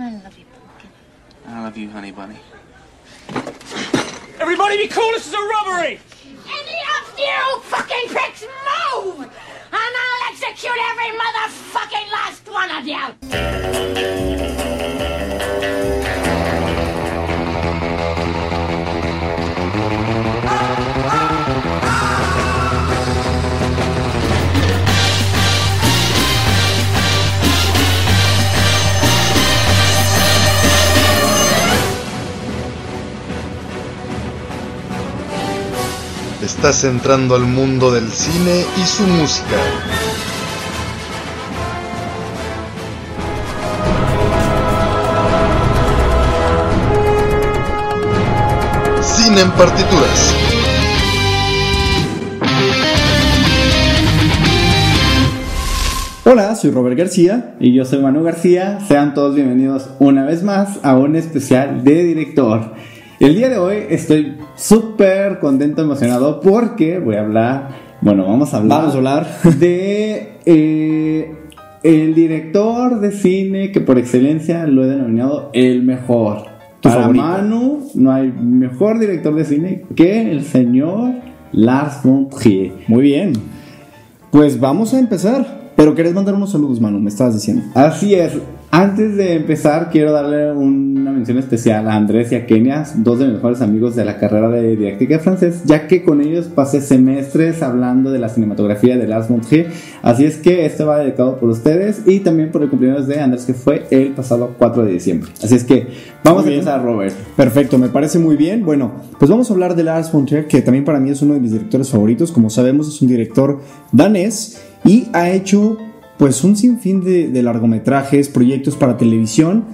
I 0.00 0.12
love 0.12 0.38
you, 0.38 0.44
pumpkin. 0.44 0.90
I 1.44 1.60
love 1.60 1.76
you, 1.76 1.90
honey 1.90 2.12
bunny. 2.12 2.36
Everybody 4.38 4.76
be 4.76 4.86
cool, 4.86 5.10
this 5.10 5.26
is 5.26 5.34
a 5.34 5.38
robbery! 5.38 5.98
Any 6.46 6.78
of 7.00 7.18
you 7.18 7.60
fucking 7.62 8.08
pricks 8.08 8.42
move! 8.42 9.22
And 9.22 9.30
I'll 9.72 10.30
execute 10.30 10.78
every 10.92 11.10
motherfucking 11.18 12.12
last 12.12 12.48
one 12.48 12.70
of 12.70 12.86
you! 14.52 14.57
Estás 36.58 36.82
entrando 36.82 37.36
al 37.36 37.42
mundo 37.42 37.92
del 37.92 38.08
cine 38.08 38.64
y 38.76 38.84
su 38.84 39.04
música. 39.04 39.56
Cine 49.00 49.40
en 49.40 49.50
partituras. 49.52 50.34
Hola, 56.24 56.56
soy 56.56 56.72
Robert 56.72 56.98
García 56.98 57.54
y 57.60 57.72
yo 57.72 57.84
soy 57.84 58.00
Manu 58.00 58.24
García. 58.24 58.80
Sean 58.88 59.14
todos 59.14 59.36
bienvenidos 59.36 59.90
una 60.00 60.24
vez 60.24 60.42
más 60.42 60.80
a 60.82 60.98
un 60.98 61.14
especial 61.14 61.84
de 61.84 62.02
director. 62.02 62.74
El 63.20 63.36
día 63.36 63.48
de 63.48 63.58
hoy 63.58 63.84
estoy 63.90 64.37
súper 64.58 65.38
contento, 65.38 65.82
emocionado 65.82 66.40
porque 66.40 66.98
voy 66.98 67.14
a 67.14 67.20
hablar, 67.20 67.68
bueno, 68.00 68.26
vamos 68.26 68.52
a 68.52 68.58
hablar, 68.58 68.80
Vamos 68.80 68.94
a 68.94 68.98
hablar. 68.98 69.26
de 69.58 70.32
eh, 70.44 71.32
el 71.82 72.14
director 72.14 73.00
de 73.00 73.12
cine 73.12 73.72
que 73.72 73.80
por 73.80 73.98
excelencia 73.98 74.66
lo 74.66 74.84
he 74.84 74.88
denominado 74.88 75.50
el 75.52 75.82
mejor. 75.82 76.46
Para 76.82 76.96
favorito. 76.96 77.24
Manu 77.24 77.88
no 77.94 78.12
hay 78.12 78.30
mejor 78.30 78.98
director 78.98 79.34
de 79.34 79.44
cine 79.44 79.84
que 79.96 80.30
el 80.30 80.44
señor 80.44 81.14
Lars 81.52 82.02
von 82.04 82.28
Trier. 82.28 82.72
Muy 82.86 83.02
bien. 83.02 83.32
Pues 84.30 84.60
vamos 84.60 84.94
a 84.94 84.98
empezar. 84.98 85.58
Pero 85.76 85.94
querés 85.94 86.12
mandar 86.12 86.34
unos 86.34 86.50
saludos, 86.50 86.80
Manu, 86.80 86.98
me 86.98 87.08
estabas 87.08 87.34
diciendo. 87.34 87.62
Así 87.74 88.12
es. 88.14 88.32
Antes 88.70 89.16
de 89.16 89.34
empezar, 89.34 89.88
quiero 89.90 90.12
darle 90.12 90.52
una 90.52 91.10
mención 91.10 91.38
especial 91.38 91.88
a 91.88 91.96
Andrés 91.96 92.30
y 92.32 92.34
a 92.34 92.44
Kenia, 92.44 92.84
dos 92.96 93.18
de 93.18 93.24
mis 93.24 93.36
mejores 93.36 93.62
amigos 93.62 93.96
de 93.96 94.04
la 94.04 94.18
carrera 94.18 94.50
de 94.50 94.76
didáctica 94.76 95.18
francés, 95.20 95.62
ya 95.64 95.88
que 95.88 96.04
con 96.04 96.20
ellos 96.20 96.48
pasé 96.54 96.82
semestres 96.82 97.62
hablando 97.62 98.10
de 98.10 98.18
la 98.18 98.28
cinematografía 98.28 98.98
de 98.98 99.06
Lars 99.06 99.28
von 99.28 99.40
Trier. 99.40 99.68
Así 100.02 100.26
es 100.26 100.36
que 100.36 100.66
esto 100.66 100.86
va 100.86 100.98
dedicado 100.98 101.38
por 101.38 101.48
ustedes 101.48 102.02
y 102.06 102.20
también 102.20 102.52
por 102.52 102.62
el 102.62 102.68
cumpleaños 102.68 103.06
de 103.06 103.18
Andrés, 103.18 103.46
que 103.46 103.54
fue 103.54 103.86
el 103.90 104.08
pasado 104.10 104.54
4 104.58 104.84
de 104.84 104.92
diciembre. 104.92 105.30
Así 105.42 105.54
es 105.54 105.64
que 105.64 105.86
vamos 106.22 106.44
a 106.44 106.50
empezar, 106.50 106.82
Robert. 106.84 107.14
Perfecto, 107.36 107.78
me 107.78 107.88
parece 107.88 108.18
muy 108.18 108.36
bien. 108.36 108.66
Bueno, 108.66 108.92
pues 109.18 109.30
vamos 109.30 109.48
a 109.50 109.54
hablar 109.54 109.76
de 109.76 109.84
Lars 109.84 110.12
von 110.12 110.26
Trier, 110.26 110.46
que 110.46 110.60
también 110.60 110.84
para 110.84 111.00
mí 111.00 111.08
es 111.08 111.22
uno 111.22 111.32
de 111.32 111.40
mis 111.40 111.52
directores 111.52 111.88
favoritos. 111.88 112.32
Como 112.32 112.50
sabemos, 112.50 112.86
es 112.86 113.00
un 113.00 113.08
director 113.08 113.60
danés 113.92 114.60
y 114.84 115.08
ha 115.14 115.30
hecho 115.30 115.78
pues 116.18 116.44
un 116.44 116.56
sinfín 116.56 117.02
de, 117.02 117.28
de 117.28 117.42
largometrajes, 117.42 118.28
proyectos 118.28 118.76
para 118.76 118.96
televisión. 118.96 119.64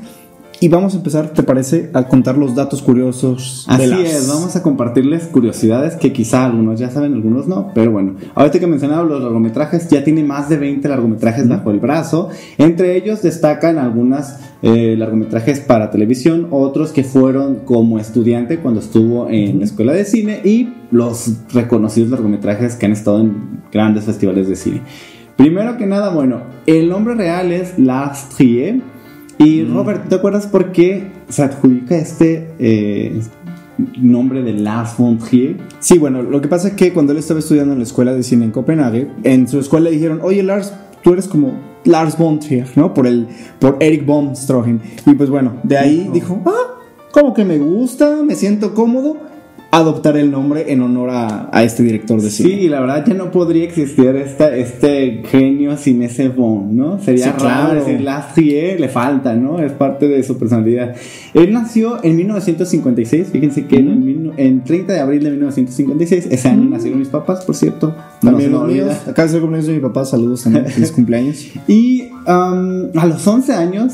Y 0.60 0.68
vamos 0.68 0.94
a 0.94 0.98
empezar, 0.98 1.30
¿te 1.30 1.42
parece?, 1.42 1.90
a 1.92 2.06
contar 2.06 2.38
los 2.38 2.54
datos 2.54 2.80
curiosos 2.80 3.66
de 3.68 3.74
Así 3.74 4.02
es, 4.02 4.28
vamos 4.28 4.54
a 4.56 4.62
compartirles 4.62 5.26
curiosidades 5.26 5.96
que 5.96 6.12
quizá 6.12 6.46
algunos 6.46 6.78
ya 6.78 6.90
saben, 6.90 7.12
algunos 7.12 7.46
no, 7.46 7.72
pero 7.74 7.90
bueno, 7.90 8.14
ahorita 8.34 8.60
que 8.60 8.66
mencionaba 8.66 9.02
los 9.02 9.20
largometrajes, 9.20 9.88
ya 9.88 10.04
tiene 10.04 10.22
más 10.22 10.48
de 10.48 10.56
20 10.56 10.88
largometrajes 10.88 11.48
bajo 11.48 11.70
el 11.70 11.80
brazo, 11.80 12.30
entre 12.56 12.96
ellos 12.96 13.20
destacan 13.20 13.78
algunos 13.78 14.36
largometrajes 14.62 15.60
para 15.60 15.90
televisión, 15.90 16.46
otros 16.50 16.92
que 16.92 17.04
fueron 17.04 17.56
como 17.66 17.98
estudiante 17.98 18.60
cuando 18.60 18.80
estuvo 18.80 19.28
en 19.28 19.58
la 19.58 19.66
escuela 19.66 19.92
de 19.92 20.06
cine 20.06 20.40
y 20.44 20.72
los 20.90 21.33
reconocidos 21.52 22.10
largometrajes 22.10 22.77
que 22.77 22.86
han 22.86 22.92
estado 22.92 23.20
en 23.20 23.60
grandes 23.70 24.04
festivales 24.04 24.48
de 24.48 24.56
cine. 24.56 24.80
Primero 25.36 25.77
que 25.77 25.86
nada, 25.86 26.11
bueno, 26.11 26.42
el 26.67 26.89
nombre 26.89 27.14
real 27.14 27.52
es 27.52 27.78
Lars 27.78 28.28
Trier. 28.36 28.80
Y 29.39 29.64
Robert, 29.64 30.08
¿te 30.08 30.14
acuerdas 30.14 30.46
por 30.46 30.70
qué 30.70 31.11
se 31.28 31.42
adjudica 31.42 31.96
este 31.96 32.50
eh, 32.58 33.20
nombre 33.98 34.42
de 34.42 34.52
Lars 34.52 34.96
von 34.96 35.18
Trier? 35.18 35.56
Sí, 35.80 35.98
bueno, 35.98 36.22
lo 36.22 36.40
que 36.40 36.48
pasa 36.48 36.68
es 36.68 36.74
que 36.74 36.92
cuando 36.92 37.12
él 37.12 37.18
estaba 37.18 37.40
estudiando 37.40 37.72
en 37.72 37.80
la 37.80 37.84
escuela 37.84 38.14
de 38.14 38.22
cine 38.22 38.45
en 38.45 38.52
Copenhague, 38.52 39.08
en 39.24 39.48
su 39.48 39.58
escuela 39.58 39.90
le 39.90 39.96
dijeron, 39.96 40.20
oye 40.22 40.42
Lars, 40.42 40.72
tú 41.02 41.12
eres 41.12 41.27
como 41.27 41.52
Lars 41.84 42.16
von 42.16 42.39
Trier, 42.39 42.68
¿no? 42.77 42.95
Por, 42.95 43.06
el, 43.06 43.27
por 43.58 43.77
Eric 43.80 44.06
von 44.06 44.36
Stroheim. 44.36 44.78
Y 45.05 45.14
pues 45.14 45.30
bueno, 45.30 45.55
de 45.64 45.78
ahí 45.78 46.08
dijo, 46.12 46.40
ah, 46.46 46.80
como 47.11 47.34
que 47.34 47.45
me 47.45 47.58
gusta, 47.58 48.22
me 48.24 48.36
siento 48.36 48.72
cómodo, 48.72 49.18
adoptar 49.77 50.17
el 50.17 50.30
nombre 50.30 50.73
en 50.73 50.80
honor 50.83 51.11
a, 51.11 51.48
a 51.52 51.62
este 51.64 51.83
director 51.83 52.20
de 52.20 52.30
Sí, 52.30 52.42
cine. 52.45 52.62
y 52.62 52.68
la 52.68 52.80
verdad 52.80 53.05
ya 53.07 53.14
no 53.14 53.30
podría 53.30 53.64
existir 53.64 54.07
esta, 54.17 54.55
este 54.57 55.23
genio 55.27 55.77
sin 55.77 56.02
ese 56.02 56.29
von, 56.29 56.77
¿no? 56.77 56.98
Sería 57.01 57.24
Sí, 57.27 57.30
raro 57.30 57.70
claro. 57.70 57.74
decir 57.84 58.01
Lars 58.01 58.34
Trier, 58.34 58.79
le 58.80 58.89
falta, 58.89 59.34
¿no? 59.34 59.61
Es 59.61 59.73
parte 59.73 60.07
de 60.08 60.23
su 60.23 60.39
personalidad. 60.39 60.95
Él 61.34 61.52
nació 61.52 61.98
en 62.05 62.17
1956, 62.17 63.29
fíjense 63.33 63.67
que 63.67 63.77
en, 63.77 64.05
mil- 64.05 64.33
en 64.36 64.64
30 64.64 64.92
de 64.92 65.01
abril 65.01 65.23
de 65.24 65.30
1956, 65.30 66.29
ese 66.30 66.48
año 66.48 66.68
nacieron 66.70 66.98
mis 66.98 67.08
papás, 67.08 67.45
por 67.45 67.55
cierto. 67.55 67.95
No 68.23 68.30
También 68.30 68.51
se 68.51 68.57
me 68.57 68.63
los 68.64 68.73
míos, 68.73 68.96
acá 69.08 69.24
es 69.24 69.34
el 69.34 69.40
cumpleaños 69.40 69.67
de 69.67 69.73
mi 69.74 69.80
papá, 69.80 70.05
saludos 70.05 70.42
también, 70.45 70.67
feliz 70.67 70.92
cumpleaños. 70.92 71.46
Y 71.68 72.02
um, 72.27 72.96
a 72.98 73.07
los 73.07 73.27
11 73.27 73.52
años 73.55 73.92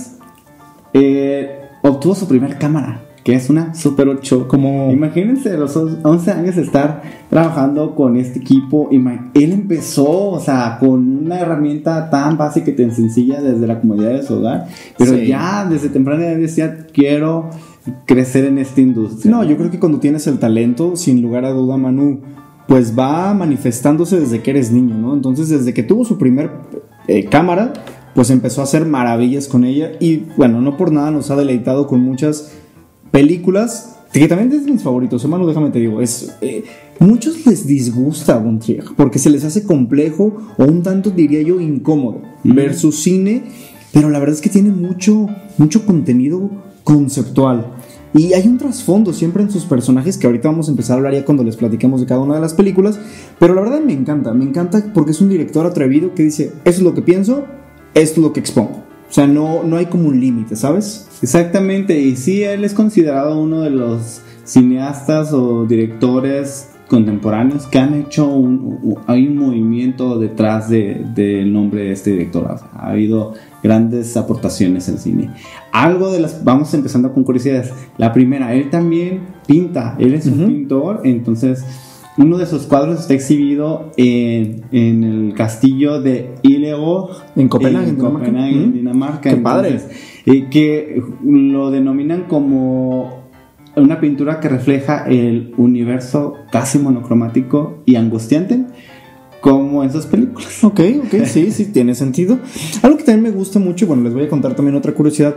eh, 0.93 1.51
obtuvo 1.83 2.15
su 2.15 2.27
primer 2.29 2.59
cámara, 2.59 3.03
que 3.25 3.35
es 3.35 3.51
una 3.51 3.75
Super 3.75 4.09
8. 4.09 4.49
Como- 4.49 4.91
Imagínense 4.91 5.57
los 5.57 5.77
11 5.77 6.31
años 6.31 6.57
estar 6.57 7.03
trabajando 7.29 7.95
con 7.95 8.17
este 8.17 8.39
equipo. 8.39 8.89
Él 8.91 9.53
empezó, 9.53 10.31
o 10.31 10.41
sea, 10.41 10.79
con 10.81 11.25
una 11.27 11.39
herramienta 11.41 12.09
tan 12.11 12.39
básica 12.39 12.71
y 12.71 12.75
tan 12.77 12.93
sencilla 12.93 13.41
desde 13.41 13.67
la 13.67 13.81
comodidad 13.81 14.11
de 14.13 14.23
su 14.23 14.35
hogar, 14.35 14.67
pero 14.99 15.13
Sí. 15.15 15.27
ya 15.27 15.67
desde 15.69 15.89
temprana 15.91 16.27
edad 16.27 16.37
decía, 16.39 16.87
quiero 16.93 17.51
crecer 18.07 18.45
en 18.45 18.59
esta 18.59 18.81
industria. 18.81 19.31
No, 19.31 19.45
yo 19.45 19.57
creo 19.57 19.71
que 19.71 19.79
cuando 19.79 19.99
tienes 20.01 20.27
el 20.27 20.39
talento, 20.39 20.97
sin 20.97 21.23
lugar 21.23 21.45
a 21.45 21.51
duda, 21.51 21.77
Manu, 21.77 22.21
pues 22.69 22.97
va 22.99 23.35
manifestándose 23.35 24.21
desde 24.21 24.41
que 24.43 24.51
eres 24.53 24.71
niño, 24.71 24.95
¿no? 24.97 25.13
Entonces, 25.15 25.49
desde 25.49 25.75
que 25.75 25.83
tuvo 25.83 26.05
su 26.05 26.19
primer 26.19 26.51
eh, 27.09 27.25
cámara, 27.25 27.73
pues 28.15 28.31
empezó 28.31 28.61
a 28.61 28.65
hacer 28.65 28.87
maravillas 28.87 29.49
con 29.49 29.65
ella 29.65 29.93
y, 29.99 30.25
bueno, 30.37 30.61
no 30.61 30.77
por 30.77 30.93
nada 30.93 31.11
nos 31.11 31.31
ha 31.31 31.37
deleitado 31.37 31.87
con 31.89 32.01
muchas 32.01 32.53
películas 33.11 33.97
que 34.13 34.27
también 34.27 34.53
es 34.53 34.67
de 34.67 34.73
mis 34.73 34.83
favoritos, 34.83 35.25
Manu, 35.27 35.47
déjame 35.47 35.71
te 35.71 35.79
digo, 35.79 36.01
es... 36.01 36.37
eh, 36.41 36.65
muchos 36.99 37.47
les 37.47 37.67
disgusta 37.67 38.39
Von 38.39 38.59
Trier 38.59 38.85
porque 38.97 39.21
se 39.21 39.31
les 39.31 39.45
hace 39.45 39.63
complejo 39.63 40.37
o 40.59 40.65
un 40.65 40.83
tanto, 40.83 41.11
diría 41.11 41.43
yo, 41.43 41.61
incómodo 41.61 42.21
ver 42.43 42.75
su 42.75 42.91
cine, 42.91 43.45
pero 43.93 44.11
la 44.11 44.19
verdad 44.19 44.35
es 44.35 44.41
que 44.41 44.51
tiene 44.51 44.71
mucho, 44.71 45.29
mucho 45.59 45.87
contenido 45.87 46.51
conceptual. 46.83 47.75
Y 48.13 48.33
hay 48.33 48.49
un 48.49 48.59
trasfondo 48.59 49.13
siempre 49.13 49.45
en 49.45 49.53
sus 49.53 49.65
personajes 49.65 50.19
que 50.19 50.27
ahorita 50.27 50.49
vamos 50.49 50.67
a 50.67 50.73
empezar 50.73 50.95
a 50.95 50.97
hablar 50.97 51.15
ya 51.15 51.25
cuando 51.25 51.45
les 51.45 51.55
platiquemos 51.55 52.01
de 52.01 52.09
cada 52.09 52.21
una 52.21 52.35
de 52.35 52.41
las 52.41 52.55
películas. 52.55 52.99
Pero 53.39 53.55
la 53.55 53.61
verdad 53.61 53.81
me 53.81 53.93
encanta, 53.93 54.35
me 54.35 54.45
encanta 54.45 54.93
porque 54.93 55.13
es 55.13 55.21
un 55.21 55.29
director 55.29 55.65
atrevido 55.65 56.13
que 56.15 56.25
dice, 56.25 56.47
eso 56.65 56.79
es 56.79 56.83
lo 56.83 56.95
que 56.95 57.03
pienso, 57.03 57.45
esto 57.95 58.21
es 58.21 58.27
lo 58.27 58.33
que 58.33 58.41
expongo. 58.41 58.90
O 59.11 59.13
sea, 59.13 59.27
no, 59.27 59.65
no 59.65 59.77
hay 59.77 59.87
como 59.87 60.09
un 60.09 60.21
límite, 60.21 60.55
¿sabes? 60.55 61.09
Exactamente, 61.21 61.99
y 62.01 62.15
sí, 62.17 62.45
él 62.45 62.65
es 62.65 62.73
considerado 62.75 63.41
uno 63.41 63.63
de 63.63 63.71
los 63.71 64.23
cineastas 64.45 65.33
o 65.33 65.67
directores 65.67 66.69
contemporáneos 66.89 67.67
que 67.69 67.79
han 67.79 67.95
hecho 67.95 68.27
un, 68.29 68.97
hay 69.07 69.27
un 69.29 69.37
movimiento 69.37 70.19
detrás 70.19 70.69
de- 70.69 71.05
del 71.15 71.53
nombre 71.53 71.85
de 71.85 71.93
este 71.93 72.11
director. 72.11 72.47
Ha 72.73 72.89
habido 72.91 73.35
grandes 73.63 74.17
aportaciones 74.17 74.89
al 74.89 74.99
cine. 74.99 75.31
Algo 75.73 76.11
de 76.13 76.21
las, 76.21 76.43
vamos 76.43 76.73
empezando 76.75 77.13
con 77.13 77.23
curiosidades. 77.25 77.73
La 77.99 78.13
primera, 78.13 78.55
él 78.55 78.71
también 78.71 79.21
pinta, 79.47 79.95
él 80.01 80.15
es 80.15 80.27
un 80.27 80.47
pintor, 80.47 81.03
entonces 81.05 81.65
uno 82.21 82.37
de 82.37 82.45
sus 82.47 82.63
cuadros 82.65 83.01
está 83.01 83.15
exhibido 83.15 83.93
en, 83.97 84.63
en 84.73 85.05
el 85.05 85.35
castillo 85.35 86.01
de 86.03 86.35
Ileborg 86.43 87.17
En 87.35 87.49
Copenhague, 87.49 87.89
en 87.89 87.97
Dinamarca. 87.97 88.27
Copenhague, 88.27 88.53
en 88.53 88.63
Ujú. 88.63 88.73
Dinamarca. 88.73 89.31
Qué 89.31 89.37
padre. 89.37 89.69
Entonces, 89.71 89.97
eh, 90.27 90.49
que 90.51 91.03
lo 91.25 91.71
denominan 91.71 92.25
como 92.29 93.21
una 93.75 94.01
pintura 94.01 94.39
que 94.41 94.49
refleja 94.49 95.07
el 95.09 95.55
universo 95.57 96.35
casi 96.53 96.79
monocromático 96.79 97.79
y 97.87 97.97
angustiante, 97.97 98.67
como 99.41 99.83
en 99.83 99.91
sus 99.91 100.05
películas. 100.05 100.63
Ok, 100.63 100.81
ok, 101.05 101.25
sí, 101.25 101.51
sí, 101.51 101.67
tiene 101.73 101.95
sentido. 101.95 102.39
Algo 102.83 102.99
que 102.99 103.05
también 103.05 103.23
me 103.23 103.31
gusta 103.31 103.59
mucho, 103.59 103.87
y 103.87 103.89
bueno, 103.89 104.03
les 104.03 104.13
voy 104.13 104.25
a 104.25 104.29
contar 104.29 104.55
también 104.55 104.77
otra 104.77 104.93
curiosidad. 104.93 105.37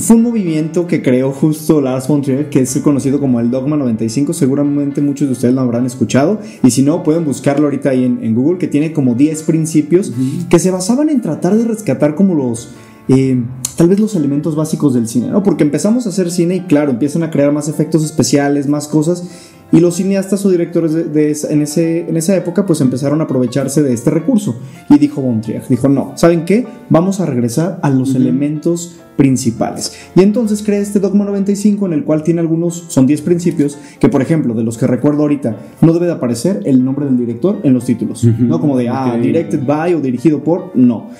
Fue 0.00 0.16
un 0.16 0.22
movimiento 0.22 0.86
que 0.86 1.02
creó 1.02 1.32
justo 1.32 1.80
Lars 1.80 2.06
von 2.08 2.22
Trier, 2.22 2.48
que 2.50 2.60
es 2.60 2.78
conocido 2.78 3.20
como 3.20 3.40
el 3.40 3.50
Dogma 3.50 3.76
95. 3.76 4.32
Seguramente 4.32 5.00
muchos 5.00 5.28
de 5.28 5.32
ustedes 5.32 5.54
lo 5.54 5.60
habrán 5.60 5.86
escuchado. 5.86 6.40
Y 6.62 6.70
si 6.70 6.82
no, 6.82 7.02
pueden 7.02 7.24
buscarlo 7.24 7.66
ahorita 7.66 7.90
ahí 7.90 8.04
en, 8.04 8.22
en 8.22 8.34
Google, 8.34 8.58
que 8.58 8.68
tiene 8.68 8.92
como 8.92 9.14
10 9.14 9.42
principios 9.44 10.12
que 10.48 10.58
se 10.58 10.70
basaban 10.70 11.08
en 11.08 11.20
tratar 11.20 11.56
de 11.56 11.64
rescatar 11.64 12.14
como 12.14 12.34
los. 12.34 12.70
eh, 13.08 13.42
tal 13.76 13.88
vez 13.88 13.98
los 13.98 14.14
elementos 14.14 14.56
básicos 14.56 14.92
del 14.92 15.08
cine, 15.08 15.28
¿no? 15.28 15.42
Porque 15.42 15.64
empezamos 15.64 16.04
a 16.04 16.10
hacer 16.10 16.30
cine 16.30 16.56
y 16.56 16.60
claro, 16.60 16.90
empiezan 16.90 17.22
a 17.22 17.30
crear 17.30 17.50
más 17.50 17.66
efectos 17.66 18.04
especiales, 18.04 18.68
más 18.68 18.86
cosas. 18.88 19.24
Y 19.72 19.78
los 19.80 19.96
cineastas 19.96 20.44
o 20.44 20.50
directores 20.50 20.92
de, 20.92 21.04
de 21.04 21.30
esa- 21.30 21.48
en, 21.52 21.62
ese, 21.62 22.08
en 22.08 22.16
esa 22.16 22.36
época 22.36 22.66
pues 22.66 22.80
empezaron 22.80 23.20
a 23.20 23.24
aprovecharse 23.24 23.82
de 23.82 23.92
este 23.92 24.10
recurso. 24.10 24.56
Y 24.88 24.98
dijo 24.98 25.20
Von 25.22 25.40
Trier, 25.40 25.62
dijo, 25.68 25.88
no, 25.88 26.12
¿saben 26.16 26.44
qué? 26.44 26.66
Vamos 26.88 27.20
a 27.20 27.26
regresar 27.26 27.78
a 27.82 27.90
los 27.90 28.14
elementos 28.14 28.96
principales. 29.16 29.92
Y 30.16 30.22
entonces 30.22 30.62
crea 30.62 30.80
este 30.80 30.98
Dogma 30.98 31.24
95 31.26 31.86
en 31.86 31.92
el 31.92 32.04
cual 32.04 32.22
tiene 32.22 32.40
algunos, 32.40 32.86
son 32.88 33.06
10 33.06 33.20
principios, 33.22 33.78
que 34.00 34.08
por 34.08 34.22
ejemplo, 34.22 34.54
de 34.54 34.64
los 34.64 34.78
que 34.78 34.86
recuerdo 34.86 35.22
ahorita, 35.22 35.56
no 35.82 35.92
debe 35.92 36.06
de 36.06 36.12
aparecer 36.12 36.60
el 36.64 36.84
nombre 36.84 37.04
del 37.06 37.18
director 37.18 37.58
en 37.62 37.74
los 37.74 37.84
títulos. 37.84 38.24
No 38.24 38.60
como 38.60 38.76
de, 38.78 38.88
ah, 38.88 39.14
Ok. 39.16 39.20
directed 39.22 39.60
by 39.64 39.94
o 39.94 40.00
dirigido 40.00 40.42
por, 40.42 40.72
no. 40.74 41.10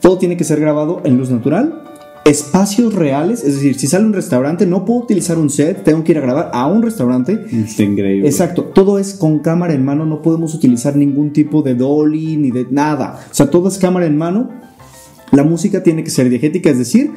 Todo 0.00 0.18
tiene 0.18 0.36
que 0.36 0.44
ser 0.44 0.58
grabado 0.60 1.00
en 1.04 1.16
luz 1.18 1.30
natural. 1.30 1.82
Espacios 2.24 2.94
reales, 2.94 3.42
es 3.42 3.56
decir, 3.56 3.76
si 3.76 3.88
sale 3.88 4.04
un 4.04 4.12
restaurante, 4.12 4.64
no 4.64 4.84
puedo 4.84 5.00
utilizar 5.00 5.38
un 5.38 5.50
set, 5.50 5.82
tengo 5.82 6.04
que 6.04 6.12
ir 6.12 6.18
a 6.18 6.20
grabar 6.20 6.50
a 6.52 6.66
un 6.68 6.82
restaurante. 6.82 7.44
Está 7.50 7.82
increíble. 7.82 8.28
Exacto, 8.28 8.62
todo 8.62 9.00
es 9.00 9.14
con 9.14 9.40
cámara 9.40 9.74
en 9.74 9.84
mano, 9.84 10.06
no 10.06 10.22
podemos 10.22 10.54
utilizar 10.54 10.94
ningún 10.94 11.32
tipo 11.32 11.62
de 11.62 11.74
dolly 11.74 12.36
ni 12.36 12.52
de 12.52 12.66
nada. 12.70 13.20
O 13.28 13.34
sea, 13.34 13.50
todo 13.50 13.68
es 13.68 13.78
cámara 13.78 14.06
en 14.06 14.16
mano. 14.16 14.50
La 15.32 15.42
música 15.42 15.82
tiene 15.82 16.04
que 16.04 16.10
ser 16.10 16.28
diegética, 16.28 16.70
es 16.70 16.78
decir, 16.78 17.10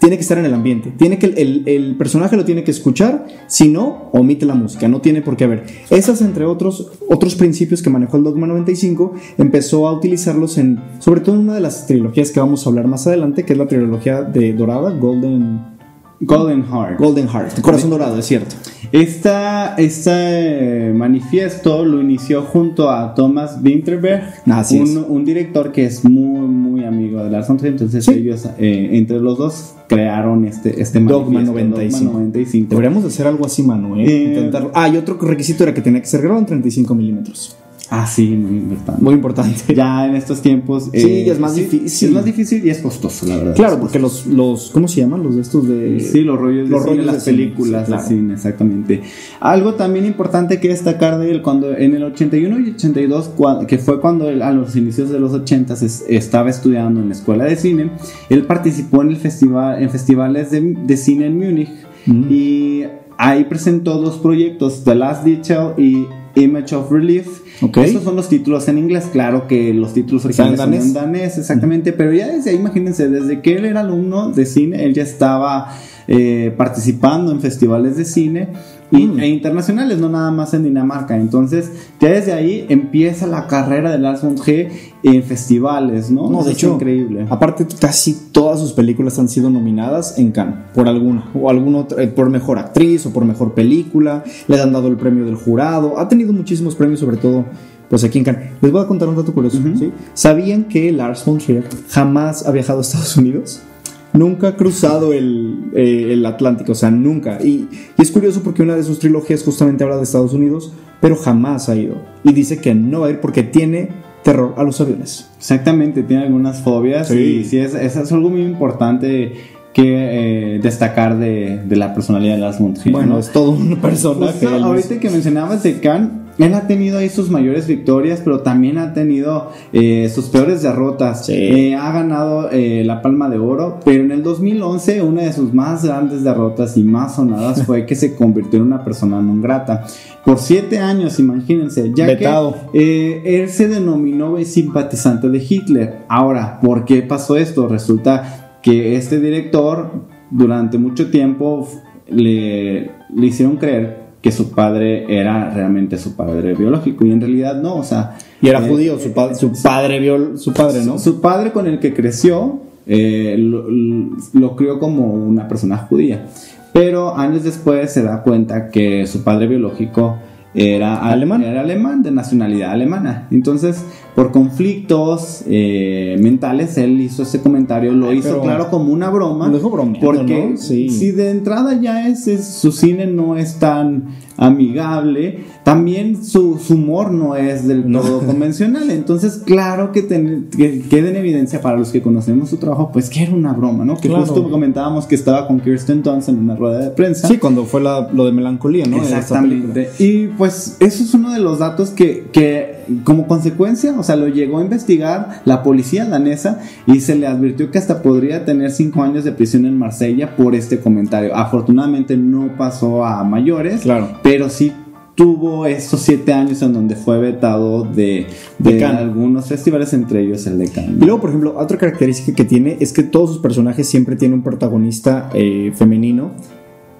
tiene 0.00 0.16
que 0.16 0.22
estar 0.22 0.38
en 0.38 0.46
el 0.46 0.54
ambiente. 0.54 0.90
Tiene 0.96 1.18
que, 1.18 1.26
el, 1.26 1.62
el 1.66 1.94
personaje 1.96 2.36
lo 2.36 2.44
tiene 2.44 2.64
que 2.64 2.70
escuchar, 2.70 3.26
si 3.46 3.68
no, 3.68 4.08
omite 4.12 4.46
la 4.46 4.54
música, 4.54 4.88
no 4.88 5.00
tiene 5.00 5.20
por 5.20 5.36
qué 5.36 5.44
haber. 5.44 5.66
Esas, 5.90 6.22
entre 6.22 6.46
otros, 6.46 6.90
otros 7.08 7.34
principios 7.34 7.82
que 7.82 7.90
manejó 7.90 8.16
el 8.16 8.24
Dogma 8.24 8.46
95, 8.46 9.14
empezó 9.36 9.86
a 9.86 9.92
utilizarlos 9.92 10.56
en, 10.56 10.80
sobre 11.00 11.20
todo 11.20 11.34
en 11.34 11.42
una 11.42 11.54
de 11.54 11.60
las 11.60 11.86
trilogías 11.86 12.30
que 12.30 12.40
vamos 12.40 12.66
a 12.66 12.70
hablar 12.70 12.86
más 12.86 13.06
adelante, 13.06 13.44
que 13.44 13.52
es 13.52 13.58
la 13.58 13.68
trilogía 13.68 14.22
de 14.22 14.54
Dorada, 14.54 14.90
Golden, 14.90 15.79
Golden 16.20 16.64
Heart. 16.64 16.98
Golden 16.98 17.28
Heart, 17.28 17.60
Corazón 17.60 17.90
Dorado, 17.90 18.18
es 18.18 18.26
cierto. 18.26 18.54
Esta, 18.92 19.74
este 19.76 20.92
manifiesto 20.94 21.84
lo 21.84 22.00
inició 22.02 22.42
junto 22.42 22.90
a 22.90 23.14
Thomas 23.14 23.58
Winterberg, 23.62 24.24
Así 24.46 24.78
es. 24.80 24.90
un, 24.96 25.06
un 25.08 25.24
director 25.24 25.72
que 25.72 25.84
es 25.86 26.04
muy, 26.04 26.40
muy 26.46 26.84
amigo 26.84 27.22
de 27.22 27.30
Lars. 27.30 27.48
Entonces 27.50 28.04
Sí. 28.04 28.12
ellos, 28.12 28.46
eh, 28.58 28.90
entre 28.92 29.20
los 29.20 29.38
dos, 29.38 29.74
crearon 29.86 30.44
este, 30.44 30.82
este 30.82 31.00
Dogma 31.00 31.40
manifiesto, 31.40 31.52
95. 31.70 32.04
Dogma 32.04 32.18
95. 32.20 32.68
Deberíamos 32.70 33.02
de 33.04 33.08
hacer 33.08 33.26
algo 33.26 33.46
así, 33.46 33.62
mano, 33.62 33.96
¿eh? 33.96 34.04
Eh, 34.06 34.24
Intentarlo. 34.34 34.72
Ah, 34.74 34.88
y 34.88 34.96
otro 34.96 35.16
requisito 35.20 35.62
era 35.62 35.72
que 35.72 35.80
tenía 35.80 36.00
que 36.00 36.06
ser 36.06 36.20
grabado 36.20 36.40
en 36.40 36.46
35 36.46 36.94
milímetros. 36.94 37.56
Ah, 37.92 38.06
sí, 38.06 38.28
muy 38.28 38.58
importante. 38.58 39.02
Muy 39.02 39.14
importante. 39.14 39.56
Ya 39.74 40.06
en 40.06 40.14
estos 40.14 40.40
tiempos. 40.42 40.90
Sí, 40.92 41.24
ya 41.24 41.32
es 41.32 41.40
más 41.40 41.56
difícil. 41.56 42.08
Es 42.08 42.14
más 42.14 42.24
difícil 42.24 42.64
y 42.64 42.70
es 42.70 42.78
costoso, 42.78 43.26
la 43.26 43.36
verdad. 43.36 43.56
Claro, 43.56 43.80
porque 43.80 43.98
los, 43.98 44.26
los, 44.26 44.70
¿cómo 44.70 44.86
se 44.86 45.00
llaman? 45.00 45.22
Los 45.24 45.34
de 45.34 45.42
estos 45.42 45.66
de... 45.66 45.98
Sí, 46.00 46.20
los 46.20 46.38
rollos 46.38 46.68
de 46.68 46.70
los 46.70 46.82
cine, 46.82 46.92
rollos 46.92 47.06
las 47.06 47.14
de 47.16 47.20
cine, 47.32 47.36
películas, 47.44 47.82
sí, 47.82 47.86
claro. 47.88 48.02
de 48.02 48.08
cine, 48.08 48.34
exactamente. 48.34 49.02
Algo 49.40 49.74
también 49.74 50.04
importante 50.06 50.60
que 50.60 50.68
destacar 50.68 51.18
de 51.18 51.30
él, 51.32 51.42
cuando 51.42 51.76
en 51.76 51.94
el 51.94 52.04
81 52.04 52.58
y 52.60 52.70
82, 52.70 53.30
cua- 53.36 53.66
que 53.66 53.78
fue 53.78 54.00
cuando 54.00 54.28
él, 54.28 54.42
a 54.42 54.52
los 54.52 54.76
inicios 54.76 55.10
de 55.10 55.18
los 55.18 55.32
80 55.32 55.74
s 55.74 56.04
estaba 56.08 56.48
estudiando 56.50 57.00
en 57.00 57.08
la 57.08 57.14
escuela 57.14 57.44
de 57.44 57.56
cine, 57.56 57.90
él 58.28 58.44
participó 58.44 59.02
en, 59.02 59.08
el 59.10 59.16
festival, 59.16 59.82
en 59.82 59.90
festivales 59.90 60.50
de, 60.52 60.60
de 60.60 60.96
cine 60.96 61.26
en 61.26 61.38
Múnich 61.38 61.68
Mm. 62.06 62.24
y 62.30 62.84
ahí 63.18 63.44
presentó 63.44 63.98
dos 64.00 64.16
proyectos, 64.16 64.84
The 64.84 64.94
Last 64.94 65.22
Detail 65.24 65.74
y 65.76 66.06
Image 66.40 66.74
of 66.74 66.90
Relief. 66.90 67.40
Ok. 67.62 67.78
Esos 67.78 68.02
son 68.02 68.16
los 68.16 68.28
títulos 68.28 68.68
en 68.68 68.78
inglés, 68.78 69.08
claro 69.12 69.46
que 69.46 69.74
los 69.74 69.92
títulos 69.92 70.24
originales 70.24 70.58
son 70.60 70.74
en 70.74 70.92
danés. 70.92 71.38
exactamente, 71.38 71.92
pero 71.92 72.12
ya 72.12 72.28
desde 72.28 72.50
ahí, 72.50 72.56
imagínense, 72.56 73.08
desde 73.08 73.40
que 73.40 73.56
él 73.56 73.64
era 73.64 73.80
alumno 73.80 74.30
de 74.30 74.46
cine, 74.46 74.84
él 74.84 74.94
ya 74.94 75.02
estaba 75.02 75.76
eh, 76.08 76.52
participando 76.56 77.32
en 77.32 77.40
festivales 77.40 77.96
de 77.96 78.04
cine 78.04 78.48
Mm. 78.90 79.20
e 79.20 79.28
internacionales, 79.28 79.98
no 79.98 80.08
nada 80.08 80.30
más 80.30 80.52
en 80.54 80.64
Dinamarca. 80.64 81.16
Entonces, 81.16 81.70
ya 82.00 82.08
desde 82.08 82.32
ahí 82.32 82.66
empieza 82.68 83.26
la 83.26 83.46
carrera 83.46 83.90
de 83.90 83.98
Lars 83.98 84.22
von 84.22 84.34
Trier 84.34 84.70
en 85.02 85.22
festivales, 85.22 86.10
¿no? 86.10 86.28
No, 86.28 86.42
de 86.42 86.50
es 86.50 86.56
hecho, 86.56 86.74
increíble. 86.74 87.26
Aparte, 87.30 87.66
casi 87.78 88.16
todas 88.32 88.60
sus 88.60 88.72
películas 88.72 89.18
han 89.18 89.28
sido 89.28 89.50
nominadas 89.50 90.18
en 90.18 90.32
Cannes 90.32 90.56
por 90.74 90.88
alguna, 90.88 91.30
o 91.34 91.48
algún 91.50 91.74
otro, 91.76 91.98
eh, 91.98 92.08
por 92.08 92.30
mejor 92.30 92.58
actriz 92.58 93.06
o 93.06 93.12
por 93.12 93.24
mejor 93.24 93.54
película. 93.54 94.24
Le 94.48 94.60
han 94.60 94.72
dado 94.72 94.88
el 94.88 94.96
premio 94.96 95.24
del 95.24 95.36
jurado. 95.36 95.98
Ha 95.98 96.08
tenido 96.08 96.32
muchísimos 96.32 96.74
premios, 96.74 97.00
sobre 97.00 97.16
todo, 97.16 97.44
pues 97.88 98.02
aquí 98.04 98.18
en 98.18 98.24
Cannes. 98.24 98.50
Les 98.60 98.72
voy 98.72 98.82
a 98.82 98.86
contar 98.86 99.08
un 99.08 99.16
dato 99.16 99.32
curioso. 99.32 99.58
¿sí? 99.78 99.92
¿Sabían 100.14 100.64
que 100.64 100.90
Lars 100.92 101.24
von 101.24 101.38
Trier 101.38 101.64
jamás 101.88 102.46
ha 102.46 102.50
viajado 102.50 102.80
a 102.80 102.82
Estados 102.82 103.16
Unidos? 103.16 103.62
Nunca 104.12 104.48
ha 104.48 104.56
cruzado 104.56 105.12
el, 105.12 105.70
eh, 105.74 106.08
el 106.12 106.26
Atlántico, 106.26 106.72
o 106.72 106.74
sea, 106.74 106.90
nunca. 106.90 107.38
Y, 107.42 107.68
y 107.96 108.02
es 108.02 108.10
curioso 108.10 108.42
porque 108.42 108.62
una 108.62 108.74
de 108.76 108.82
sus 108.82 108.98
trilogías 108.98 109.42
justamente 109.42 109.84
habla 109.84 109.96
de 109.96 110.02
Estados 110.02 110.32
Unidos, 110.32 110.72
pero 111.00 111.16
jamás 111.16 111.68
ha 111.68 111.76
ido. 111.76 111.96
Y 112.24 112.32
dice 112.32 112.60
que 112.60 112.74
no 112.74 113.00
va 113.00 113.06
a 113.06 113.10
ir 113.10 113.20
porque 113.20 113.42
tiene 113.42 113.88
terror 114.22 114.54
a 114.56 114.64
los 114.64 114.80
aviones. 114.80 115.30
Exactamente, 115.38 116.02
tiene 116.02 116.24
algunas 116.24 116.60
fobias 116.60 117.08
Sí. 117.08 117.14
y 117.40 117.44
sí, 117.44 117.58
es, 117.58 117.74
es, 117.74 117.96
es 117.96 118.12
algo 118.12 118.28
muy 118.30 118.42
importante 118.42 119.32
que 119.72 120.54
eh, 120.56 120.58
destacar 120.60 121.18
de, 121.18 121.62
de 121.64 121.76
la 121.76 121.94
personalidad 121.94 122.34
de 122.34 122.40
Lars 122.40 122.58
von 122.58 122.74
Trier. 122.74 122.92
Bueno, 122.92 123.14
¿no? 123.14 123.18
es 123.20 123.30
todo 123.32 123.50
un 123.52 123.76
personaje. 123.80 124.46
Justo 124.46 124.64
ahorita 124.64 124.98
que 124.98 125.10
mencionabas 125.10 125.62
de 125.62 125.78
Khan, 125.80 126.29
él 126.40 126.54
ha 126.54 126.66
tenido 126.66 126.98
ahí 126.98 127.10
sus 127.10 127.30
mayores 127.30 127.66
victorias, 127.66 128.22
pero 128.24 128.40
también 128.40 128.78
ha 128.78 128.94
tenido 128.94 129.50
eh, 129.72 130.10
sus 130.12 130.26
peores 130.26 130.62
derrotas. 130.62 131.26
Sí. 131.26 131.34
Eh, 131.34 131.74
ha 131.74 131.92
ganado 131.92 132.50
eh, 132.50 132.82
la 132.84 133.02
Palma 133.02 133.28
de 133.28 133.38
Oro, 133.38 133.78
pero 133.84 134.02
en 134.02 134.10
el 134.10 134.22
2011 134.22 135.02
una 135.02 135.22
de 135.22 135.32
sus 135.34 135.52
más 135.52 135.84
grandes 135.84 136.24
derrotas 136.24 136.76
y 136.78 136.82
más 136.82 137.16
sonadas 137.16 137.62
fue 137.66 137.84
que 137.84 137.94
se 137.94 138.14
convirtió 138.14 138.58
en 138.58 138.66
una 138.66 138.82
persona 138.82 139.20
non 139.20 139.42
grata. 139.42 139.84
Por 140.24 140.38
siete 140.38 140.78
años, 140.78 141.18
imagínense, 141.18 141.92
ya 141.94 142.06
Vetado. 142.06 142.54
que 142.72 143.22
eh, 143.22 143.42
él 143.42 143.50
se 143.50 143.68
denominó 143.68 144.36
simpatizante 144.44 145.28
de 145.28 145.38
Hitler. 145.46 145.98
Ahora, 146.08 146.58
¿por 146.60 146.84
qué 146.86 147.02
pasó 147.02 147.36
esto? 147.36 147.68
Resulta 147.68 148.56
que 148.62 148.96
este 148.96 149.20
director 149.20 149.90
durante 150.30 150.78
mucho 150.78 151.10
tiempo 151.10 151.68
le, 152.08 152.90
le 153.14 153.26
hicieron 153.26 153.56
creer 153.56 153.99
que 154.20 154.30
su 154.32 154.50
padre 154.52 155.06
era 155.08 155.50
realmente 155.50 155.96
su 155.96 156.14
padre 156.14 156.54
biológico 156.54 157.06
y 157.06 157.12
en 157.12 157.20
realidad 157.20 157.60
no, 157.60 157.76
o 157.76 157.82
sea... 157.84 158.16
Y 158.42 158.48
era 158.48 158.64
eh, 158.64 158.68
judío, 158.68 158.98
su, 158.98 159.12
pa- 159.12 159.34
su 159.34 159.52
padre 159.62 160.00
su 160.36 160.52
padre, 160.52 160.84
¿no? 160.84 160.98
Su 160.98 161.20
padre 161.20 161.52
con 161.52 161.66
el 161.66 161.78
que 161.78 161.94
creció 161.94 162.60
eh, 162.86 163.36
lo, 163.38 163.64
lo 163.68 164.56
crió 164.56 164.78
como 164.78 165.12
una 165.14 165.46
persona 165.48 165.76
judía, 165.78 166.26
pero 166.72 167.16
años 167.16 167.44
después 167.44 167.92
se 167.92 168.02
da 168.02 168.22
cuenta 168.22 168.68
que 168.70 169.06
su 169.06 169.22
padre 169.24 169.46
biológico 169.46 170.16
era 170.54 170.96
Alemán. 170.96 171.42
era 171.44 171.60
alemán, 171.60 172.02
de 172.02 172.10
nacionalidad 172.10 172.72
alemana. 172.72 173.28
Entonces, 173.30 173.84
por 174.20 174.32
conflictos 174.32 175.44
eh, 175.46 176.14
mentales, 176.20 176.76
él 176.76 177.00
hizo 177.00 177.22
ese 177.22 177.40
comentario, 177.40 177.92
lo 177.92 178.10
Ay, 178.10 178.18
hizo 178.18 178.42
claro 178.42 178.68
como 178.68 178.92
una 178.92 179.08
broma. 179.08 179.48
Lo 179.48 179.56
dijo 179.56 179.70
bromeando, 179.70 180.00
Porque 180.06 180.48
¿no? 180.50 180.56
Sí. 180.58 180.90
si 180.90 181.10
de 181.12 181.30
entrada 181.30 181.80
ya 181.80 182.06
es, 182.06 182.28
es- 182.28 182.44
su 182.46 182.70
cine 182.70 183.06
no 183.06 183.38
es 183.38 183.54
tan 183.54 184.08
amigable, 184.36 185.38
también 185.64 186.22
su, 186.22 186.58
su 186.58 186.74
humor 186.74 187.10
no 187.12 187.34
es 187.34 187.66
del 187.66 187.90
No. 187.90 188.00
todo 188.02 188.20
convencional. 188.20 188.90
Entonces, 188.90 189.40
claro 189.44 189.90
que, 189.92 190.02
ten- 190.02 190.48
que 190.54 190.82
queda 190.82 191.08
en 191.08 191.16
evidencia 191.16 191.62
para 191.62 191.78
los 191.78 191.88
que 191.90 192.02
conocemos 192.02 192.50
su 192.50 192.58
trabajo, 192.58 192.90
pues 192.92 193.08
que 193.08 193.22
era 193.22 193.34
una 193.34 193.54
broma, 193.54 193.84
¿no? 193.86 193.96
Que 193.96 194.08
Claro. 194.08 194.26
justo 194.26 194.50
comentábamos 194.50 195.06
que 195.06 195.14
estaba 195.14 195.46
con 195.46 195.60
Kirsten 195.60 196.02
Dunst 196.02 196.28
en 196.28 196.38
una 196.40 196.56
rueda 196.56 196.78
de 196.80 196.90
prensa. 196.90 197.26
Sí, 197.26 197.38
cuando 197.38 197.64
fue 197.64 197.80
la- 197.80 198.10
lo 198.12 198.26
de 198.26 198.32
melancolía, 198.32 198.84
¿no? 198.86 198.98
Exactamente. 198.98 199.88
Y 199.98 200.26
pues 200.28 200.76
eso 200.80 201.02
es 201.04 201.14
uno 201.14 201.32
de 201.32 201.40
los 201.40 201.58
datos 201.58 201.90
que, 201.90 202.26
que 202.32 202.79
como 203.04 203.26
consecuencia, 203.26 203.94
o 203.98 204.02
sea, 204.02 204.16
lo 204.16 204.28
llegó 204.28 204.58
a 204.58 204.62
investigar 204.62 205.40
la 205.44 205.62
policía 205.62 206.04
danesa 206.04 206.60
y 206.86 207.00
se 207.00 207.14
le 207.14 207.26
advirtió 207.26 207.70
que 207.70 207.78
hasta 207.78 208.02
podría 208.02 208.44
tener 208.44 208.70
cinco 208.70 209.02
años 209.02 209.24
de 209.24 209.32
prisión 209.32 209.64
en 209.66 209.78
Marsella 209.78 210.36
por 210.36 210.54
este 210.54 210.78
comentario. 210.80 211.34
Afortunadamente 211.34 212.16
no 212.16 212.56
pasó 212.56 213.04
a 213.04 213.22
mayores, 213.24 213.82
Claro. 213.82 214.08
pero 214.22 214.48
sí 214.48 214.72
tuvo 215.14 215.66
esos 215.66 216.00
siete 216.00 216.32
años 216.32 216.62
en 216.62 216.72
donde 216.72 216.96
fue 216.96 217.18
vetado 217.18 217.82
de, 217.84 218.26
de 218.58 218.74
De 218.74 218.84
algunos 218.84 219.46
festivales, 219.46 219.92
entre 219.92 220.22
ellos 220.22 220.46
el 220.46 220.56
de 220.58 220.68
Cannes. 220.68 220.96
Y 220.98 221.04
luego, 221.04 221.20
por 221.20 221.30
ejemplo, 221.30 221.54
otra 221.58 221.76
característica 221.76 222.34
que 222.34 222.44
tiene 222.44 222.76
es 222.80 222.92
que 222.94 223.02
todos 223.02 223.30
sus 223.30 223.38
personajes 223.40 223.86
siempre 223.86 224.16
tienen 224.16 224.38
un 224.38 224.42
protagonista 224.44 225.28
eh, 225.34 225.72
femenino. 225.74 226.30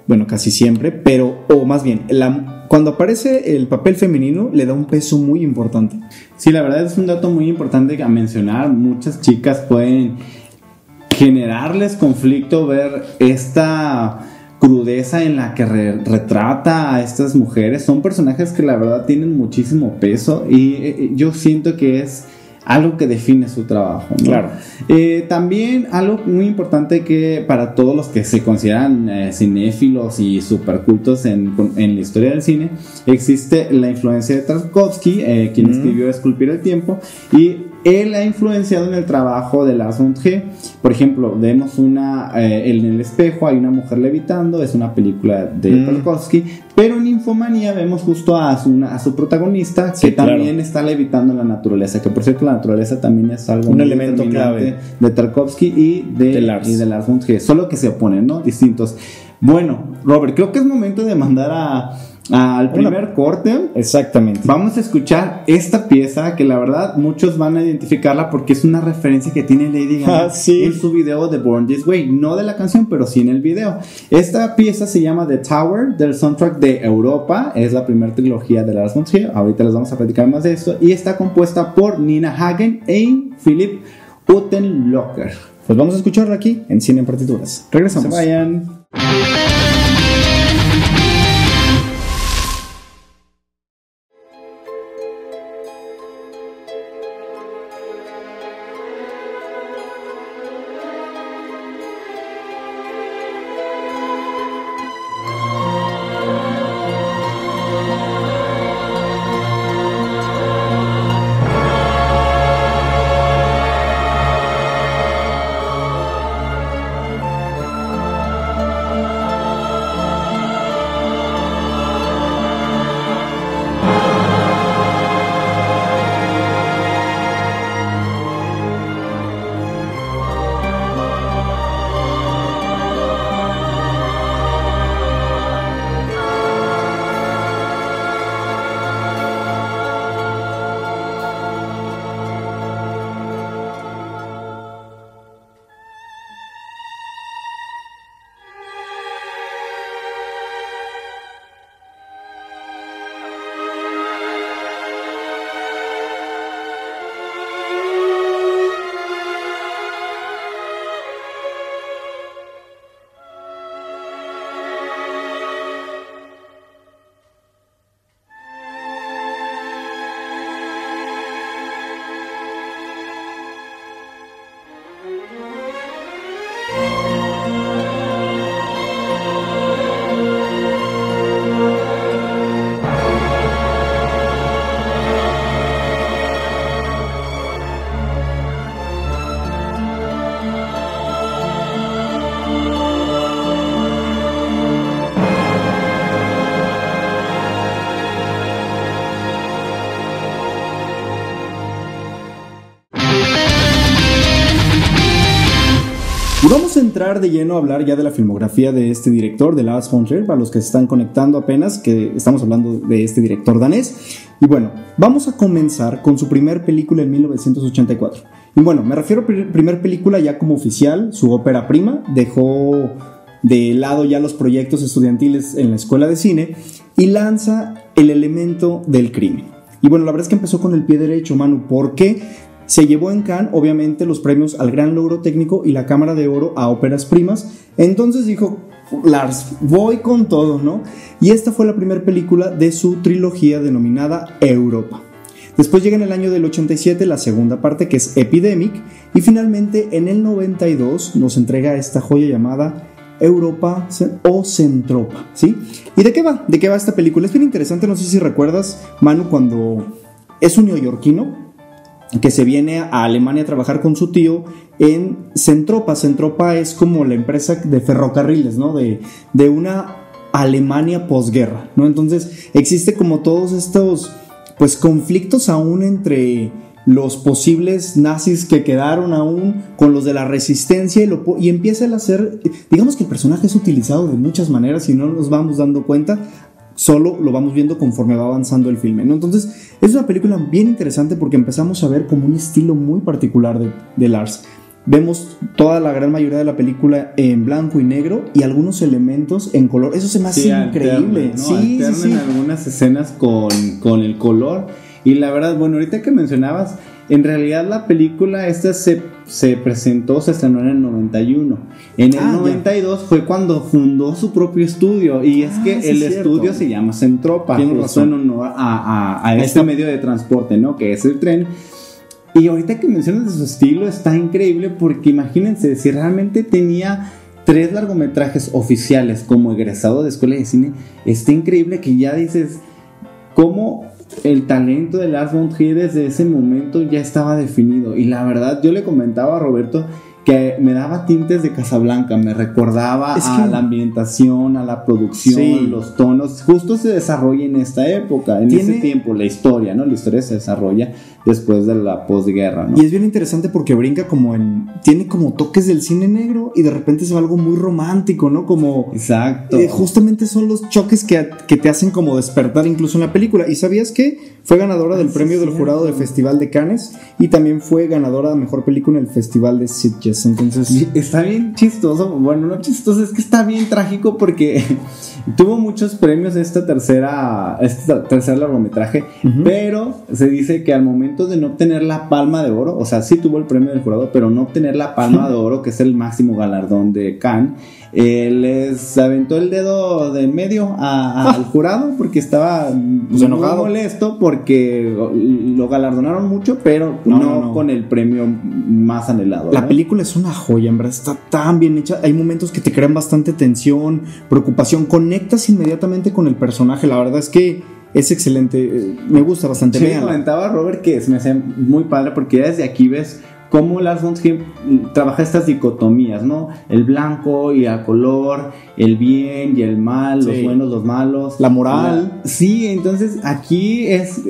Bueno, 0.07 0.27
casi 0.27 0.51
siempre, 0.51 0.91
pero, 0.91 1.45
o 1.49 1.65
más 1.65 1.83
bien, 1.83 2.01
la- 2.09 2.50
cuando 2.71 2.91
aparece 2.91 3.57
el 3.57 3.67
papel 3.67 3.95
femenino 3.97 4.49
le 4.53 4.65
da 4.65 4.71
un 4.71 4.85
peso 4.85 5.17
muy 5.17 5.43
importante. 5.43 5.97
Sí, 6.37 6.53
la 6.53 6.61
verdad 6.61 6.85
es 6.85 6.97
un 6.97 7.05
dato 7.05 7.29
muy 7.29 7.49
importante 7.49 8.01
a 8.01 8.07
mencionar. 8.07 8.69
Muchas 8.69 9.19
chicas 9.19 9.57
pueden 9.67 10.13
generarles 11.09 11.97
conflicto 11.97 12.67
ver 12.67 13.03
esta 13.19 14.19
crudeza 14.59 15.21
en 15.21 15.35
la 15.35 15.53
que 15.53 15.65
re- 15.65 15.97
retrata 15.97 16.95
a 16.95 17.03
estas 17.03 17.35
mujeres. 17.35 17.83
Son 17.83 18.01
personajes 18.01 18.53
que 18.53 18.63
la 18.63 18.77
verdad 18.77 19.05
tienen 19.05 19.35
muchísimo 19.35 19.97
peso 19.99 20.45
y 20.49 20.75
eh, 20.75 21.11
yo 21.13 21.33
siento 21.33 21.75
que 21.75 21.99
es 21.99 22.23
algo 22.63 22.95
que 22.97 23.07
define 23.07 23.49
su 23.49 23.63
trabajo. 23.63 24.15
¿no? 24.19 24.25
Claro. 24.25 24.49
Eh, 24.87 25.25
también 25.27 25.87
algo 25.91 26.19
muy 26.25 26.45
importante 26.45 27.01
que 27.03 27.43
para 27.47 27.73
todos 27.73 27.95
los 27.95 28.07
que 28.07 28.23
se 28.23 28.43
consideran 28.43 29.09
eh, 29.09 29.33
cinéfilos 29.33 30.19
y 30.19 30.41
supercultos 30.41 31.25
en, 31.25 31.53
en 31.75 31.95
la 31.95 32.01
historia 32.01 32.29
del 32.31 32.41
cine, 32.43 32.69
existe 33.07 33.69
la 33.71 33.89
influencia 33.89 34.35
de 34.35 34.41
Tarkovsky, 34.43 35.21
eh, 35.21 35.51
quien 35.53 35.67
Mm. 35.69 35.73
escribió 35.73 36.09
Esculpir 36.09 36.49
el 36.49 36.61
Tiempo, 36.61 36.99
y 37.31 37.57
él 37.83 38.13
ha 38.13 38.23
influenciado 38.23 38.85
en 38.87 38.93
el 38.93 39.05
trabajo 39.05 39.65
de 39.65 39.75
Lars 39.75 39.97
von 39.99 40.13
Trier. 40.13 40.43
Por 40.81 40.91
ejemplo, 40.91 41.35
vemos 41.37 41.77
una, 41.79 42.31
eh, 42.35 42.69
en 42.71 42.85
el 42.85 43.01
espejo 43.01 43.47
hay 43.47 43.57
una 43.57 43.71
mujer 43.71 43.97
levitando, 43.97 44.61
es 44.63 44.75
una 44.75 44.93
película 44.93 45.45
de 45.45 45.71
Mm. 45.71 45.85
Tarkovsky, 45.85 46.43
pero 46.75 46.95
en 46.97 47.07
Infomanía 47.07 47.73
vemos 47.73 48.01
justo 48.01 48.35
a 48.37 48.57
su, 48.57 48.83
a 48.85 48.97
su 48.99 49.15
protagonista 49.15 49.93
Sí, 49.95 50.07
que 50.09 50.15
claro. 50.15 50.31
también 50.31 50.59
está 50.59 50.81
levitando 50.83 51.33
en 51.33 51.37
la 51.39 51.43
naturaleza, 51.43 52.01
que 52.01 52.09
por 52.09 52.23
cierto 52.23 52.45
la 52.45 52.53
naturaleza 52.53 52.99
también 53.01 53.31
es 53.31 53.49
algo 53.49 53.69
Un 53.71 53.77
muy 53.77 53.85
elemento 53.85 54.23
clave. 54.25 54.75
de 54.99 55.09
Tarkovsky 55.09 55.67
y 55.67 56.11
de, 56.17 56.33
De 56.33 56.41
Lars. 56.41 56.67
y 56.69 56.75
de 56.75 56.85
Lars 56.85 57.07
von 57.07 57.19
Trier, 57.19 57.41
solo 57.41 57.67
que 57.69 57.77
se 57.77 57.87
oponen, 57.89 58.25
¿no? 58.27 58.41
Distintos. 58.41 58.95
Bueno, 59.39 59.79
Robert, 60.05 60.35
creo 60.35 60.51
que 60.51 60.59
es 60.59 60.65
momento 60.65 61.03
de 61.03 61.15
mandar 61.15 61.49
a- 61.51 61.91
al 62.29 62.71
primer 62.71 63.13
corte. 63.13 63.69
Exactamente. 63.75 64.41
Vamos 64.43 64.77
a 64.77 64.79
escuchar 64.81 65.43
esta 65.47 65.87
pieza 65.87 66.35
que 66.35 66.43
la 66.45 66.57
verdad 66.59 66.95
muchos 66.97 67.37
van 67.37 67.57
a 67.57 67.63
identificarla 67.63 68.29
porque 68.29 68.53
es 68.53 68.63
una 68.63 68.79
referencia 68.79 69.33
que 69.33 69.43
tiene 69.43 69.65
Lady 69.67 69.99
Gaga 70.01 70.25
Ah, 70.25 70.29
sí. 70.29 70.63
en 70.63 70.73
su 70.73 70.91
video 70.91 71.27
de 71.27 71.39
Born 71.39 71.67
This 71.67 71.85
Way, 71.87 72.11
no 72.11 72.35
de 72.35 72.43
la 72.43 72.55
canción, 72.55 72.85
pero 72.87 73.07
sí 73.07 73.21
en 73.21 73.29
el 73.29 73.41
video. 73.41 73.79
Esta 74.11 74.55
pieza 74.55 74.85
se 74.87 75.01
llama 75.01 75.27
The 75.27 75.39
Tower 75.39 75.97
del 75.97 76.13
soundtrack 76.13 76.59
de 76.59 76.81
Europa, 76.83 77.51
es 77.55 77.73
la 77.73 77.85
primera 77.85 78.13
trilogía 78.13 78.63
de 78.63 78.73
Lars 78.73 78.93
von 78.93 79.03
Trier, 79.03 79.31
ahorita 79.33 79.63
les 79.63 79.73
vamos 79.73 79.91
a 79.91 79.97
platicar 79.97 80.27
más 80.27 80.43
de 80.43 80.53
esto 80.53 80.77
y 80.79 80.91
está 80.91 81.17
compuesta 81.17 81.73
por 81.73 81.99
Nina 81.99 82.35
Hagen 82.37 82.81
y 82.87 83.31
Philip 83.43 83.81
Uttenlocker. 84.27 85.31
Pues 85.67 85.77
vamos 85.77 85.93
a 85.95 85.97
escucharla 85.97 86.35
aquí 86.35 86.63
en 86.69 86.81
Cine 86.81 86.99
en 86.99 87.05
Partituras. 87.05 87.65
Se 87.69 87.77
Regresamos. 87.77 88.11
vayan. 88.11 88.81
Y 107.81 108.10
entrar 207.01 207.19
de 207.19 207.31
lleno 207.31 207.55
a 207.55 207.57
hablar 207.57 207.83
ya 207.83 207.95
de 207.95 208.03
la 208.03 208.11
filmografía 208.11 208.71
de 208.71 208.91
este 208.91 209.09
director, 209.09 209.55
de 209.55 209.63
Lars 209.63 209.89
von 209.89 210.05
Trier, 210.05 210.23
para 210.27 210.37
los 210.37 210.51
que 210.51 210.61
se 210.61 210.67
están 210.67 210.85
conectando 210.85 211.39
apenas, 211.39 211.79
que 211.79 212.11
estamos 212.15 212.43
hablando 212.43 212.77
de 212.77 213.03
este 213.03 213.21
director 213.21 213.59
danés. 213.59 214.19
Y 214.39 214.45
bueno, 214.45 214.69
vamos 214.97 215.27
a 215.27 215.35
comenzar 215.35 216.03
con 216.03 216.19
su 216.19 216.29
primer 216.29 216.63
película 216.63 217.01
en 217.01 217.09
1984. 217.09 218.21
Y 218.55 218.61
bueno, 218.61 218.83
me 218.83 218.93
refiero 218.93 219.23
a 219.23 219.25
pr- 219.25 219.51
primer 219.51 219.81
película 219.81 220.19
ya 220.19 220.37
como 220.37 220.53
oficial, 220.53 221.11
su 221.11 221.31
ópera 221.31 221.67
prima, 221.67 222.03
dejó 222.13 222.91
de 223.41 223.73
lado 223.73 224.05
ya 224.05 224.19
los 224.19 224.35
proyectos 224.35 224.83
estudiantiles 224.83 225.55
en 225.55 225.71
la 225.71 225.77
escuela 225.77 226.05
de 226.07 226.15
cine 226.15 226.55
y 226.97 227.07
lanza 227.07 227.73
el 227.95 228.11
elemento 228.11 228.83
del 228.85 229.11
crimen. 229.11 229.45
Y 229.81 229.89
bueno, 229.89 230.05
la 230.05 230.11
verdad 230.11 230.25
es 230.25 230.29
que 230.29 230.35
empezó 230.35 230.61
con 230.61 230.75
el 230.75 230.85
pie 230.85 230.99
derecho, 230.99 231.35
Manu, 231.35 231.63
porque 231.67 232.21
se 232.71 232.87
llevó 232.87 233.11
en 233.11 233.23
Cannes, 233.23 233.49
obviamente, 233.51 234.05
los 234.05 234.21
premios 234.21 234.57
al 234.57 234.71
Gran 234.71 234.95
Logro 234.95 235.19
Técnico 235.19 235.63
y 235.65 235.73
la 235.73 235.85
Cámara 235.85 236.15
de 236.15 236.29
Oro 236.29 236.53
a 236.55 236.69
óperas 236.69 237.05
primas. 237.05 237.51
Entonces 237.75 238.25
dijo, 238.25 238.59
Lars, 239.03 239.57
voy 239.59 239.97
con 239.97 240.29
todo, 240.29 240.57
¿no? 240.57 240.81
Y 241.19 241.31
esta 241.31 241.51
fue 241.51 241.65
la 241.65 241.75
primera 241.75 242.05
película 242.05 242.49
de 242.49 242.71
su 242.71 243.01
trilogía 243.01 243.59
denominada 243.59 244.37
Europa. 244.39 245.03
Después 245.57 245.83
llega 245.83 245.97
en 245.97 246.03
el 246.03 246.13
año 246.13 246.31
del 246.31 246.45
87 246.45 247.05
la 247.05 247.17
segunda 247.17 247.59
parte 247.59 247.89
que 247.89 247.97
es 247.97 248.15
Epidemic 248.15 248.71
y 249.13 249.19
finalmente 249.19 249.89
en 249.91 250.07
el 250.07 250.23
92 250.23 251.17
nos 251.17 251.35
entrega 251.35 251.75
esta 251.75 251.99
joya 251.99 252.27
llamada 252.27 252.87
Europa 253.19 253.89
o 254.23 254.45
Centropa, 254.45 255.29
¿sí? 255.33 255.57
¿Y 255.97 256.03
de 256.03 256.13
qué 256.13 256.21
va? 256.21 256.45
¿De 256.47 256.57
qué 256.57 256.69
va 256.69 256.77
esta 256.77 256.95
película? 256.95 257.25
Es 257.25 257.33
bien 257.33 257.43
interesante, 257.43 257.85
no 257.85 257.97
sé 257.97 258.05
si 258.05 258.17
recuerdas, 258.17 258.81
Manu, 259.01 259.25
cuando 259.25 259.97
es 260.39 260.57
un 260.57 260.67
neoyorquino 260.67 261.50
que 262.19 262.31
se 262.31 262.43
viene 262.43 262.79
a 262.79 263.03
Alemania 263.03 263.43
a 263.43 263.45
trabajar 263.45 263.81
con 263.81 263.95
su 263.95 264.11
tío 264.11 264.43
en 264.79 265.29
Centropa. 265.35 265.95
Centropa 265.95 266.57
es 266.57 266.73
como 266.73 267.05
la 267.05 267.13
empresa 267.13 267.55
de 267.55 267.79
ferrocarriles, 267.79 268.57
¿no? 268.57 268.73
De, 268.73 268.99
de 269.33 269.49
una 269.49 269.95
Alemania 270.33 271.07
posguerra, 271.07 271.69
¿no? 271.75 271.85
Entonces 271.85 272.49
existe 272.53 272.93
como 272.93 273.19
todos 273.19 273.51
estos, 273.53 274.11
pues, 274.57 274.75
conflictos 274.75 275.49
aún 275.49 275.83
entre 275.83 276.51
los 276.85 277.17
posibles 277.17 277.95
nazis 277.95 278.45
que 278.45 278.63
quedaron 278.63 279.13
aún 279.13 279.63
con 279.77 279.93
los 279.93 280.03
de 280.03 280.13
la 280.13 280.25
resistencia 280.25 281.03
y, 281.03 281.05
lo, 281.05 281.23
empieza 281.39 281.85
a 281.85 281.95
hacer, 281.95 282.39
digamos 282.69 282.95
que 282.95 283.03
el 283.03 283.09
personaje 283.09 283.47
es 283.47 283.55
utilizado 283.55 284.07
de 284.07 284.17
muchas 284.17 284.49
maneras 284.49 284.89
y 284.89 284.95
no 284.95 285.07
nos 285.07 285.29
vamos 285.29 285.57
dando 285.57 285.85
cuenta, 285.85 286.19
solo 286.73 287.19
lo 287.21 287.31
vamos 287.31 287.53
viendo 287.53 287.77
conforme 287.77 288.15
va 288.15 288.25
avanzando 288.25 288.69
el 288.69 288.77
filme. 288.77 289.05
¿no? 289.05 289.13
Entonces, 289.13 289.70
es 289.81 289.93
una 289.93 290.05
película 290.07 290.37
bien 290.37 290.67
interesante 290.67 291.15
porque 291.15 291.35
empezamos 291.35 291.83
a 291.83 291.87
ver 291.87 292.07
como 292.07 292.25
un 292.27 292.35
estilo 292.35 292.75
muy 292.75 293.01
particular 293.01 293.59
de, 293.59 293.71
de 293.95 294.07
Lars. 294.09 294.43
Vemos 294.85 295.37
toda 295.55 295.79
la 295.79 295.91
gran 295.91 296.11
mayoría 296.11 296.39
de 296.39 296.43
la 296.43 296.55
película 296.55 297.13
en 297.15 297.45
blanco 297.45 297.79
y 297.79 297.83
negro 297.83 298.25
y 298.33 298.41
algunos 298.43 298.81
elementos 298.81 299.53
en 299.53 299.67
color. 299.67 299.95
Eso 299.95 300.07
se 300.07 300.19
me 300.19 300.29
hace 300.29 300.41
Sí, 300.41 300.49
increíble. 300.49 301.31
alterna, 301.33 301.55
¿no? 301.55 301.61
Sí, 301.61 301.81
sí. 301.93 302.13
algunas 302.13 302.65
escenas 302.65 303.11
con, 303.11 303.49
con 303.79 303.99
el 304.01 304.17
color. 304.17 304.67
Y 305.03 305.15
la 305.15 305.31
verdad, 305.31 305.57
bueno, 305.57 305.75
ahorita 305.77 306.01
que 306.01 306.11
mencionabas, 306.11 306.75
en 307.09 307.23
realidad 307.23 307.67
la 307.67 307.87
película 307.87 308.47
esta 308.47 308.73
se, 308.73 309.01
se 309.25 309.57
presentó, 309.57 310.21
se 310.21 310.31
estrenó 310.31 310.59
en 310.61 310.67
el 310.67 310.81
91. 310.81 311.57
En 311.97 312.13
el 312.13 312.19
Ah, 312.19 312.21
ya. 312.21 312.31
92 312.33 313.05
fue 313.09 313.25
cuando 313.25 313.61
fundó 313.63 314.15
su 314.15 314.31
propio 314.31 314.63
estudio 314.63 315.23
y 315.23 315.43
es 315.43 315.51
Ah, 315.57 315.61
que 315.63 315.81
sí, 315.81 315.89
el 315.89 316.03
estudio 316.03 316.53
se 316.53 316.69
llama 316.69 316.93
Centropa, 316.93 317.57
justo 317.57 317.81
razón. 317.81 318.07
en 318.09 318.13
honor 318.13 318.51
a, 318.55 319.21
a- 319.27 319.33
este 319.35 319.45
está. 319.47 319.63
medio 319.63 319.87
de 319.87 319.97
transporte, 319.97 320.57
¿no? 320.57 320.75
Que 320.77 320.93
es 320.93 321.03
el 321.05 321.19
tren. 321.19 321.47
Y 322.33 322.47
ahorita 322.47 322.79
que 322.79 322.87
mencionas 322.87 323.25
de 323.25 323.31
su 323.39 323.43
estilo 323.43 323.87
está 323.87 324.15
increíble 324.15 324.69
porque 324.69 325.09
imagínense, 325.09 325.75
si 325.75 325.91
realmente 325.91 326.43
tenía 326.43 327.11
tres 327.43 327.73
largometrajes 327.73 328.51
oficiales 328.53 329.23
como 329.27 329.51
egresado 329.51 330.03
de 330.03 330.09
escuela 330.09 330.35
de 330.35 330.45
cine, 330.45 330.71
está 331.05 331.31
increíble 331.33 331.81
que 331.81 331.97
ya 331.97 332.13
dices 332.15 332.59
cómo 333.33 333.90
el 334.23 334.45
talento 334.47 334.97
de 334.97 335.07
Lars 335.07 335.33
von 335.33 335.49
Trier 335.49 335.75
desde 335.75 336.05
ese 336.05 336.25
momento 336.25 336.81
ya 336.83 336.99
estaba 336.99 337.35
definido. 337.35 337.95
Y 337.95 338.05
la 338.05 338.23
verdad, 338.23 338.61
yo 338.61 338.71
le 338.71 338.83
comentaba 338.83 339.37
a 339.37 339.39
Roberto 339.39 339.85
que 340.25 340.55
me 340.61 340.73
daba 340.73 341.07
tintes 341.07 341.41
de 341.41 341.51
Casablanca, 341.51 342.15
me 342.15 342.35
recordaba 342.35 343.15
Es 343.17 343.25
a 343.27 343.43
que- 343.43 343.49
la 343.49 343.57
ambientación, 343.57 344.55
a 344.55 344.63
la 344.63 344.85
producción, 344.85 345.35
Sí. 345.41 345.67
los 345.67 345.95
tonos. 345.95 346.43
Justo 346.43 346.77
se 346.77 346.89
desarrolla 346.89 347.43
en 347.43 347.55
esta 347.55 347.89
época, 347.89 348.39
en 348.39 348.49
Tiene- 348.49 348.63
ese 348.63 348.81
tiempo, 348.81 349.15
la 349.15 349.23
historia, 349.23 349.73
¿no? 349.73 349.83
La 349.83 349.93
historia 349.93 350.21
se 350.21 350.35
desarrolla 350.35 350.91
después 351.25 351.65
de 351.65 351.75
la 351.75 352.07
posguerra, 352.07 352.67
¿no? 352.67 352.81
Y 352.81 352.85
es 352.85 352.91
bien 352.91 353.03
interesante 353.03 353.49
porque 353.49 353.75
brinca 353.75 354.07
como 354.07 354.35
en. 354.35 354.67
Tiene 354.83 355.07
como 355.07 355.33
toques 355.33 355.67
del 355.67 355.81
cine 355.81 356.07
negro 356.07 356.51
y 356.55 356.61
de 356.63 356.71
repente 356.71 357.05
se 357.05 357.13
va 357.13 357.19
algo 357.19 357.37
muy 357.37 357.55
romántico, 357.55 358.29
¿no? 358.29 358.45
Como. 358.45 358.91
Exacto. 358.93 359.57
eh, 359.57 359.67
justamente 359.69 360.25
son 360.25 360.47
los 360.47 360.67
choques 360.69 361.03
que, 361.03 361.29
que 361.47 361.57
te 361.57 361.69
hacen 361.69 361.91
como 361.91 362.15
despertar 362.15 362.65
incluso 362.67 362.97
en 362.97 363.01
la 363.05 363.13
película. 363.13 363.47
¿Y 363.47 363.55
sabías 363.55 363.91
que 363.91 364.39
fue 364.43 364.57
ganadora 364.57 364.97
del 364.97 365.07
Ah, 365.09 365.13
premio 365.13 365.39
del 365.39 365.49
jurado 365.51 365.85
del 365.85 365.93
Festival 365.93 366.39
de 366.39 366.49
Cannes 366.49 366.93
y 367.19 367.27
también 367.27 367.61
fue 367.61 367.87
ganadora 367.87 368.29
de 368.29 368.35
mejor 368.37 368.63
película 368.65 368.97
en 368.97 369.05
el 369.05 369.11
Festival 369.11 369.59
de 369.59 369.67
Sitges? 369.67 370.25
Entonces, 370.25 370.87
Está 370.95 371.21
bien 371.21 371.53
chistoso, 371.55 372.09
bueno, 372.17 372.47
no 372.47 372.59
chistoso, 372.61 373.03
es 373.03 373.11
que 373.11 373.21
está 373.21 373.43
bien 373.43 373.69
trágico 373.69 374.17
porque 374.17 374.63
tuvo 375.35 375.57
muchos 375.57 375.95
premios 375.95 376.35
esta 376.35 376.65
tercera, 376.65 377.57
este 377.61 377.93
tercer 378.09 378.37
largometraje, 378.37 379.03
pero 379.43 379.95
se 380.11 380.27
dice 380.27 380.63
que 380.63 380.73
al 380.73 380.83
momento 380.83 381.27
de 381.27 381.37
no 381.37 381.47
obtener 381.47 381.83
la 381.83 382.09
palma 382.09 382.43
de 382.43 382.51
oro, 382.51 382.77
o 382.77 382.85
sea, 382.85 383.01
sí 383.01 383.17
tuvo 383.17 383.37
el 383.37 383.45
premio 383.45 383.69
del 383.69 383.81
jurado, 383.81 384.11
pero 384.11 384.29
no 384.29 384.43
obtener 384.43 384.75
la 384.75 384.95
palma 384.95 385.29
de 385.29 385.35
oro, 385.35 385.61
que 385.61 385.71
es 385.71 385.79
el 385.79 385.93
máximo 385.93 386.35
galardón 386.35 386.93
de 386.93 387.17
Cannes, 387.17 387.53
eh, 387.93 388.29
les 388.31 388.97
aventó 388.97 389.37
el 389.37 389.49
dedo 389.49 390.13
de 390.13 390.23
en 390.23 390.33
medio 390.33 390.75
a- 390.79 391.33
al 391.33 391.43
jurado 391.51 391.91
porque 391.97 392.19
estaba 392.19 392.67
Pues 392.69 393.21
muy 393.27 393.29
molesto 393.39 394.17
porque 394.19 394.95
lo 395.57 395.67
galardonaron 395.67 396.27
mucho, 396.29 396.57
pero 396.63 396.99
No, 397.05 397.19
no, 397.19 397.25
no, 397.25 397.41
no. 397.47 397.53
con 397.53 397.69
el 397.69 397.83
premio 397.85 398.25
más 398.25 399.09
anhelado. 399.09 399.51
La 399.51 399.61
¿no? 399.61 399.67
película 399.67 400.01
es 400.03 400.15
una 400.15 400.31
joya, 400.33 400.69
en 400.69 400.77
verdad, 400.77 400.93
está 400.93 401.17
tan 401.29 401.59
bien 401.59 401.77
hecha. 401.77 401.99
Hay 402.03 402.13
momentos 402.13 402.51
que 402.51 402.61
te 402.61 402.71
crean 402.71 402.93
bastante 402.93 403.33
tensión, 403.33 404.03
preocupación, 404.29 404.85
conectas 404.85 405.49
inmediatamente 405.49 406.11
con 406.13 406.27
el 406.27 406.35
personaje. 406.35 406.87
La 406.87 406.97
verdad 406.97 407.19
es 407.19 407.29
que 407.29 407.63
es 407.93 408.09
excelente, 408.11 408.63
eh, 408.63 408.95
me 409.09 409.21
gusta 409.21 409.49
bastante. 409.49 409.79
Sí, 409.79 409.83
véanla. 409.83 410.07
comentaba 410.07 410.47
Robert 410.47 410.81
que 410.81 411.01
se 411.01 411.11
me 411.11 411.17
hacía 411.17 411.33
muy 411.33 411.83
padre 411.85 412.11
porque 412.11 412.37
ya 412.37 412.47
desde 412.47 412.63
aquí 412.63 412.87
ves 412.87 413.19
cómo 413.51 413.81
Lars 413.81 414.01
von 414.01 414.13
Trier 414.15 414.45
trabaja 414.93 415.21
estas 415.21 415.45
dicotomías, 415.45 416.23
¿no? 416.23 416.47
El 416.69 416.85
blanco 416.85 417.53
y 417.53 417.65
el 417.65 417.83
color, 417.83 418.53
el 418.77 418.95
bien 418.97 419.57
y 419.57 419.61
el 419.63 419.77
mal, 419.77 420.19
los 420.25 420.41
buenos, 420.43 420.69
los 420.69 420.83
malos. 420.85 421.39
La 421.39 421.49
moral. 421.49 422.11
La- 422.23 422.29
sí, 422.29 422.67
entonces 422.67 423.19
aquí 423.23 423.87
es, 423.87 424.21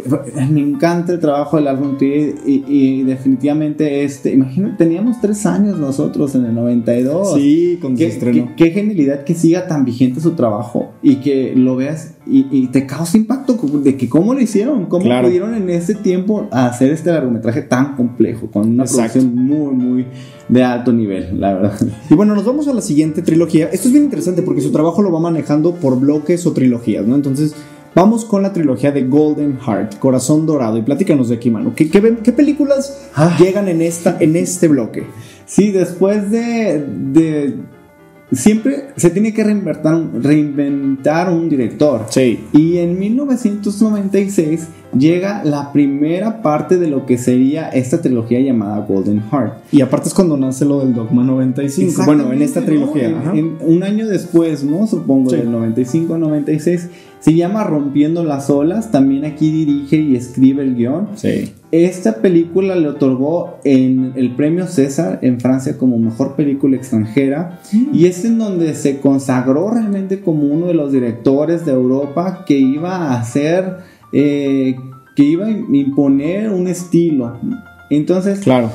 me 0.50 0.62
encanta 0.62 1.14
el 1.14 1.20
trabajo 1.20 1.58
de 1.58 1.64
Lars 1.64 1.80
von 1.80 1.98
Trier 1.98 2.36
y, 2.46 2.64
y 2.68 3.04
definitivamente 3.04 4.04
este, 4.04 4.34
imagínate, 4.34 4.76
teníamos 4.78 5.22
tres 5.22 5.46
años 5.46 5.78
nosotros 5.80 6.34
en 6.36 6.46
el 6.46 6.56
92. 6.56 7.34
Sí, 7.36 7.78
con 7.82 7.96
Qué, 7.96 8.08
estreno. 8.08 8.50
qué- 8.56 8.66
qué 8.66 8.72
genialidad 8.72 9.24
que 9.24 9.34
siga 9.36 9.68
tan 9.68 9.86
vigente 9.86 10.20
su 10.22 10.32
trabajo 10.32 10.92
y 11.02 11.16
que 11.18 11.54
lo 11.56 11.76
veas 11.76 12.16
y, 12.26 12.46
y 12.52 12.68
te 12.68 12.86
causa 12.86 13.18
impacto 13.18 13.58
de 13.84 13.98
que 13.98 14.08
cómo 14.10 14.34
lo 14.34 14.42
hicieron, 14.42 14.86
cómo 14.86 15.04
Claro. 15.06 15.28
pudieron 15.28 15.54
en 15.56 15.70
ese 15.70 15.96
tiempo 15.96 16.48
hacer 16.52 16.92
este 16.92 17.12
largometraje 17.12 17.62
tan 17.62 17.96
complejo, 17.96 18.48
con 18.52 18.70
una 18.70 18.84
Exacto. 18.84 19.14
producción 19.20 19.36
muy, 19.36 19.74
muy 19.74 20.06
de 20.52 20.64
alto 20.64 20.92
nivel, 20.94 21.40
la 21.40 21.54
verdad. 21.56 21.80
Y 22.10 22.14
bueno, 22.14 22.36
nos 22.36 22.46
vamos 22.46 22.68
a 22.68 22.74
la 22.74 22.82
siguiente 22.82 23.24
trilogía. 23.24 23.70
Esto 23.72 23.88
es 23.88 23.94
bien 23.94 24.04
interesante 24.04 24.44
porque 24.44 24.62
su 24.62 24.72
trabajo 24.72 25.02
lo 25.02 25.12
va 25.12 25.20
manejando 25.20 25.74
por 25.76 26.00
bloques 26.00 26.46
o 26.46 26.52
trilogías, 26.54 27.08
¿no? 27.08 27.16
Entonces, 27.16 27.56
vamos 27.96 28.26
con 28.26 28.42
la 28.44 28.54
trilogía 28.54 28.92
de 28.92 29.04
Golden 29.06 29.58
Heart, 29.60 29.98
Corazón 29.98 30.46
Dorado. 30.46 30.78
Y 30.78 30.82
platícanos 30.84 31.30
de 31.30 31.36
aquí, 31.36 31.50
Manu. 31.50 31.74
¿Qué, 31.74 31.90
qué, 31.90 32.32
películas 32.32 33.10
Ah. 33.16 33.36
llegan 33.40 33.68
en, 33.70 33.82
esta, 33.82 34.18
en 34.20 34.36
este 34.36 34.68
bloque? 34.68 35.06
Sí, 35.46 35.72
después 35.72 36.30
de, 36.32 36.86
de 37.12 37.56
siempre 38.32 38.88
se 38.98 39.10
tiene 39.10 39.34
que 39.34 39.44
reinventar, 39.44 39.96
un- 39.96 40.22
reinventar 40.24 41.30
un 41.32 41.50
director. 41.50 42.06
Sí. 42.10 42.46
Y 42.54 42.78
en 42.78 43.00
1996 43.00 44.68
llega 44.98 45.44
la 45.44 45.72
primera 45.72 46.42
parte 46.42 46.78
de 46.78 46.88
lo 46.88 47.06
que 47.06 47.18
sería 47.18 47.70
esta 47.70 48.02
trilogía 48.02 48.40
llamada 48.40 48.80
Golden 48.86 49.22
Heart. 49.32 49.54
Y 49.72 49.82
aparte 49.82 50.10
es 50.10 50.14
cuando 50.14 50.38
nace 50.38 50.66
lo 50.66 50.80
del 50.80 50.94
Dogma 50.94 51.24
95. 51.24 52.04
Bueno, 52.06 52.32
en 52.32 52.42
esta 52.42 52.62
trilogía. 52.62 53.10
¿no? 53.10 53.32
En- 53.32 53.38
en- 53.38 53.58
un 53.62 53.84
año 53.84 54.08
después, 54.08 54.64
¿no? 54.64 54.88
Supongo, 54.88 55.30
Sí. 55.30 55.38
del 55.38 55.52
95-96. 55.52 56.90
Se 57.20 57.36
llama 57.36 57.64
Rompiendo 57.64 58.24
las 58.24 58.50
olas. 58.50 58.90
También 58.92 59.26
aquí 59.26 59.52
dirige 59.52 59.98
y 59.98 60.16
escribe 60.16 60.64
el 60.64 60.76
guion. 60.76 61.10
Sí. 61.16 61.54
Esta 61.72 62.16
película 62.16 62.76
le 62.76 62.88
otorgó 62.88 63.60
en 63.64 64.14
el 64.16 64.32
premio 64.36 64.66
César 64.68 65.20
en 65.22 65.40
Francia 65.40 65.78
como 65.78 65.98
mejor 66.00 66.36
película 66.36 66.76
extranjera 66.76 67.60
y 67.94 68.08
es 68.08 68.26
en 68.26 68.40
donde 68.40 68.74
se 68.74 69.00
consagró 69.00 69.70
realmente 69.72 70.20
como 70.22 70.44
uno 70.46 70.66
de 70.66 70.74
los 70.74 70.92
directores 70.92 71.66
de 71.66 71.72
Europa 71.74 72.44
que 72.46 72.58
iba 72.58 72.96
a 72.98 73.20
hacer, 73.20 73.78
eh, 74.14 74.76
que 75.16 75.24
iba 75.24 75.48
a 75.48 75.52
imponer 75.52 76.50
un 76.50 76.68
estilo. 76.68 77.38
Entonces, 77.90 78.40
Claro. 78.40 78.72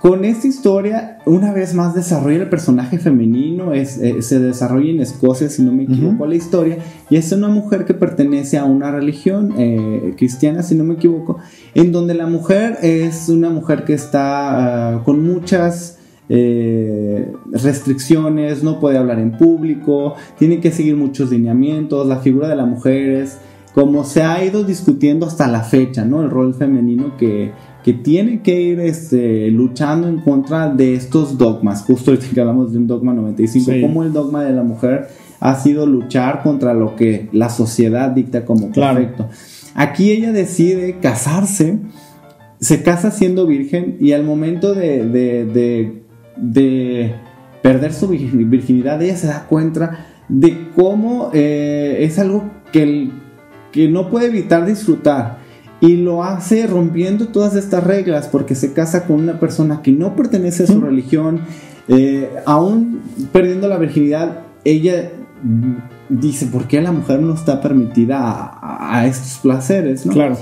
con 0.00 0.24
esta 0.24 0.46
historia, 0.46 1.18
una 1.26 1.52
vez 1.52 1.74
más 1.74 1.94
desarrolla 1.94 2.42
el 2.42 2.48
personaje 2.48 2.98
femenino, 2.98 3.72
es, 3.72 3.98
eh, 3.98 4.22
se 4.22 4.38
desarrolla 4.38 4.90
en 4.90 5.00
Escocia, 5.00 5.48
si 5.50 5.62
no 5.62 5.72
me 5.72 5.82
equivoco, 5.84 6.26
la 6.26 6.34
historia, 6.34 6.78
y 7.10 7.16
es 7.16 7.32
una 7.32 7.48
mujer 7.48 7.84
que 7.84 7.94
pertenece 7.94 8.56
a 8.58 8.64
una 8.64 8.90
religión 8.90 9.54
eh, 9.58 10.14
cristiana, 10.16 10.62
si 10.62 10.74
no 10.74 10.84
me 10.84 10.94
equivoco, 10.94 11.38
en 11.74 11.92
donde 11.92 12.14
la 12.14 12.26
mujer 12.26 12.78
es 12.82 13.28
una 13.28 13.50
mujer 13.50 13.84
que 13.84 13.92
está 13.94 14.94
ah, 14.96 15.04
con 15.04 15.22
muchas 15.22 15.98
eh, 16.30 17.32
restricciones, 17.52 18.62
no 18.62 18.78
puede 18.80 18.96
hablar 18.98 19.18
en 19.18 19.32
público, 19.32 20.14
tiene 20.38 20.60
que 20.60 20.70
seguir 20.70 20.96
muchos 20.96 21.30
lineamientos, 21.30 22.06
la 22.06 22.20
figura 22.20 22.48
de 22.48 22.56
la 22.56 22.66
mujer 22.66 23.10
es 23.10 23.38
como 23.74 24.04
se 24.04 24.22
ha 24.22 24.44
ido 24.44 24.64
discutiendo 24.64 25.26
hasta 25.26 25.46
la 25.46 25.60
fecha, 25.62 26.04
¿no? 26.04 26.22
El 26.22 26.30
rol 26.30 26.54
femenino 26.54 27.16
que, 27.16 27.52
que 27.84 27.92
tiene 27.92 28.42
que 28.42 28.60
ir 28.60 28.80
este, 28.80 29.50
luchando 29.50 30.08
en 30.08 30.18
contra 30.20 30.68
de 30.68 30.94
estos 30.94 31.38
dogmas. 31.38 31.82
Justo 31.82 32.10
ahorita 32.10 32.26
que 32.34 32.40
hablamos 32.40 32.72
de 32.72 32.78
un 32.78 32.86
dogma 32.86 33.12
95, 33.14 33.70
Sí. 33.70 33.80
cómo 33.80 34.02
el 34.02 34.12
dogma 34.12 34.42
de 34.44 34.52
la 34.52 34.62
mujer 34.64 35.08
ha 35.38 35.54
sido 35.54 35.86
luchar 35.86 36.42
contra 36.42 36.74
lo 36.74 36.96
que 36.96 37.28
la 37.32 37.48
sociedad 37.48 38.10
dicta 38.10 38.44
como 38.44 38.70
Claro. 38.70 38.94
correcto. 39.00 39.28
Aquí 39.74 40.10
ella 40.10 40.32
decide 40.32 40.96
casarse, 41.00 41.78
se 42.58 42.82
casa 42.82 43.10
siendo 43.12 43.46
virgen 43.46 43.96
y 44.00 44.12
al 44.12 44.24
momento 44.24 44.74
de, 44.74 45.06
de, 45.06 45.44
de- 45.46 46.02
de 46.36 47.14
perder 47.62 47.92
su 47.92 48.08
virgin- 48.08 48.50
virginidad, 48.50 49.00
ella 49.00 49.16
se 49.16 49.28
da 49.28 49.46
cuenta 49.48 50.06
de 50.28 50.68
cómo 50.74 51.30
eh, 51.32 51.98
es 52.00 52.18
algo 52.18 52.44
que, 52.72 52.82
el- 52.82 53.12
que 53.72 53.88
no 53.88 54.08
puede 54.10 54.26
evitar 54.26 54.66
disfrutar. 54.66 55.38
Y 55.80 55.96
lo 55.96 56.22
hace 56.24 56.66
rompiendo 56.66 57.28
todas 57.28 57.54
estas 57.56 57.84
reglas 57.84 58.28
porque 58.28 58.54
se 58.54 58.72
casa 58.74 59.06
con 59.06 59.16
una 59.20 59.40
persona 59.40 59.80
que 59.82 59.92
no 59.92 60.14
pertenece 60.14 60.64
a 60.64 60.66
su 60.66 60.80
religión. 60.80 61.40
Eh, 61.88 62.28
aún 62.44 63.00
perdiendo 63.32 63.66
la 63.66 63.78
virginidad, 63.78 64.40
ella 64.64 65.10
dice, 66.10 66.46
¿por 66.46 66.68
qué 66.68 66.80
la 66.82 66.92
mujer 66.92 67.20
no 67.22 67.32
está 67.34 67.60
permitida 67.62 68.58
a, 68.60 69.06
estos 69.06 69.38
placeres? 69.42 70.04
¿no? 70.04 70.12
Claro. 70.12 70.36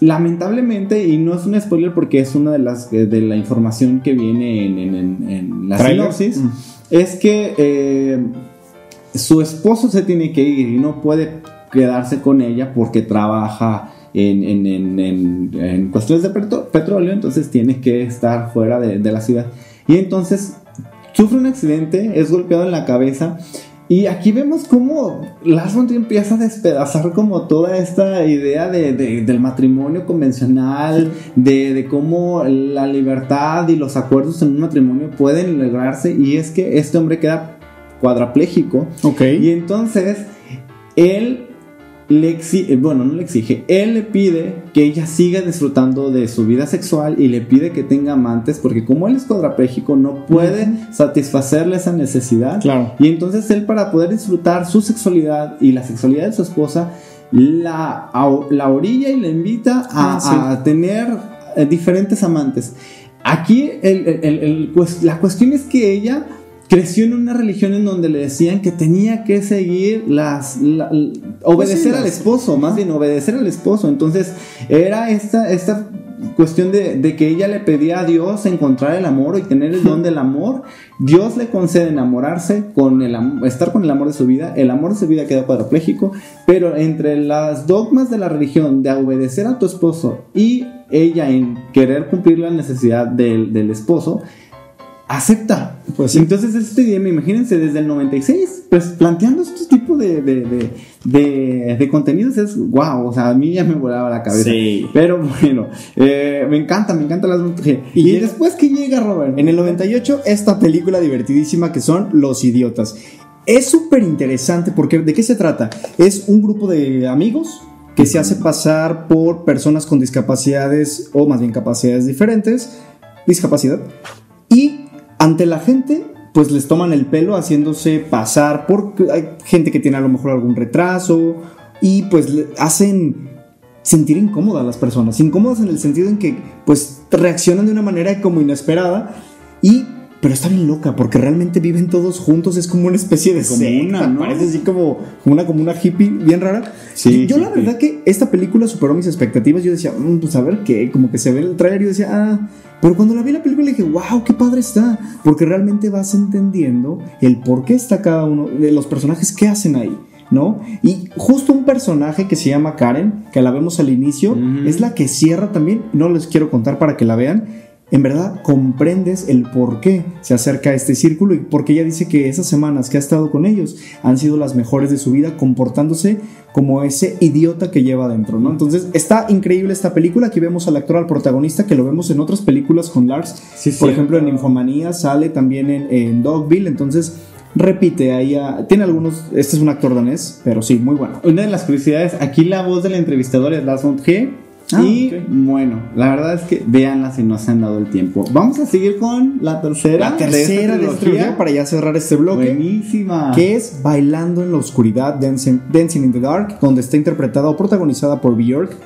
Lamentablemente, 0.00 1.06
y 1.06 1.16
no 1.18 1.34
es 1.34 1.46
un 1.46 1.60
spoiler 1.60 1.94
porque 1.94 2.18
es 2.18 2.34
una 2.34 2.50
de 2.50 2.58
las 2.58 2.92
eh, 2.92 3.06
de 3.06 3.20
la 3.20 3.36
información 3.36 4.00
que 4.00 4.14
viene 4.14 4.66
en, 4.66 4.78
en- 4.78 4.94
en- 4.96 5.30
en 5.30 5.68
la 5.68 5.78
sinopsis, 5.78 6.38
Mm. 6.38 6.50
es 6.90 7.14
que 7.16 7.54
eh, 7.56 8.20
su 9.14 9.40
esposo 9.40 9.88
se 9.88 10.02
tiene 10.02 10.32
que 10.32 10.42
ir 10.42 10.68
y 10.70 10.78
no 10.78 11.00
puede 11.00 11.40
quedarse 11.72 12.20
con 12.20 12.40
ella 12.42 12.72
porque 12.74 13.02
trabaja 13.02 13.92
en, 14.14 14.44
en- 14.44 14.66
en- 14.66 15.50
en- 15.54 15.90
cuestiones 15.90 16.22
de 16.22 16.30
petro- 16.30 16.68
petróleo, 16.70 17.12
entonces 17.12 17.50
tiene 17.50 17.80
que 17.80 18.02
estar 18.02 18.52
fuera 18.52 18.78
de, 18.78 18.98
de 18.98 19.12
la 19.12 19.20
ciudad. 19.22 19.46
Y 19.86 19.96
entonces 19.96 20.56
sufre 21.14 21.38
un 21.38 21.46
accidente, 21.46 22.12
es 22.20 22.30
golpeado 22.30 22.64
en 22.64 22.70
la 22.72 22.84
cabeza 22.84 23.38
Y 23.88 24.06
aquí 24.06 24.32
vemos 24.32 24.64
cómo 24.68 25.20
Lars 25.44 25.74
von 25.74 25.86
Trier 25.86 26.00
empieza 26.00 26.36
a 26.36 26.38
despedazar 26.38 27.12
como 27.12 27.42
toda 27.46 27.76
esta 27.76 28.24
idea 28.24 28.68
de, 28.70 28.92
de- 28.94 29.20
del 29.22 29.38
matrimonio 29.40 30.06
convencional, 30.06 31.10
de, 31.36 31.74
de 31.74 31.84
cómo 31.86 32.42
la 32.44 32.86
libertad 32.86 33.68
y 33.68 33.76
los 33.76 33.96
acuerdos 33.96 34.40
en 34.40 34.48
un 34.48 34.60
matrimonio 34.60 35.10
pueden 35.10 35.58
lograrse. 35.58 36.14
Y 36.14 36.36
es 36.36 36.50
que 36.52 36.78
este 36.78 36.96
hombre 36.96 37.18
queda 37.18 37.58
cuadrapléjico. 38.00 38.86
Ok. 39.02 39.20
Y 39.40 39.50
entonces 39.50 40.26
él 40.96 41.48
le 42.20 42.30
exige, 42.30 42.76
bueno, 42.76 43.04
no 43.04 43.14
le 43.14 43.22
exige, 43.22 43.64
él 43.68 43.94
le 43.94 44.02
pide 44.02 44.64
que 44.74 44.84
ella 44.84 45.06
siga 45.06 45.40
disfrutando 45.40 46.10
de 46.10 46.28
su 46.28 46.46
vida 46.46 46.66
sexual 46.66 47.16
y 47.18 47.28
le 47.28 47.40
pide 47.40 47.70
que 47.72 47.82
tenga 47.82 48.12
amantes 48.14 48.58
porque 48.58 48.84
como 48.84 49.08
él 49.08 49.16
es 49.16 49.24
cuadrapléjico 49.24 49.96
no 49.96 50.26
puede 50.26 50.68
satisfacerle 50.92 51.76
esa 51.76 51.92
necesidad. 51.92 52.60
Claro. 52.60 52.94
Y 52.98 53.08
entonces 53.08 53.50
él 53.50 53.64
para 53.66 53.90
poder 53.90 54.10
disfrutar 54.10 54.66
su 54.66 54.80
sexualidad 54.82 55.56
y 55.60 55.72
la 55.72 55.82
sexualidad 55.84 56.26
de 56.26 56.32
su 56.32 56.42
esposa 56.42 56.90
la, 57.30 58.10
a- 58.12 58.40
la 58.50 58.68
orilla 58.68 59.08
y 59.10 59.20
la 59.20 59.28
invita 59.28 59.86
a, 59.90 60.16
Ah, 60.16 60.20
sí. 60.20 60.28
a 60.34 60.62
tener 60.62 61.08
eh, 61.56 61.66
diferentes 61.66 62.22
amantes. 62.22 62.74
Aquí 63.24 63.70
el- 63.82 64.06
el- 64.24 64.70
pues, 64.74 65.02
la 65.02 65.18
cuestión 65.18 65.52
es 65.52 65.62
que 65.62 65.92
ella 65.92 66.26
creció 66.72 67.04
en 67.04 67.12
una 67.12 67.34
religión 67.34 67.74
en 67.74 67.84
donde 67.84 68.08
le 68.08 68.18
decían 68.20 68.62
que 68.62 68.72
tenía 68.72 69.24
que 69.24 69.42
seguir 69.42 70.04
las 70.08 70.56
la- 70.62 70.90
obedecer 71.44 71.82
Pues 71.92 71.96
al 71.96 72.04
las- 72.04 72.06
esposo, 72.16 72.56
más 72.56 72.76
bien 72.76 72.90
obedecer 72.90 73.34
al 73.34 73.46
esposo. 73.46 73.88
Entonces 73.90 74.32
era 74.70 75.10
esta, 75.10 75.52
esta 75.52 75.86
cuestión 76.34 76.72
de, 76.72 76.96
de 76.96 77.14
que 77.14 77.28
ella 77.28 77.46
le 77.46 77.60
pedía 77.60 78.00
a 78.00 78.04
Dios 78.04 78.46
encontrar 78.46 78.94
el 78.96 79.04
amor 79.04 79.38
y 79.38 79.42
tener 79.42 79.74
el 79.74 79.84
don 79.84 80.02
del 80.02 80.16
amor. 80.16 80.62
Dios 80.98 81.36
le 81.36 81.48
concede 81.48 81.90
enamorarse 81.90 82.64
con 82.74 83.02
el 83.02 83.14
estar 83.44 83.70
con 83.72 83.84
el 83.84 83.90
amor 83.90 84.06
de 84.06 84.14
su 84.14 84.24
vida. 84.26 84.54
El 84.56 84.70
amor 84.70 84.94
de 84.94 84.98
su 85.00 85.06
vida 85.06 85.26
queda 85.26 85.44
cuadrapléjico, 85.44 86.12
pero 86.46 86.74
entre 86.76 87.16
las 87.16 87.66
dogmas 87.66 88.08
de 88.08 88.16
la 88.16 88.30
religión 88.30 88.82
de 88.82 88.92
obedecer 88.92 89.46
a 89.46 89.58
tu 89.58 89.66
esposo 89.66 90.20
y 90.34 90.64
ella 90.90 91.28
en 91.28 91.58
querer 91.74 92.08
cumplir 92.08 92.38
la 92.38 92.50
necesidad 92.50 93.06
del, 93.06 93.52
del 93.52 93.70
esposo, 93.70 94.22
acepta. 95.16 95.78
Pues 95.96 96.12
sí. 96.12 96.18
Entonces 96.18 96.54
este 96.54 96.82
dilema, 96.82 97.08
imagínense, 97.08 97.58
desde 97.58 97.80
el 97.80 97.86
96, 97.86 98.64
pues 98.70 98.84
planteando 98.98 99.42
este 99.42 99.66
tipo 99.66 99.96
de, 99.96 100.22
de, 100.22 101.76
de, 101.76 101.88
contenidos 101.90 102.38
es 102.38 102.56
wow, 102.56 103.06
o 103.06 103.12
sea, 103.12 103.28
a 103.28 103.34
mí 103.34 103.52
ya 103.52 103.64
me 103.64 103.74
volaba 103.74 104.08
la 104.08 104.22
cabeza. 104.22 104.44
Sí. 104.44 104.86
Pero 104.94 105.18
bueno, 105.40 105.68
eh, 105.96 106.46
me 106.48 106.56
encanta, 106.56 106.94
me 106.94 107.04
encanta 107.04 107.28
las 107.28 107.40
Y, 107.66 107.80
Y 107.94 108.20
después 108.20 108.54
que 108.54 108.68
llega 108.70 109.00
Robert. 109.00 109.38
En 109.38 109.48
el 109.48 109.56
98, 109.56 110.22
esta 110.24 110.58
película 110.58 110.98
divertidísima 110.98 111.72
que 111.72 111.80
son 111.80 112.08
Los 112.12 112.42
Idiotas. 112.44 112.96
Es 113.44 113.66
súper 113.66 114.02
interesante 114.02 114.72
porque 114.72 115.00
¿de 115.00 115.12
qué 115.12 115.22
se 115.22 115.34
trata? 115.34 115.68
Es 115.98 116.28
un 116.28 116.42
grupo 116.42 116.68
de 116.68 117.08
amigos 117.08 117.60
que 117.96 118.06
se 118.06 118.18
hace 118.18 118.36
pasar 118.36 119.08
por 119.08 119.44
personas 119.44 119.84
con 119.84 120.00
discapacidades 120.00 121.10
o 121.12 121.26
más 121.26 121.40
bien 121.40 121.52
capacidades 121.52 122.06
diferentes, 122.06 122.78
discapacidad, 123.26 123.80
y 124.48 124.81
ante 125.22 125.46
la 125.46 125.60
gente 125.60 126.04
pues 126.34 126.50
les 126.50 126.66
toman 126.66 126.92
el 126.92 127.06
pelo 127.06 127.36
haciéndose 127.36 128.00
pasar 128.00 128.66
por 128.66 128.94
hay 129.12 129.36
gente 129.44 129.70
que 129.70 129.78
tiene 129.78 129.96
a 129.96 130.00
lo 130.00 130.08
mejor 130.08 130.32
algún 130.32 130.56
retraso 130.56 131.36
y 131.80 132.02
pues 132.04 132.26
hacen 132.58 133.30
sentir 133.82 134.16
incómodas 134.16 134.62
a 134.62 134.66
las 134.66 134.76
personas, 134.78 135.20
incómodas 135.20 135.60
en 135.60 135.68
el 135.68 135.78
sentido 135.78 136.08
en 136.08 136.18
que 136.18 136.36
pues 136.66 137.02
reaccionan 137.12 137.66
de 137.66 137.72
una 137.72 137.82
manera 137.82 138.20
como 138.20 138.40
inesperada 138.40 139.14
y 139.60 139.84
pero 140.20 140.34
está 140.34 140.48
bien 140.48 140.66
loca 140.66 140.96
porque 140.96 141.18
realmente 141.18 141.60
viven 141.60 141.88
todos 141.88 142.18
juntos, 142.18 142.56
es 142.56 142.66
como 142.66 142.88
una 142.88 142.96
especie 142.96 143.32
de 143.32 143.44
Comuna, 143.44 144.08
¿no? 144.08 144.20
parece 144.20 144.46
así 144.46 144.58
como 144.58 144.98
una 145.24 145.46
como 145.46 145.62
una 145.62 145.74
hippie 145.80 146.08
bien 146.08 146.40
rara. 146.40 146.72
Sí, 146.94 147.22
Y 147.22 147.26
yo 147.28 147.38
la 147.38 147.48
verdad 147.48 147.78
que 147.78 148.02
esta 148.06 148.28
película 148.28 148.66
superó 148.66 148.94
mis 148.94 149.06
expectativas, 149.06 149.62
yo 149.62 149.70
decía, 149.70 149.92
"Mm, 149.96 150.18
pues 150.18 150.34
a 150.34 150.40
ver 150.40 150.64
qué, 150.64 150.90
como 150.90 151.12
que 151.12 151.18
se 151.18 151.30
ve 151.32 151.40
el 151.40 151.56
trailer 151.56 151.82
y 151.82 151.84
yo 151.84 151.88
decía, 151.90 152.08
ah, 152.10 152.48
pero 152.82 152.96
cuando 152.96 153.14
la 153.14 153.22
vi 153.22 153.30
la 153.30 153.44
película 153.44 153.68
dije, 153.68 153.84
wow, 153.84 154.24
qué 154.24 154.34
padre 154.34 154.58
está, 154.58 154.98
porque 155.22 155.46
realmente 155.46 155.88
vas 155.88 156.14
entendiendo 156.14 156.98
el 157.20 157.38
por 157.38 157.64
qué 157.64 157.74
está 157.74 158.02
cada 158.02 158.24
uno 158.24 158.48
de 158.48 158.72
los 158.72 158.86
personajes, 158.86 159.32
qué 159.34 159.46
hacen 159.48 159.76
ahí. 159.76 159.96
¿No? 160.32 160.60
Y 160.82 161.10
justo 161.14 161.52
un 161.52 161.66
personaje 161.66 162.26
que 162.26 162.36
se 162.36 162.48
llama 162.48 162.74
Karen, 162.74 163.26
que 163.32 163.42
la 163.42 163.50
vemos 163.50 163.78
al 163.80 163.90
inicio, 163.90 164.34
es 164.64 164.80
la 164.80 164.94
que 164.94 165.06
cierra 165.06 165.52
también, 165.52 165.82
no 165.92 166.08
les 166.08 166.26
quiero 166.26 166.50
contar 166.50 166.78
para 166.78 166.96
que 166.96 167.04
la 167.04 167.16
vean, 167.16 167.44
en 167.92 168.02
verdad 168.02 168.42
comprendes 168.42 169.28
el 169.28 169.42
por 169.42 169.80
qué 169.80 170.04
se 170.22 170.34
acerca 170.34 170.70
a 170.70 170.74
este 170.74 170.94
círculo 170.96 171.34
y 171.34 171.38
porque 171.38 171.74
ella 171.74 171.84
dice 171.84 172.08
que 172.08 172.28
esas 172.28 172.46
semanas 172.46 172.90
que 172.90 172.96
ha 172.96 173.00
estado 173.00 173.30
con 173.30 173.46
ellos 173.46 173.76
han 174.02 174.18
sido 174.18 174.36
las 174.36 174.56
mejores 174.56 174.90
de 174.90 174.98
su 174.98 175.12
vida 175.12 175.36
comportándose 175.36 176.18
como 176.52 176.82
ese 176.82 177.16
idiota 177.20 177.70
que 177.70 177.82
lleva 177.82 178.06
adentro, 178.06 178.38
¿no? 178.40 178.50
Entonces 178.50 178.88
está 178.92 179.26
increíble 179.28 179.72
esta 179.72 179.94
película, 179.94 180.26
aquí 180.26 180.40
vemos 180.40 180.66
al 180.68 180.76
actor, 180.76 180.96
al 180.96 181.06
protagonista 181.06 181.66
que 181.66 181.74
lo 181.76 181.84
vemos 181.84 182.10
en 182.10 182.18
otras 182.20 182.40
películas 182.40 182.90
con 182.90 183.06
Lars, 183.08 183.40
Sí, 183.56 183.70
por 183.72 183.88
ejemplo 183.90 184.18
en 184.18 184.28
Infomanía 184.28 184.92
sale 184.92 185.28
también 185.28 185.70
en, 185.70 185.86
en 185.90 186.22
Dogville, 186.22 186.68
entonces 186.68 187.14
repite 187.54 188.12
ahí, 188.12 188.34
a- 188.34 188.66
tiene 188.66 188.84
algunos, 188.84 189.24
este 189.34 189.56
es 189.56 189.62
un 189.62 189.68
actor 189.68 189.94
danés, 189.94 190.40
pero 190.44 190.62
sí, 190.62 190.76
muy 190.76 190.94
bueno. 190.94 191.20
Una 191.24 191.42
de 191.42 191.48
las 191.50 191.64
curiosidades, 191.64 192.14
aquí 192.20 192.44
la 192.44 192.66
voz 192.66 192.82
del 192.82 192.94
entrevistador 192.94 193.52
es 193.52 193.62
Lars 193.64 193.82
von 193.82 193.96
Trier. 193.96 194.30
Ah, 194.74 194.82
y 194.82 195.12
bueno, 195.28 195.80
la 195.96 196.10
verdad 196.10 196.34
es 196.34 196.42
que 196.42 196.62
véanla 196.66 197.12
si 197.12 197.22
no 197.22 197.38
se 197.38 197.50
han 197.50 197.60
dado 197.60 197.78
el 197.78 197.90
tiempo. 197.90 198.24
Vamos 198.32 198.58
a 198.58 198.66
seguir 198.66 198.98
con 198.98 199.38
la 199.40 199.60
tercera. 199.60 200.10
La 200.10 200.16
tercera 200.16 200.76
de 200.78 200.84
esta 200.84 200.96
trilogía. 200.96 200.98
trilogía 201.00 201.36
para 201.38 201.50
ya 201.50 201.66
cerrar 201.66 201.96
este 201.96 202.16
bloque. 202.16 202.46
Buenísima. 202.54 203.32
que 203.34 203.54
es 203.56 203.80
Bailando 203.82 204.42
en 204.42 204.52
la 204.52 204.58
Oscuridad, 204.58 205.14
Dancing, 205.14 205.58
Dancing 205.72 206.02
in 206.04 206.12
the 206.12 206.20
Dark, 206.20 206.58
donde 206.60 206.80
está 206.80 206.96
interpretada 206.96 207.48
o 207.48 207.56
protagonizada 207.56 208.20
por 208.20 208.36
Björk. 208.36 208.76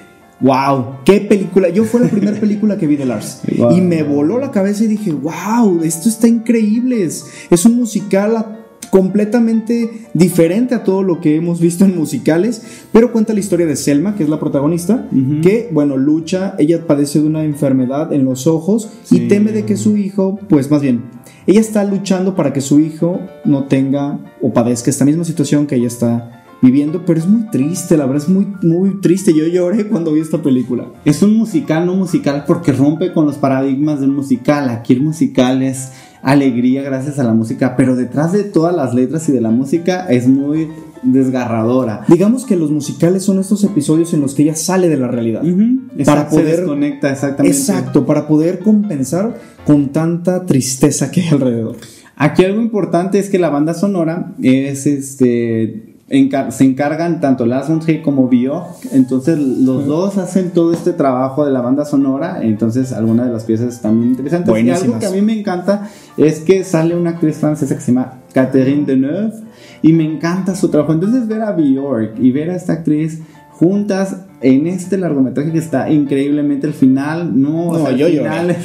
¡Wow! 0.41 0.97
¡Qué 1.05 1.21
película! 1.23 1.71
Yo 1.71 1.85
fue 1.85 2.01
la 2.01 2.09
primera 2.09 2.37
película 2.41 2.77
que 2.77 2.87
vi 2.87 2.97
de 2.97 3.07
Lars. 3.07 3.41
Wow. 3.57 3.71
Y 3.77 3.81
me 3.81 4.03
voló 4.03 4.39
la 4.39 4.51
cabeza 4.51 4.85
y 4.85 4.87
dije, 4.89 5.13
¡Wow! 5.13 5.81
Esto 5.83 6.09
está 6.11 6.29
increíble. 6.29 7.05
Es, 7.05 7.25
es 7.49 7.65
un 7.65 7.77
musical 7.77 8.37
a- 8.37 8.57
completamente 8.91 9.91
diferente 10.15 10.75
a 10.75 10.85
todo 10.85 11.03
lo 11.03 11.21
que 11.21 11.37
hemos 11.37 11.61
visto 11.61 11.85
en 11.85 11.97
musicales, 11.97 12.63
pero 12.93 13.13
cuenta 13.13 13.33
la 13.35 13.41
historia 13.41 13.67
de 13.67 13.77
Selma, 13.77 14.15
que 14.15 14.23
es 14.25 14.29
la 14.29 14.41
protagonista, 14.41 15.09
que, 15.43 15.69
bueno, 15.73 15.97
lucha, 15.97 16.55
ella 16.59 16.87
padece 16.87 17.21
de 17.21 17.27
una 17.27 17.45
enfermedad 17.45 18.13
en 18.13 18.25
los 18.25 18.47
ojos 18.47 18.91
Sí. 19.05 19.17
y 19.25 19.29
teme 19.29 19.53
de 19.53 19.65
que 19.65 19.77
su 19.77 19.97
hijo, 19.97 20.39
pues 20.49 20.71
más 20.71 20.83
bien, 20.83 21.03
ella 21.47 21.61
está 21.61 21.85
luchando 21.85 22.35
para 22.35 22.53
que 22.53 22.61
su 22.61 22.81
hijo 22.81 23.21
no 23.45 23.65
tenga 23.65 24.19
o 24.41 24.53
padezca 24.53 24.91
esta 24.91 25.05
misma 25.05 25.25
situación 25.25 25.67
que 25.67 25.77
ella 25.77 25.87
está 25.87 26.45
viviendo, 26.63 27.05
pero 27.05 27.19
es 27.19 27.27
muy 27.27 27.43
triste, 27.51 27.97
la 27.97 28.07
verdad 28.07 28.23
es 28.25 28.29
muy, 28.29 28.47
muy 28.63 29.01
triste. 29.01 29.33
Yo 29.35 29.47
lloré 29.47 29.87
cuando 29.89 30.13
vi 30.13 30.21
esta 30.21 30.43
película. 30.43 30.87
Es 31.05 31.23
un 31.23 31.37
musical, 31.37 31.87
no 31.87 31.95
musical, 31.95 32.45
porque 32.47 32.73
rompe 32.73 33.13
con 33.13 33.27
los 33.27 33.37
paradigmas 33.37 34.01
del 34.01 34.11
musical. 34.11 34.69
Aquí 34.71 34.95
el 34.95 35.03
musical 35.03 35.63
es 35.63 35.93
alegría 36.23 36.83
gracias 36.83 37.19
a 37.19 37.25
la 37.25 37.35
música, 37.35 37.77
pero 37.77 37.95
detrás 37.95 38.33
de 38.33 38.43
todas 38.45 38.75
las 38.75 38.95
letras 38.95 39.29
y 39.29 39.33
de 39.33 39.41
la 39.41 39.51
música 39.51 40.07
es 40.09 40.27
muy 40.27 40.69
desgarradora. 41.03 42.05
Digamos 42.09 42.45
que 42.47 42.57
los 42.57 42.71
musicales 42.71 43.23
son 43.23 43.39
estos 43.39 43.63
episodios 43.65 44.13
en 44.15 44.21
los 44.23 44.35
que 44.35 44.43
ella 44.43 44.57
sale 44.57 44.89
de 44.89 44.97
la 44.97 45.09
realidad. 45.09 45.43
Ujú, 45.45 45.89
Para 45.89 45.99
exacto, 46.23 46.37
se 46.37 46.43
poder- 46.43 46.57
desconecta 46.57 47.13
exactamente. 47.13 47.57
Exacto, 47.57 48.07
para 48.07 48.27
poder 48.27 48.59
compensar 48.61 49.39
con 49.67 49.89
tanta 49.93 50.47
tristeza 50.47 51.11
que 51.11 51.21
hay 51.23 51.29
alrededor. 51.29 51.77
Aquí 52.17 52.45
algo 52.45 52.61
importante 52.63 53.19
es 53.19 53.29
que 53.29 53.39
la 53.39 53.51
banda 53.51 53.75
sonora 53.75 54.35
es 54.43 54.87
este 54.87 55.96
encar- 56.09 56.51
se 56.53 56.65
encargan 56.65 57.21
tanto 57.21 57.47
Lars 57.47 57.69
von 57.69 57.81
Trier 57.81 58.03
como 58.03 58.29
Björk, 58.29 58.67
entonces 58.93 59.39
los 59.39 59.87
dos 59.87 60.19
hacen 60.19 60.51
todo 60.51 60.73
este 60.73 60.93
trabajo 60.93 61.45
de 61.45 61.53
la 61.53 61.61
banda 61.61 61.85
sonora, 61.85 62.41
entonces 62.43 62.93
algunas 62.93 63.27
de 63.27 63.33
las 63.33 63.45
piezas 63.45 63.75
están 63.75 63.97
muy 63.99 64.07
interesantes. 64.09 64.49
Y 64.49 64.59
algo 64.59 64.65
Buenísimas. 64.71 65.01
que 65.01 65.07
a 65.07 65.11
mí 65.11 65.21
me 65.23 65.39
encanta 65.39 65.89
es 66.17 66.41
que 66.41 66.63
sale 66.65 66.97
una 66.97 67.11
actriz 67.11 67.37
francesa 67.37 67.75
que 67.75 67.81
se 67.81 67.93
llama 67.93 68.15
Catherine 68.33 68.85
Deneuve 68.87 69.33
y 69.83 69.93
me 69.93 70.05
encanta 70.05 70.55
su 70.55 70.69
trabajo. 70.69 70.93
Entonces 70.93 71.27
ver 71.27 71.43
a 71.43 71.53
Björk 71.53 72.19
y 72.21 72.31
ver 72.33 72.51
a 72.51 72.57
esta 72.57 72.75
actriz 72.75 73.21
juntas 73.53 74.17
en 74.43 74.67
este 74.67 74.99
largometraje 74.99 75.51
que 75.51 75.59
está 75.59 75.91
increíblemente 75.91 76.67
el 76.67 76.75
final, 76.75 77.41
no, 77.41 77.69
o 77.69 77.73
No, 77.79 77.81
sea, 77.81 77.91
el 77.91 77.97
yo 77.97 78.09
lloré. 78.09 78.29
final 78.29 78.51
es, 78.51 78.59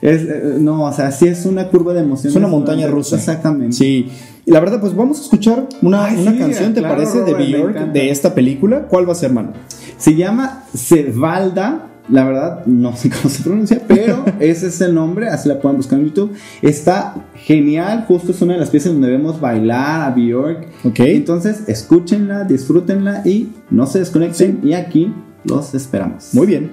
es, 0.00 0.22
eh, 0.22 0.56
no, 0.60 0.84
o 0.84 0.92
sea, 0.92 1.10
sí 1.10 1.26
es 1.26 1.44
una 1.44 1.68
curva 1.68 1.92
de 1.92 2.00
emociones. 2.00 2.32
Es 2.32 2.36
una 2.36 2.46
montaña 2.46 2.86
rusa. 2.86 3.16
Exactamente. 3.16 3.72
Sí. 3.76 4.08
Y 4.48 4.50
la 4.50 4.60
verdad, 4.60 4.80
pues 4.80 4.96
vamos 4.96 5.18
a 5.18 5.22
escuchar 5.24 5.68
una, 5.82 6.06
Ay, 6.06 6.22
una 6.22 6.32
sí, 6.32 6.38
canción, 6.38 6.72
¿te 6.72 6.80
claro, 6.80 6.94
parece? 6.94 7.18
De 7.20 7.32
Robert, 7.32 7.50
Björk, 7.50 7.70
encanta. 7.76 7.92
de 7.92 8.10
esta 8.10 8.34
película. 8.34 8.86
¿Cuál 8.88 9.06
va 9.06 9.12
a 9.12 9.14
ser, 9.14 9.30
mano? 9.30 9.52
Se 9.98 10.14
llama 10.14 10.64
Cevalda. 10.74 11.84
La 12.08 12.24
verdad, 12.24 12.64
no 12.64 12.96
sé 12.96 13.10
cómo 13.14 13.28
se 13.28 13.42
pronuncia, 13.42 13.82
pero 13.86 14.24
ese 14.40 14.68
es 14.68 14.80
el 14.80 14.94
nombre, 14.94 15.28
así 15.28 15.50
la 15.50 15.60
pueden 15.60 15.76
buscar 15.76 15.98
en 15.98 16.06
YouTube. 16.06 16.32
Está 16.62 17.14
genial, 17.34 18.06
justo 18.08 18.32
es 18.32 18.40
una 18.40 18.54
de 18.54 18.60
las 18.60 18.70
piezas 18.70 18.90
donde 18.90 19.10
vemos 19.10 19.38
bailar 19.38 20.10
a 20.10 20.14
Björk. 20.14 20.66
Ok. 20.84 21.00
Entonces, 21.00 21.64
escúchenla, 21.68 22.44
disfrútenla 22.44 23.20
y 23.26 23.50
no 23.68 23.86
se 23.86 23.98
desconecten. 23.98 24.60
Y 24.64 24.72
aquí 24.72 25.12
los 25.44 25.74
esperamos. 25.74 26.32
Muy 26.32 26.46
bien. 26.46 26.70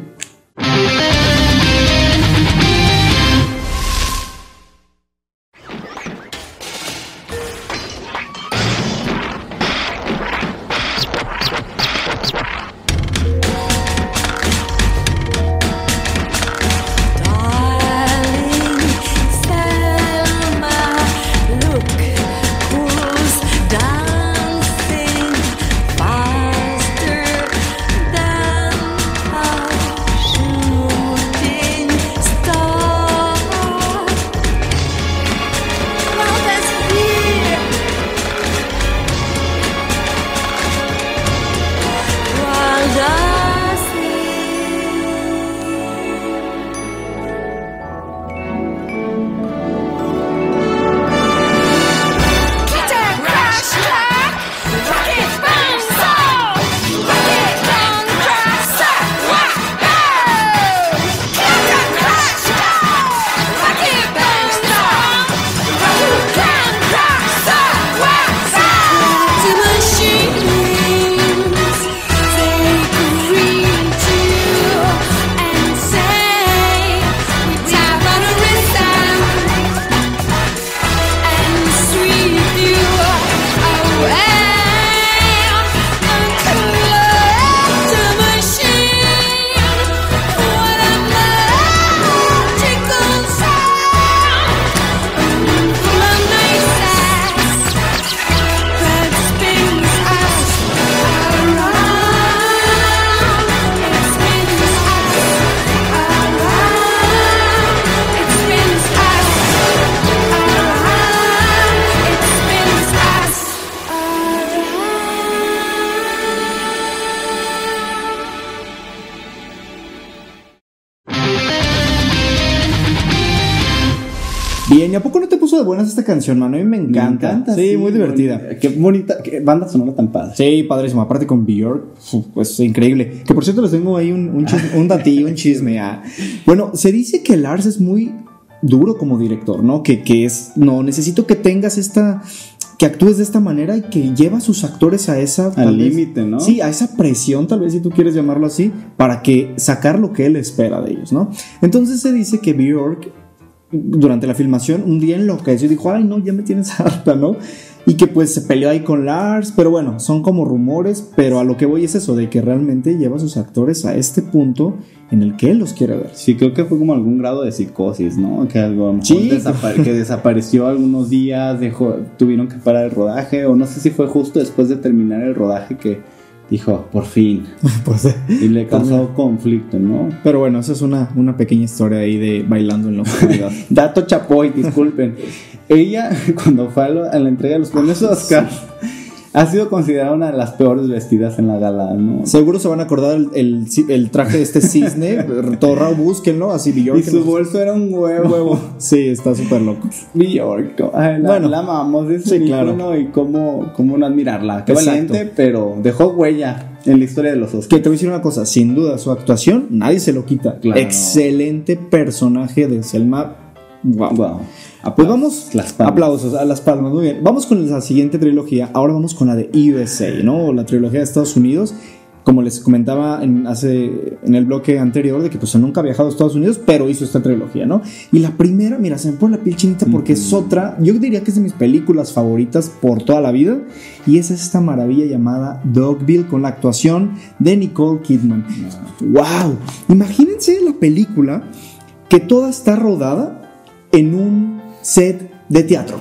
¿A 124.95 125.03
poco 125.03 125.19
no 125.19 125.27
te 125.27 125.37
puso 125.37 125.57
de 125.57 125.63
buenas 125.63 125.87
esta 125.89 126.03
canción, 126.03 126.39
mano? 126.39 126.57
A 126.57 126.59
mí 126.59 126.65
me 126.65 126.77
encanta. 126.77 127.43
sí, 127.55 127.77
muy 127.77 127.91
divertida. 127.91 128.57
Qué 128.59 128.69
bonita, 128.69 129.17
qué 129.23 129.39
banda 129.39 129.67
sonora 129.67 129.93
tan 129.95 130.11
padre. 130.11 130.33
Sí, 130.35 130.63
padrísimo. 130.63 131.01
Aparte 131.01 131.27
con 131.27 131.45
Björk, 131.45 131.83
pues 132.33 132.59
increíble. 132.59 133.23
Que 133.25 133.33
por 133.33 133.43
cierto 133.43 133.61
les 133.61 133.71
tengo 133.71 133.97
ahí 133.97 134.11
un, 134.11 134.29
un, 134.29 134.45
chis- 134.45 134.75
un 134.75 134.87
datillo, 134.87 135.27
un 135.27 135.35
chisme. 135.35 135.79
ah. 135.79 136.01
Bueno, 136.45 136.71
se 136.73 136.91
dice 136.91 137.21
que 137.23 137.37
Lars 137.37 137.65
es 137.65 137.79
muy 137.79 138.13
duro 138.61 138.97
como 138.97 139.19
director, 139.19 139.63
¿no? 139.63 139.83
Que, 139.83 140.01
que 140.01 140.25
es, 140.25 140.53
no, 140.55 140.81
necesito 140.81 141.27
que 141.27 141.35
tengas 141.35 141.77
esta, 141.77 142.23
que 142.79 142.85
actúes 142.87 143.17
de 143.17 143.23
esta 143.23 143.39
manera 143.39 143.77
y 143.77 143.81
que 143.83 144.15
lleva 144.15 144.39
a 144.39 144.41
sus 144.41 144.63
actores 144.63 145.07
a 145.07 145.19
esa... 145.19 145.51
Al 145.55 145.77
límite, 145.77 146.23
¿no? 146.23 146.39
Sí, 146.39 146.61
a 146.61 146.69
esa 146.69 146.95
presión, 146.97 147.45
tal 147.47 147.59
vez 147.59 147.73
si 147.73 147.79
tú 147.79 147.91
quieres 147.91 148.15
llamarlo 148.15 148.47
así, 148.47 148.71
para 148.97 149.21
que 149.21 149.53
sacar 149.57 149.99
lo 149.99 150.13
que 150.13 150.25
él 150.25 150.35
espera 150.35 150.81
de 150.81 150.91
ellos, 150.93 151.13
¿no? 151.13 151.29
Entonces 151.61 152.01
se 152.01 152.11
dice 152.11 152.39
que 152.39 152.53
Björk 152.53 153.11
durante 153.83 154.27
la 154.27 154.35
filmación 154.35 154.83
un 154.85 154.99
día 154.99 155.15
enloqueció 155.17 155.65
y 155.67 155.69
dijo, 155.69 155.91
ay 155.91 156.03
no, 156.03 156.19
ya 156.19 156.33
me 156.33 156.43
tienes 156.43 156.79
harta, 156.79 157.15
¿no? 157.15 157.35
Y 157.87 157.93
que 157.95 158.07
pues 158.07 158.33
se 158.33 158.41
peleó 158.41 158.71
ahí 158.71 158.79
con 158.79 159.05
Lars, 159.05 159.53
pero 159.55 159.69
bueno, 159.69 159.99
son 159.99 160.23
como 160.23 160.43
rumores, 160.43 161.07
pero 161.15 161.39
a 161.39 161.43
lo 161.43 161.55
que 161.55 161.67
voy 161.67 161.83
es 161.85 161.93
eso, 161.93 162.15
de 162.15 162.29
que 162.31 162.41
realmente 162.41 162.97
lleva 162.97 163.17
a 163.17 163.19
sus 163.19 163.37
actores 163.37 163.85
a 163.85 163.95
este 163.95 164.23
punto 164.23 164.77
en 165.11 165.21
el 165.21 165.35
que 165.35 165.51
él 165.51 165.59
los 165.59 165.73
quiere 165.73 165.95
ver. 165.95 166.09
Sí, 166.13 166.35
creo 166.35 166.51
que 166.55 166.65
fue 166.65 166.79
como 166.79 166.93
algún 166.95 167.19
grado 167.19 167.43
de 167.43 167.51
psicosis, 167.51 168.17
¿no? 168.17 168.47
Que 168.47 168.57
algo 168.57 168.97
Sí. 169.03 169.29
que 169.83 169.93
desapareció 169.93 170.65
algunos 170.65 171.11
días, 171.11 171.59
dejó, 171.59 171.97
tuvieron 172.17 172.47
que 172.47 172.55
parar 172.55 172.85
el 172.85 172.91
rodaje, 172.91 173.45
o 173.45 173.55
no 173.55 173.67
sé 173.67 173.79
si 173.79 173.91
fue 173.91 174.07
justo 174.07 174.39
después 174.39 174.67
de 174.67 174.77
terminar 174.77 175.21
el 175.21 175.35
rodaje 175.35 175.77
que 175.77 175.99
dijo, 176.49 176.87
por 176.91 177.05
fin, 177.05 177.45
Pues, 177.85 178.15
y 178.29 178.47
le 178.49 178.67
causó 178.67 179.13
conflicto, 179.13 179.79
¿no? 179.79 180.09
pero 180.23 180.39
bueno, 180.39 180.59
esa 180.59 180.73
es 180.73 180.81
una, 180.81 181.09
una 181.15 181.37
pequeña 181.37 181.65
historia 181.65 181.99
ahí 181.99 182.17
de 182.17 182.43
bailando 182.47 182.89
en 182.89 182.97
la 182.97 183.01
oscuridad. 183.03 183.51
Dato 183.69 184.01
Chapoy, 184.01 184.49
disculpen. 184.49 185.15
Ella, 185.69 186.11
cuando 186.35 186.69
fue 186.69 186.83
a, 186.83 186.89
la 186.89 187.29
entrega 187.29 187.53
de 187.53 187.59
los 187.59 187.69
premios 187.69 188.01
Oscar, 188.03 188.47
ha 189.35 189.45
sido 189.47 189.69
considerada 189.69 190.13
una 190.13 190.31
de 190.31 190.37
las 190.37 190.51
peores 190.53 190.87
vestidas 190.87 191.37
en 191.39 191.47
la 191.47 191.57
gala, 191.59 191.93
¿no? 191.93 192.25
Seguro 192.25 192.57
se 192.57 192.69
van 192.69 192.79
a 192.79 192.83
acordar 192.83 193.17
el, 193.17 193.29
el, 193.33 193.65
el 193.89 194.09
traje 194.09 194.37
de 194.37 194.43
este 194.43 194.61
cisne, 194.61 195.23
todo 195.59 195.75
raro, 195.75 195.95
búsquenlo, 195.95 196.51
así 196.51 196.71
Björk. 196.71 196.99
Y 196.99 197.03
su 197.03 197.23
bolso 197.23 197.61
era 197.61 197.73
un 197.73 197.93
huevo. 197.93 198.29
huevo. 198.33 198.59
Sí, 198.77 199.07
está 199.09 199.35
súper 199.35 199.61
loco. 199.61 199.89
Bjork, 200.13 200.81
ay, 200.93 201.21
la, 201.21 201.29
Bueno. 201.31 201.49
la 201.49 201.59
amamos, 201.59 202.09
es 202.09 202.23
Sí, 202.23 202.39
claro. 202.39 202.97
y 202.97 203.07
cómo, 203.07 203.73
cómo 203.75 203.97
no 203.97 204.05
admirarla. 204.05 204.63
Qué 204.65 204.71
Exacto. 204.71 204.91
valiente, 204.91 205.31
pero 205.35 205.75
dejó 205.83 206.07
huella 206.07 206.71
en 206.85 206.99
la 206.99 207.05
historia 207.05 207.31
de 207.31 207.37
los 207.37 207.49
Oscars. 207.49 207.67
Que 207.67 207.77
te 207.79 207.89
voy 207.89 207.95
a 207.95 207.97
decir 207.97 208.09
una 208.09 208.21
cosa, 208.21 208.45
sin 208.45 208.73
duda 208.73 208.97
su 208.97 209.11
actuación 209.11 209.67
nadie 209.69 209.99
se 209.99 210.13
lo 210.13 210.25
quita. 210.25 210.59
Claro. 210.59 210.79
Excelente 210.79 211.75
personaje 211.77 212.67
de 212.67 212.83
Selma. 212.83 213.35
Wow. 213.85 214.15
Wow. 214.15 214.39
Pues 214.95 215.07
vamos, 215.07 215.49
Las 215.53 215.73
palmas. 215.73 215.91
aplausos 215.91 216.33
a 216.33 216.43
las 216.43 216.59
palmas, 216.61 216.91
muy 216.91 217.03
bien. 217.03 217.19
Vamos 217.23 217.45
con 217.45 217.69
la 217.69 217.81
siguiente 217.81 218.17
trilogía. 218.17 218.71
Ahora 218.73 218.93
vamos 218.93 219.13
con 219.13 219.27
la 219.27 219.35
de 219.35 219.49
USA, 219.53 220.09
¿no? 220.23 220.51
La 220.53 220.65
trilogía 220.65 220.99
de 220.99 221.03
Estados 221.05 221.35
Unidos. 221.37 221.73
Como 222.23 222.41
les 222.41 222.59
comentaba 222.59 223.23
en, 223.23 223.45
hace, 223.45 224.17
en 224.23 224.33
el 224.33 224.45
bloque 224.45 224.79
anterior, 224.79 225.21
de 225.21 225.29
que 225.29 225.37
pues 225.37 225.55
nunca 225.57 225.81
ha 225.81 225.83
viajado 225.83 226.09
a 226.09 226.11
Estados 226.11 226.33
Unidos, 226.33 226.59
pero 226.65 226.89
hizo 226.89 227.03
esta 227.05 227.21
trilogía, 227.21 227.67
¿no? 227.67 227.83
Y 228.11 228.17
la 228.17 228.31
primera, 228.31 228.79
mira, 228.79 228.97
se 228.97 229.11
me 229.11 229.17
pone 229.17 229.37
la 229.37 229.43
piel 229.43 229.55
chinita 229.55 229.85
porque 229.85 230.13
es 230.13 230.33
otra, 230.33 230.75
yo 230.81 230.93
diría 230.95 231.21
que 231.23 231.29
es 231.29 231.35
de 231.35 231.43
mis 231.43 231.53
películas 231.53 232.13
favoritas 232.13 232.71
por 232.81 233.03
toda 233.03 233.21
la 233.21 233.31
vida, 233.31 233.59
y 234.07 234.17
es 234.17 234.31
esta 234.31 234.59
maravilla 234.59 235.05
llamada 235.05 235.61
Dogville 235.65 236.25
con 236.25 236.41
la 236.41 236.47
actuación 236.47 237.11
de 237.37 237.57
Nicole 237.57 238.01
Kidman. 238.01 238.43
¡Wow! 239.01 239.57
Imagínense 239.89 240.59
la 240.65 240.73
película 240.73 241.43
que 242.09 242.19
toda 242.19 242.49
está 242.49 242.75
rodada 242.75 243.44
en 243.95 244.15
un 244.15 244.61
set 244.81 245.31
de 245.49 245.63
teatro. 245.63 245.99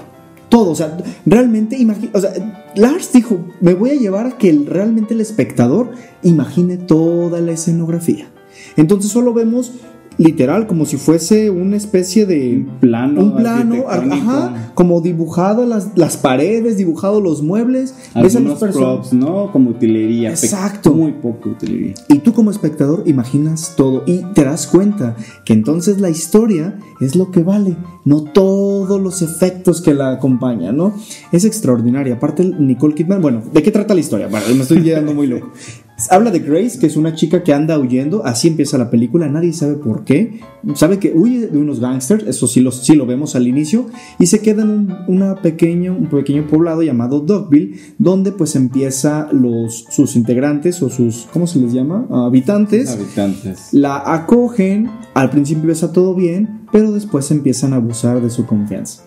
Todo, 0.49 0.71
o 0.71 0.75
sea, 0.75 0.97
realmente 1.27 1.77
imagina, 1.77 2.11
o 2.15 2.21
sea, 2.21 2.33
Lars 2.77 3.13
dijo, 3.13 3.45
me 3.61 3.75
voy 3.75 3.91
a 3.91 3.95
llevar 3.95 4.27
a 4.27 4.39
que 4.39 4.53
realmente 4.67 5.15
el 5.15 5.21
espectador 5.21 5.93
imagine 6.23 6.77
toda 6.77 7.41
la 7.41 7.53
escenografía. 7.53 8.29
Entonces 8.77 9.11
solo 9.11 9.33
vemos 9.33 9.73
literal 10.19 10.67
como 10.67 10.87
si 10.87 10.97
fuese 10.97 11.51
una 11.51 11.77
especie 11.77 12.27
de 12.27 12.57
Un 12.57 12.79
plano 12.81 13.21
un 13.21 13.37
plano, 13.37 13.85
ajá, 13.89 14.73
como 14.75 15.01
dibujado 15.01 15.67
las, 15.67 15.97
las 15.97 16.17
paredes, 16.17 16.77
dibujado 16.77 17.21
los 17.21 17.43
muebles, 17.43 17.95
ves 18.15 18.37
a 18.37 18.41
los 18.41 18.59
props, 18.59 19.13
¿no? 19.13 19.51
Como 19.53 19.71
utilería. 19.71 20.31
Exacto. 20.31 20.93
Muy 20.93 21.13
poco 21.13 21.51
utilería. 21.51 21.95
Y 22.09 22.19
tú 22.19 22.33
como 22.33 22.51
espectador 22.51 23.03
imaginas 23.07 23.75
todo 23.77 24.03
y 24.07 24.23
te 24.35 24.45
das 24.45 24.67
cuenta 24.67 25.17
que 25.45 25.53
entonces 25.53 26.01
la 26.01 26.11
historia 26.11 26.79
es 27.01 27.17
lo 27.17 27.31
que 27.31 27.43
vale, 27.43 27.77
no 28.05 28.23
todos 28.23 29.01
los 29.01 29.23
efectos 29.23 29.81
que 29.81 29.95
la 29.95 30.13
acompañan, 30.13 30.77
¿no? 30.77 30.95
Es 31.33 31.45
extraordinaria. 31.45 32.15
Aparte 32.15 32.45
Nicole 32.45 32.95
Kidman, 32.95 33.21
bueno, 33.21 33.43
¿de 33.53 33.63
qué 33.63 33.71
trata 33.71 33.95
la 33.95 34.01
historia? 34.01 34.29
Bueno, 34.29 34.47
me 34.55 34.63
estoy 34.63 34.83
quedando 34.83 35.15
muy 35.15 35.27
loco. 35.27 35.51
Habla 36.11 36.33
de 36.33 36.41
Grace, 36.41 36.79
que 36.79 36.87
es 36.87 36.97
una 36.97 37.15
chica 37.15 37.45
que 37.45 37.55
anda 37.55 37.79
huyendo, 37.79 38.27
así 38.27 38.49
empieza 38.49 38.77
la 38.79 38.91
película, 38.91 39.29
nadie 39.29 39.53
sabe 39.53 39.75
por 39.75 40.05
qué. 40.05 40.41
Sabe 40.75 40.99
que 40.99 41.13
huye 41.15 41.47
de 41.47 41.57
unos 41.57 41.79
gángsters, 41.79 42.27
eso 42.27 42.49
sí 42.49 42.61
lo, 42.61 42.73
sí 42.73 42.97
lo 42.97 43.07
vemos 43.07 43.37
al 43.37 43.47
inicio, 43.47 43.87
y 44.19 44.27
se 44.27 44.41
queda 44.41 44.63
en 44.63 44.71
un, 44.71 44.97
una 45.07 45.37
pequeño, 45.37 45.97
un 45.97 46.07
pequeño 46.07 46.49
poblado 46.49 46.83
llamado 46.83 47.21
Dogville, 47.21 47.79
donde 47.99 48.33
pues 48.33 48.57
empieza 48.57 49.29
los, 49.31 49.87
sus 49.91 50.17
integrantes 50.17 50.83
o 50.83 50.91
sus, 50.91 51.29
¿cómo 51.33 51.47
se 51.47 51.61
les 51.61 51.73
llama? 51.73 52.07
Habitantes. 52.11 52.91
Habitantes. 52.91 53.69
La 53.73 54.03
acogen, 54.05 54.91
al 55.15 55.31
principio 55.31 55.63
empieza 55.63 55.93
todo 55.93 56.17
bien, 56.17 56.63
pero 56.73 56.91
después 56.91 57.31
empiezan 57.31 57.73
a 57.73 57.77
abusar 57.77 58.21
de 58.21 58.31
su 58.31 58.47
confianza. 58.47 59.05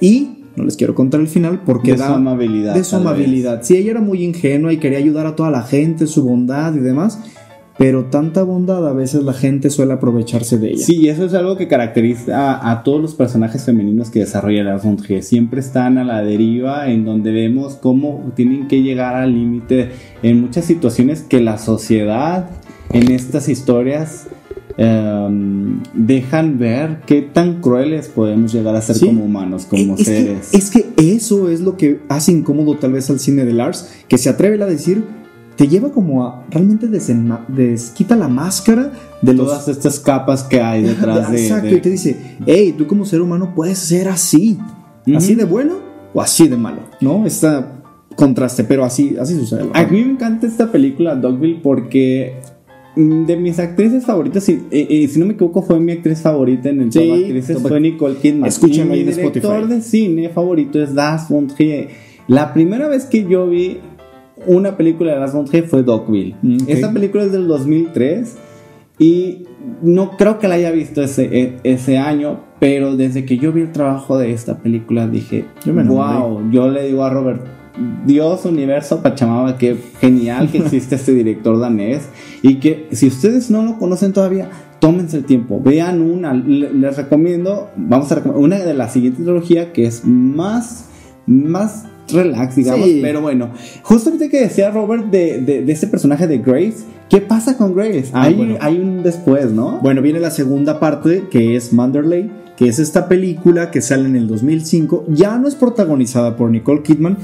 Y 0.00 0.44
no 0.58 0.64
les 0.64 0.76
quiero 0.76 0.94
contar 0.94 1.20
el 1.20 1.28
final 1.28 1.62
porque 1.64 1.92
De 1.92 1.98
su 1.98 2.02
da 2.02 2.14
amabilidad, 2.14 2.74
De 2.74 2.84
su 2.84 2.96
amabilidad. 2.96 3.62
Sí, 3.62 3.76
ella 3.76 3.92
era 3.92 4.00
muy 4.00 4.22
ingenua 4.24 4.72
y 4.72 4.76
quería 4.78 4.98
ayudar 4.98 5.26
a 5.26 5.36
toda 5.36 5.50
la 5.50 5.62
gente, 5.62 6.06
su 6.06 6.24
bondad 6.24 6.74
y 6.74 6.80
demás, 6.80 7.18
pero 7.78 8.06
tanta 8.06 8.42
bondad 8.42 8.86
a 8.86 8.92
veces 8.92 9.22
la 9.22 9.32
gente 9.32 9.70
suele 9.70 9.92
aprovecharse 9.92 10.58
de 10.58 10.70
ella. 10.70 10.84
Sí, 10.84 10.96
y 10.96 11.08
eso 11.08 11.24
es 11.24 11.32
algo 11.34 11.56
que 11.56 11.68
caracteriza 11.68 12.58
a, 12.58 12.72
a 12.72 12.82
todos 12.82 13.00
los 13.00 13.14
personajes 13.14 13.64
femeninos 13.64 14.10
que 14.10 14.18
desarrolla 14.18 14.64
la 14.64 14.80
G. 14.80 15.22
Siempre 15.22 15.60
están 15.60 15.96
a 15.96 16.04
la 16.04 16.22
deriva, 16.22 16.90
en 16.90 17.04
donde 17.04 17.30
vemos 17.30 17.76
cómo 17.76 18.32
tienen 18.34 18.66
que 18.66 18.82
llegar 18.82 19.14
al 19.14 19.32
límite 19.32 19.90
en 20.24 20.40
muchas 20.40 20.64
situaciones 20.64 21.22
que 21.22 21.40
la 21.40 21.56
sociedad 21.56 22.50
en 22.92 23.10
estas 23.12 23.48
historias 23.48 24.26
em, 24.78 25.80
dejan 25.92 26.58
ver 26.58 27.00
qué 27.04 27.20
tan 27.22 27.60
crueles 27.60 28.08
podemos 28.08 28.52
llegar 28.52 28.74
a 28.76 28.80
ser 28.80 28.96
Sí. 28.96 29.06
como 29.06 29.24
humanos, 29.24 29.66
como 29.66 29.94
es, 29.94 29.98
que, 29.98 30.04
seres. 30.04 30.54
es 30.54 30.70
que 30.70 30.86
eso 30.96 31.48
es 31.50 31.60
lo 31.60 31.76
que 31.76 32.00
hace 32.08 32.32
incómodo 32.32 32.76
tal 32.76 32.92
vez 32.92 33.10
al 33.10 33.18
cine 33.18 33.44
de 33.44 33.52
Lars, 33.52 33.90
que 34.08 34.16
se 34.18 34.28
atreve 34.30 34.62
a 34.62 34.66
decir, 34.66 35.04
te 35.56 35.66
lleva 35.66 35.90
como 35.90 36.24
a 36.24 36.44
realmente 36.50 36.86
desenma- 36.88 37.44
des- 37.48 37.90
quita 37.90 38.14
la 38.14 38.28
máscara 38.28 38.92
de 39.20 39.34
los 39.34 39.46
Todas 39.46 39.66
estas 39.68 39.98
capas 39.98 40.44
que 40.44 40.60
hay 40.60 40.84
detrás 40.84 41.30
de, 41.32 41.42
Exacto, 41.42 41.66
de- 41.70 41.76
y 41.76 41.80
te 41.80 41.90
dice, 41.90 42.16
hey, 42.46 42.72
tú 42.78 42.86
como 42.86 43.04
ser 43.04 43.20
humano 43.20 43.52
puedes 43.56 43.78
ser 43.78 44.06
así, 44.08 44.58
así 45.16 45.34
de 45.34 45.44
bueno 45.44 45.74
o 46.14 46.20
así 46.22 46.46
de 46.46 46.56
malo, 46.56 46.82
¿no? 47.00 47.26
Está 47.26 47.72
contraste, 48.14 48.62
pero 48.64 48.84
así, 48.84 49.16
así 49.20 49.34
sucede. 49.34 49.68
A 49.74 49.84
mí 49.86 50.02
me 50.04 50.12
encanta 50.12 50.46
esta 50.46 50.70
película, 50.72 51.14
Dogville, 51.16 51.60
porque 51.62 52.40
de 53.26 53.36
mis 53.36 53.58
actrices 53.58 54.04
favoritas, 54.04 54.48
y, 54.48 54.60
y- 54.70 54.94
y 54.96 55.08
si 55.08 55.20
no 55.20 55.26
me 55.26 55.34
equivoco, 55.34 55.62
fue 55.62 55.78
mi 55.78 55.92
actriz 55.92 56.20
favorita 56.20 56.68
en 56.68 56.80
el 56.82 56.92
Sí, 56.92 56.98
top 56.98 57.14
actrices, 57.18 57.56
top- 57.62 57.68
fue 57.68 57.80
Nicole 57.80 58.14
Kidman. 58.16 58.48
Escúchenlo 58.48 58.94
y 58.96 59.04
mi 59.04 59.10
Spotify. 59.10 59.40
director 59.46 59.68
de 59.68 59.80
cine 59.82 60.28
favorito 60.30 60.82
es 60.82 60.94
Das 60.94 61.28
von 61.28 61.46
Trier. 61.46 61.88
La 62.26 62.52
primera 62.52 62.88
vez 62.88 63.04
que 63.06 63.24
yo 63.24 63.46
vi 63.48 63.78
una 64.46 64.76
película 64.76 65.14
de 65.14 65.20
Das 65.20 65.32
von 65.32 65.44
Trier 65.44 65.64
fue 65.68 65.82
Dogville. 65.82 66.34
Mm, 66.42 66.56
ok. 66.62 66.68
Esta 66.68 66.92
película 66.92 67.24
es 67.24 67.32
del 67.32 67.46
2003 67.46 68.36
y 68.98 69.44
no 69.82 70.16
creo 70.16 70.38
que 70.38 70.48
la 70.48 70.54
haya 70.56 70.70
visto 70.72 71.02
ese, 71.02 71.24
e- 71.32 71.56
ese 71.64 71.98
año, 71.98 72.40
pero 72.58 72.96
desde 72.96 73.24
que 73.24 73.38
yo 73.38 73.52
vi 73.52 73.60
el 73.62 73.72
trabajo 73.72 74.18
de 74.18 74.32
esta 74.32 74.58
película 74.58 75.06
dije, 75.06 75.44
Yo 75.64 75.72
me 75.72 75.84
wow, 75.84 76.50
yo 76.50 76.68
le 76.68 76.86
digo 76.88 77.04
a 77.04 77.10
Robert, 77.10 77.42
Dios, 78.06 78.44
universo, 78.44 79.02
Pachamama, 79.02 79.56
qué 79.58 79.76
genial 80.00 80.50
que 80.50 80.58
existe 80.58 80.94
este 80.96 81.12
director 81.12 81.58
danés 81.58 82.02
y 82.42 82.56
que 82.56 82.88
si 82.92 83.06
ustedes 83.08 83.50
no 83.50 83.62
lo 83.62 83.78
conocen 83.78 84.12
todavía, 84.12 84.48
tómense 84.80 85.16
el 85.18 85.24
tiempo, 85.24 85.60
vean 85.62 86.00
una, 86.02 86.32
le- 86.34 86.72
les 86.72 86.96
recomiendo, 86.96 87.68
vamos 87.76 88.10
a 88.12 88.16
recomendar 88.16 88.42
una 88.44 88.58
de 88.58 88.74
la 88.74 88.88
siguiente 88.88 89.22
trilogía 89.22 89.72
que 89.72 89.86
es 89.86 90.04
más, 90.04 90.86
más 91.26 91.84
relax, 92.12 92.56
digamos, 92.56 92.86
Sí. 92.86 93.00
pero 93.02 93.20
bueno, 93.20 93.50
justamente 93.82 94.28
que 94.30 94.40
decía 94.40 94.70
Robert 94.70 95.06
de, 95.10 95.40
de, 95.42 95.62
de 95.62 95.72
este 95.72 95.86
personaje 95.88 96.26
de 96.26 96.38
Grace, 96.38 96.76
¿qué 97.10 97.20
pasa 97.20 97.56
con 97.58 97.74
Grace? 97.74 98.06
Ah, 98.12 98.22
hay, 98.22 98.34
bueno. 98.34 98.56
hay 98.60 98.78
un 98.78 99.02
después, 99.02 99.52
¿no? 99.52 99.78
Bueno, 99.82 100.00
viene 100.00 100.20
la 100.20 100.30
segunda 100.30 100.80
parte 100.80 101.24
que 101.30 101.54
es 101.56 101.72
Manderley, 101.72 102.30
que 102.56 102.66
es 102.68 102.78
esta 102.78 103.08
película 103.08 103.70
que 103.70 103.80
sale 103.82 104.06
en 104.08 104.16
el 104.16 104.26
2005. 104.26 105.04
Ya 105.08 105.38
no 105.38 105.46
es 105.46 105.54
protagonizada 105.54 106.34
por 106.36 106.50
Nicole 106.50 106.82
Kidman, 106.82 107.16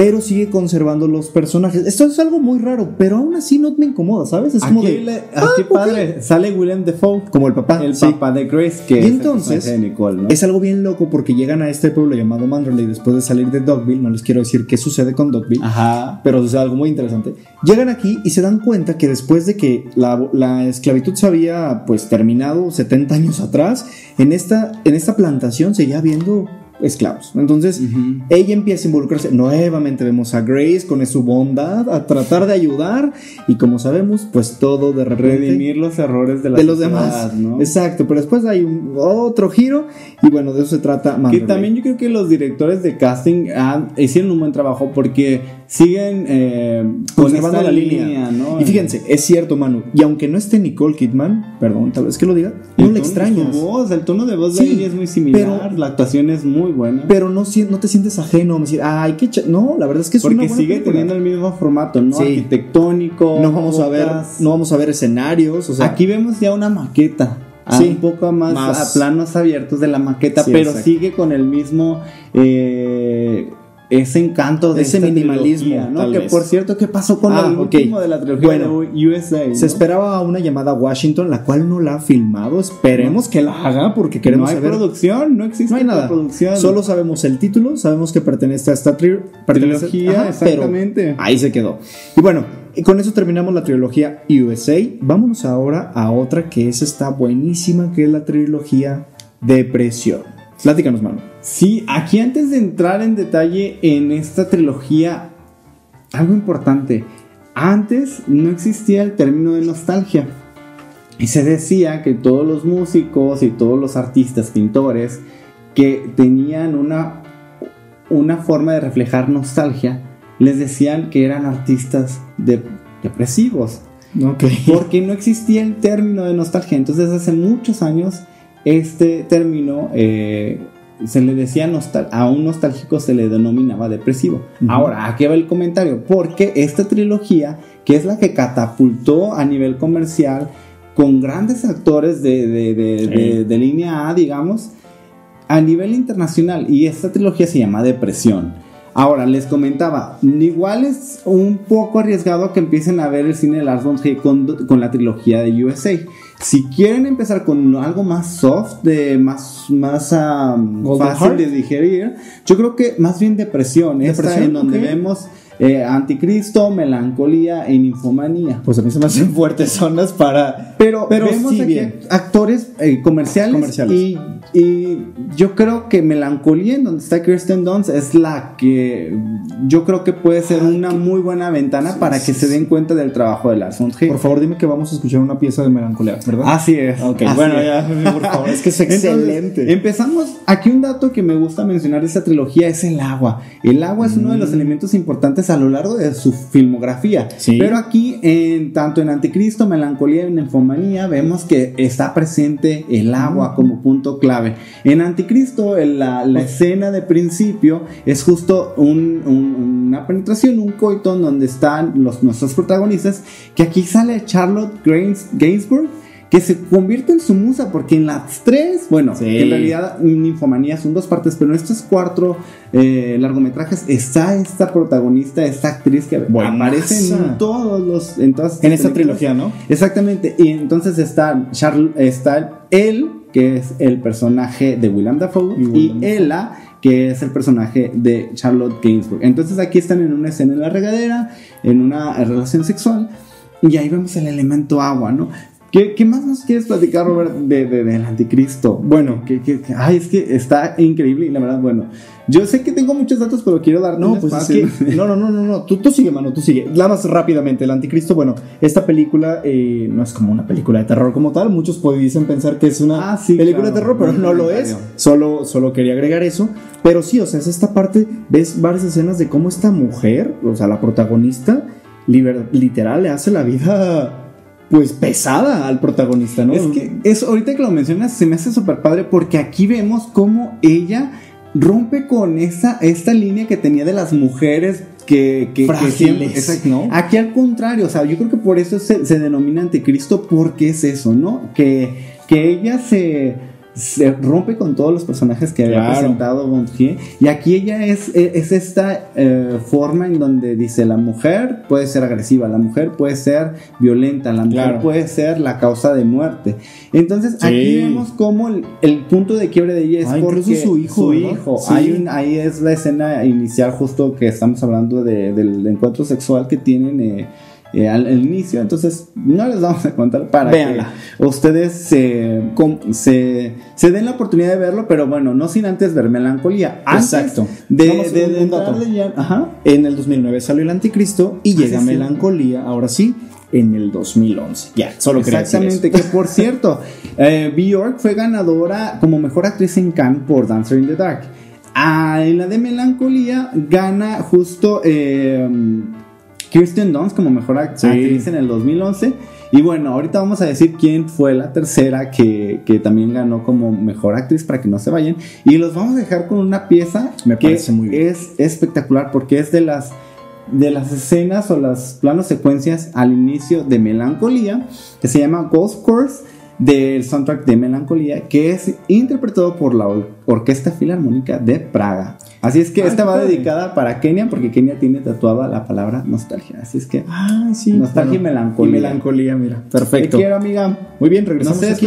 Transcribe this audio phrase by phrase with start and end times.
[0.00, 1.86] pero sigue conservando los personajes.
[1.86, 4.54] Esto es algo muy raro, pero aún así no me incomoda, ¿sabes?
[4.54, 5.00] Es como Aquí, de.
[5.02, 5.68] le- ah, aquí ok.
[5.74, 7.84] padre, sale William Defoe, Como el papá.
[7.84, 8.06] el sí.
[8.06, 10.28] papá de Grace, que Y es el entonces, personaje de Nicole, ¿no?
[10.30, 13.60] Es algo bien loco porque llegan a este pueblo llamado Manderley después de salir de
[13.60, 14.00] Dogville.
[14.00, 15.62] No les quiero decir qué sucede con Dogville.
[15.62, 16.22] Ajá.
[16.24, 17.34] Pero es algo muy interesante.
[17.62, 21.84] Llegan aquí y se dan cuenta que después de que la, la esclavitud se había
[21.86, 23.84] pues terminado 70 años atrás,
[24.16, 26.46] en esta, en esta plantación seguía habiendo
[26.82, 27.32] esclavos.
[27.34, 27.80] Entonces
[28.28, 29.30] ella empieza a involucrarse.
[29.32, 33.12] Nuevamente vemos a Grace con su bondad a tratar de ayudar
[33.48, 37.34] y como sabemos pues todo de repente Redimir los errores de, la de los demás.
[37.34, 37.60] ¿no?
[37.60, 39.86] Exacto, pero después hay un, otro giro
[40.22, 41.46] y bueno, de eso se trata Que Manderley.
[41.46, 46.24] también yo creo que los directores de casting han- hicieron un buen trabajo porque siguen
[46.28, 46.82] eh,
[47.14, 48.30] con conservando la línea.
[48.30, 48.60] ¿no?
[48.60, 49.82] Y fíjense, es cierto, Manu.
[49.94, 53.56] Y aunque no esté Nicole Kidman, perdón, tal vez que lo diga, no le extrañas.
[53.56, 56.44] Voz, el tono de voz Sí, de ella es muy similar, pero- la actuación es
[56.44, 57.04] muy buena.
[57.08, 59.42] Pero no, no te sientes ajeno a decir, ay, qué cha-".
[59.46, 60.92] No, la verdad es que es una porque buena sigue película.
[60.92, 62.16] teniendo el mismo formato, ¿no?
[62.16, 62.22] Sí.
[62.22, 63.38] Arquitectónico.
[63.40, 64.08] No vamos a ver,
[64.40, 67.38] no vamos a ver escenarios, o sea, Aquí vemos ya una maqueta.
[67.70, 70.84] Sí, un poco más, más- a planos abiertos de la maqueta, Sí, pero exacto.
[70.84, 72.00] sigue con el mismo
[72.34, 73.48] eh,
[73.90, 76.10] ese encanto de Ese esta minimalismo, trilogía, ¿no?
[76.12, 76.30] que vez.
[76.30, 77.60] por cierto, ¿qué pasó con Ah, el ok.
[77.62, 79.48] último de la trilogía Bueno, de USA?
[79.48, 79.54] ¿no?
[79.54, 82.60] se esperaba una llamada a Washington, la cual no la ha filmado.
[82.60, 84.70] Esperemos que la haga porque no queremos hay saber.
[84.70, 86.06] producción, no existe No hay nada.
[86.08, 86.56] producción.
[86.56, 91.14] Solo sabemos el título, sabemos que pertenece a esta tri- pertenece- Trilogía, Ajá, pero exactamente.
[91.18, 91.78] ahí se quedó.
[92.16, 92.44] Y bueno,
[92.76, 94.76] y con eso terminamos la trilogía USA.
[95.00, 99.08] Vámonos ahora a otra que es esta buenísima, que es la trilogía
[99.40, 100.20] Depresión.
[100.62, 101.29] Platícanos, mano.
[101.40, 105.30] Sí, aquí antes de entrar en detalle en esta trilogía,
[106.12, 107.04] algo importante.
[107.54, 110.28] Antes no existía el término de nostalgia.
[111.18, 115.20] Y se decía que todos los músicos y todos los artistas, pintores,
[115.74, 117.22] que tenían una,
[118.08, 120.00] una forma de reflejar nostalgia,
[120.38, 122.62] les decían que eran artistas de-
[123.02, 123.82] depresivos.
[124.24, 124.44] Ok.
[124.66, 126.76] Porque no existía el término de nostalgia.
[126.78, 128.22] Entonces, hace muchos años,
[128.64, 130.60] este término eh,
[131.06, 134.42] se le decía nostal a un nostálgico se le denominaba depresivo.
[134.60, 134.70] Ujú.
[134.70, 136.04] Ahora, aquí va el comentario.
[136.04, 140.48] Porque esta trilogía, que es la que catapultó a nivel comercial
[140.94, 144.70] con grandes actores de, de- de- de- de línea A, digamos,
[145.48, 146.66] a nivel internacional.
[146.68, 148.52] Y esta trilogía se llama Depresión.
[148.94, 153.64] Ahora, les comentaba, igual es un poco arriesgado que empiecen a ver el cine de
[153.64, 155.92] Lars von Trier con, con la trilogía de USA.
[156.40, 161.38] Si quieren empezar con algo más soft, de más, más um, fácil Heart.
[161.38, 162.14] de digerir,
[162.46, 164.00] yo creo que más bien depresión.
[164.02, 165.28] Esta Depresión, en donde vemos
[165.58, 168.62] eh, anticristo, melancolía e ninfomanía.
[168.64, 170.74] Pues a mí se me hacen fuertes zonas para.
[170.78, 172.00] Pero, Pero vemos sí aquí bien.
[172.08, 173.94] actores eh, comerciales, Comerciales.
[173.94, 174.18] Y,
[174.52, 174.98] y
[175.36, 179.16] yo creo que Melancolía, en donde está Kirsten Dunst, es la que
[179.66, 183.12] yo creo que puede ser una muy buena ventana para que se den cuenta del
[183.12, 184.12] trabajo de Lars von Trier.
[184.12, 186.44] Por favor, dime que vamos a escuchar una pieza de melancolía, ¿verdad?
[186.48, 187.00] Así es.
[187.00, 187.66] Ok, así bueno, es.
[187.66, 189.72] ya, por favor, es que es Entonces, excelente.
[189.72, 190.36] empezamos.
[190.46, 193.42] Aquí un dato que me gusta mencionar de esta trilogía es el agua.
[193.62, 197.24] El agua es uno de los elementos importantes a lo largo de su filmografía.
[197.24, 197.34] Mm.
[197.36, 197.56] Sí.
[197.58, 203.14] Pero aquí, en, tanto en Anticristo, Melancolía y Ninfomanía, vemos que está presente el Mm.
[203.14, 204.39] agua como punto clave.
[204.84, 210.72] En Anticristo, en la, la escena de principio es justo un- un- una penetración, un
[210.72, 213.22] coito en donde están los, nuestros protagonistas.
[213.54, 215.88] Que aquí sale Charlotte Gains- Gainsbourg
[216.30, 219.24] que se convierte en su musa, porque en las tres, bueno, Sí.
[219.38, 222.36] en realidad Ninfomanía son dos partes, pero en estos cuatro
[222.72, 226.54] eh, largometrajes está esta protagonista, esta actriz que Buenaza.
[226.54, 229.50] aparece en todos los, en todas En esta trilogía, ¿no?
[229.68, 235.62] Exactamente, y entonces está, Charl- está él, que es el personaje de Willem Dafoe, Y
[235.62, 236.04] y, Willem.
[236.04, 239.22] Ella, que es el personaje de Charlotte Gainsbourg.
[239.22, 241.30] Entonces aquí están en una escena en la regadera,
[241.62, 243.10] en una relación sexual,
[243.62, 245.28] y ahí vemos el elemento agua, ¿no?
[245.72, 248.74] ¿Qué, qué más nos quieres platicar, Robert, de, de- del anticristo?
[248.82, 251.84] Bueno, que, que- que- ay, es que está increíble y la verdad, bueno,
[252.26, 254.48] yo sé que tengo muchos datos, pero quiero dar No, pues es
[254.78, 254.94] que.
[254.96, 255.62] No, no, no, no, no.
[255.64, 256.66] Tú, tú sigue, mano, tú sigue.
[256.66, 257.64] Nada más rápidamente.
[257.64, 261.50] El Anticristo, bueno, esta película eh, no es como una película de terror como tal.
[261.50, 263.74] Muchos pudiesen pensar que es una Ah, sí, película claro.
[263.74, 264.76] de terror, pero no lo es.
[264.96, 266.48] Solo, solo quería agregar eso.
[266.82, 268.06] Pero sí, o sea, es esta parte.
[268.28, 271.64] Ves varias escenas de cómo esta mujer, o sea, la protagonista,
[272.08, 274.29] liber- literal le hace la vida.
[274.70, 276.54] Pues pesada al protagonista, ¿no?
[276.54, 280.06] Es que eso, ahorita que lo mencionas, se me hace súper padre porque aquí vemos
[280.12, 281.10] cómo ella
[281.54, 286.32] rompe con esa, esta línea que tenía de las mujeres que, que, siempre-.
[286.66, 286.88] ¿no?
[286.92, 290.68] Aquí al contrario, o sea, yo creo que por eso se, se denomina anticristo porque
[290.68, 291.50] es eso, ¿no?
[291.52, 293.34] Que, que ella se
[293.74, 295.98] se rompe con todos los personajes que había Claro.
[296.00, 296.96] presentado Gontier.
[297.20, 302.02] Y aquí ella es, es esta eh, forma en donde dice: la mujer puede ser
[302.02, 304.80] agresiva, la mujer puede ser violenta, la mujer Claro.
[304.80, 306.56] puede ser la causa de muerte.
[306.92, 307.46] Entonces, Sí.
[307.46, 310.94] aquí vemos cómo el, el punto de quiebre de ella es Ah, porque su hijo,
[310.94, 311.30] su ¿verdad?
[311.32, 311.58] hijo.
[311.58, 311.72] Sí.
[311.74, 316.48] Hay un, ahí es la escena inicial, justo que estamos hablando de- del encuentro sexual
[316.48, 317.00] que tienen.
[317.00, 317.26] eh,
[317.72, 320.92] eh, al, al inicio, entonces no les vamos a contar para Véanla.
[321.18, 325.66] que ustedes se, com- se, se den la oportunidad de verlo, pero bueno, no sin
[325.66, 326.82] antes ver melancolía.
[326.84, 327.46] Antes Exacto.
[327.68, 328.82] De, de, de un dato.
[328.92, 329.48] ya- ajá.
[329.64, 331.86] En el 2009 salió el Anticristo y llega sí.
[331.86, 333.14] Melancolía, ahora sí,
[333.52, 334.70] en el 2011.
[334.76, 335.66] Ya, solo quería decir eso.
[335.66, 336.80] Exactamente, que por cierto,
[337.16, 341.22] eh, Bjork fue ganadora como mejor actriz en Cannes por Dancer in the Dark.
[341.74, 345.48] Ah, en la de Melancolía gana justo eh,
[346.50, 347.86] Kirsten Dunst como mejor Sí.
[347.86, 349.12] actriz en el 2011.
[349.52, 353.72] Y bueno, ahorita vamos a decir quién fue la tercera que, que también ganó como
[353.72, 355.16] mejor actriz para que no se vayan.
[355.44, 358.08] Y los vamos a dejar con una pieza Me que parece muy bien.
[358.08, 359.90] es espectacular porque es de las
[360.52, 364.66] de las escenas o las planos secuencias al inicio de Melancolía,
[365.00, 366.24] que se llama Ghost Course,
[366.60, 372.18] del soundtrack de Melancolía, que es interpretado por la Or- Orquesta Filarmónica de Praga.
[372.42, 373.26] Así es que Ay, esta va padre.
[373.28, 376.60] dedicada para Kenia, porque Kenia tiene tatuada la palabra nostalgia.
[376.62, 377.72] Así es que Ah, sí.
[377.72, 378.78] Nostalgia y melancolía.
[378.78, 379.62] Y melancolía, mira.
[379.68, 380.18] te Perfecto.
[380.18, 380.78] quiero, amiga.
[381.00, 381.86] Muy bien, No regresamos se aquí.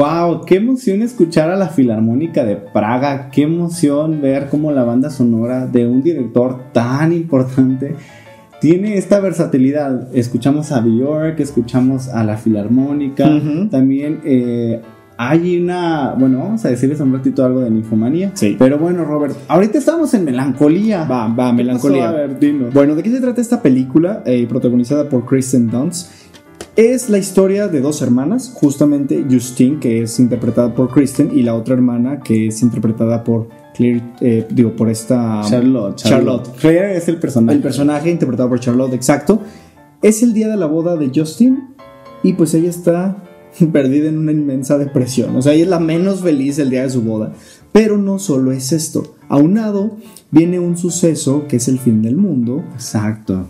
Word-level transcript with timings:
Wow, 0.00 0.46
qué 0.46 0.56
emoción 0.56 1.02
escuchar 1.02 1.50
a 1.50 1.56
la 1.56 1.68
Filarmónica 1.68 2.42
de 2.42 2.56
Praga, 2.56 3.28
qué 3.30 3.42
emoción 3.42 4.22
ver 4.22 4.48
cómo 4.48 4.72
la 4.72 4.82
banda 4.82 5.10
sonora 5.10 5.66
de 5.66 5.86
un 5.86 6.02
director 6.02 6.72
tan 6.72 7.12
importante 7.12 7.96
tiene 8.62 8.96
esta 8.96 9.20
versatilidad. 9.20 10.08
Escuchamos 10.16 10.72
a 10.72 10.80
Björk, 10.80 11.38
escuchamos 11.40 12.08
a 12.08 12.24
la 12.24 12.38
Filarmónica, 12.38 13.28
también 13.70 14.20
eh, 14.24 14.80
hay 15.18 15.58
una, 15.62 16.14
bueno, 16.18 16.38
vamos 16.38 16.64
a 16.64 16.70
decirles 16.70 16.98
un 17.00 17.12
ratito 17.12 17.44
algo 17.44 17.60
de 17.60 17.68
Ninfomanía. 17.68 18.30
Sí. 18.32 18.56
Pero 18.58 18.78
bueno, 18.78 19.04
Robert, 19.04 19.36
ahorita 19.48 19.76
estamos 19.76 20.14
en 20.14 20.24
Melancolía. 20.24 21.04
Va, 21.04 21.28
va, 21.28 21.50
¿Qué 21.50 21.56
melancolía. 21.56 22.06
pasó? 22.06 22.16
A 22.16 22.20
ver, 22.20 22.38
dinos. 22.38 22.72
Bueno, 22.72 22.94
¿de 22.94 23.02
qué 23.02 23.10
se 23.10 23.20
trata 23.20 23.38
esta 23.38 23.60
película 23.60 24.22
eh, 24.24 24.46
protagonizada 24.48 25.10
por 25.10 25.26
Kristen 25.26 25.68
Dunst? 25.70 26.19
Es 26.80 27.10
la 27.10 27.18
historia 27.18 27.68
de 27.68 27.82
dos 27.82 28.00
hermanas, 28.00 28.52
justamente 28.54 29.26
Justine, 29.30 29.78
que 29.78 30.00
es 30.00 30.18
interpretada 30.18 30.74
por 30.74 30.90
Kristen, 30.90 31.30
y 31.30 31.42
la 31.42 31.54
otra 31.54 31.74
hermana, 31.74 32.20
que 32.20 32.46
es 32.46 32.62
interpretada 32.62 33.22
por 33.22 33.50
Claire, 33.74 34.02
eh, 34.22 34.46
digo, 34.48 34.74
por 34.74 34.88
esta... 34.88 35.42
Charlotte, 35.46 35.96
Charlotte. 35.96 36.48
Claire 36.58 36.96
es 36.96 37.06
el 37.08 37.18
personaje. 37.18 37.54
El 37.54 37.62
personaje 37.62 38.10
interpretado 38.10 38.48
por 38.48 38.60
Charlotte, 38.60 38.94
exacto. 38.94 39.42
Es 40.00 40.22
el 40.22 40.32
día 40.32 40.48
de 40.48 40.56
la 40.56 40.64
boda 40.64 40.96
de 40.96 41.12
Justin 41.14 41.68
y 42.22 42.32
pues 42.32 42.54
ella 42.54 42.70
está 42.70 43.24
perdida 43.72 44.08
en 44.08 44.16
una 44.16 44.32
inmensa 44.32 44.78
depresión. 44.78 45.36
O 45.36 45.42
sea, 45.42 45.52
ella 45.52 45.64
es 45.64 45.68
la 45.68 45.80
menos 45.80 46.22
feliz 46.22 46.58
el 46.58 46.70
día 46.70 46.84
de 46.84 46.88
su 46.88 47.02
boda. 47.02 47.34
Pero 47.72 47.98
no 47.98 48.18
solo 48.18 48.52
es 48.52 48.72
esto. 48.72 49.16
Aunado, 49.28 49.98
viene 50.30 50.58
un 50.58 50.78
suceso 50.78 51.46
que 51.46 51.56
es 51.56 51.68
el 51.68 51.78
fin 51.78 52.00
del 52.00 52.16
mundo, 52.16 52.64
Exacto. 52.72 53.48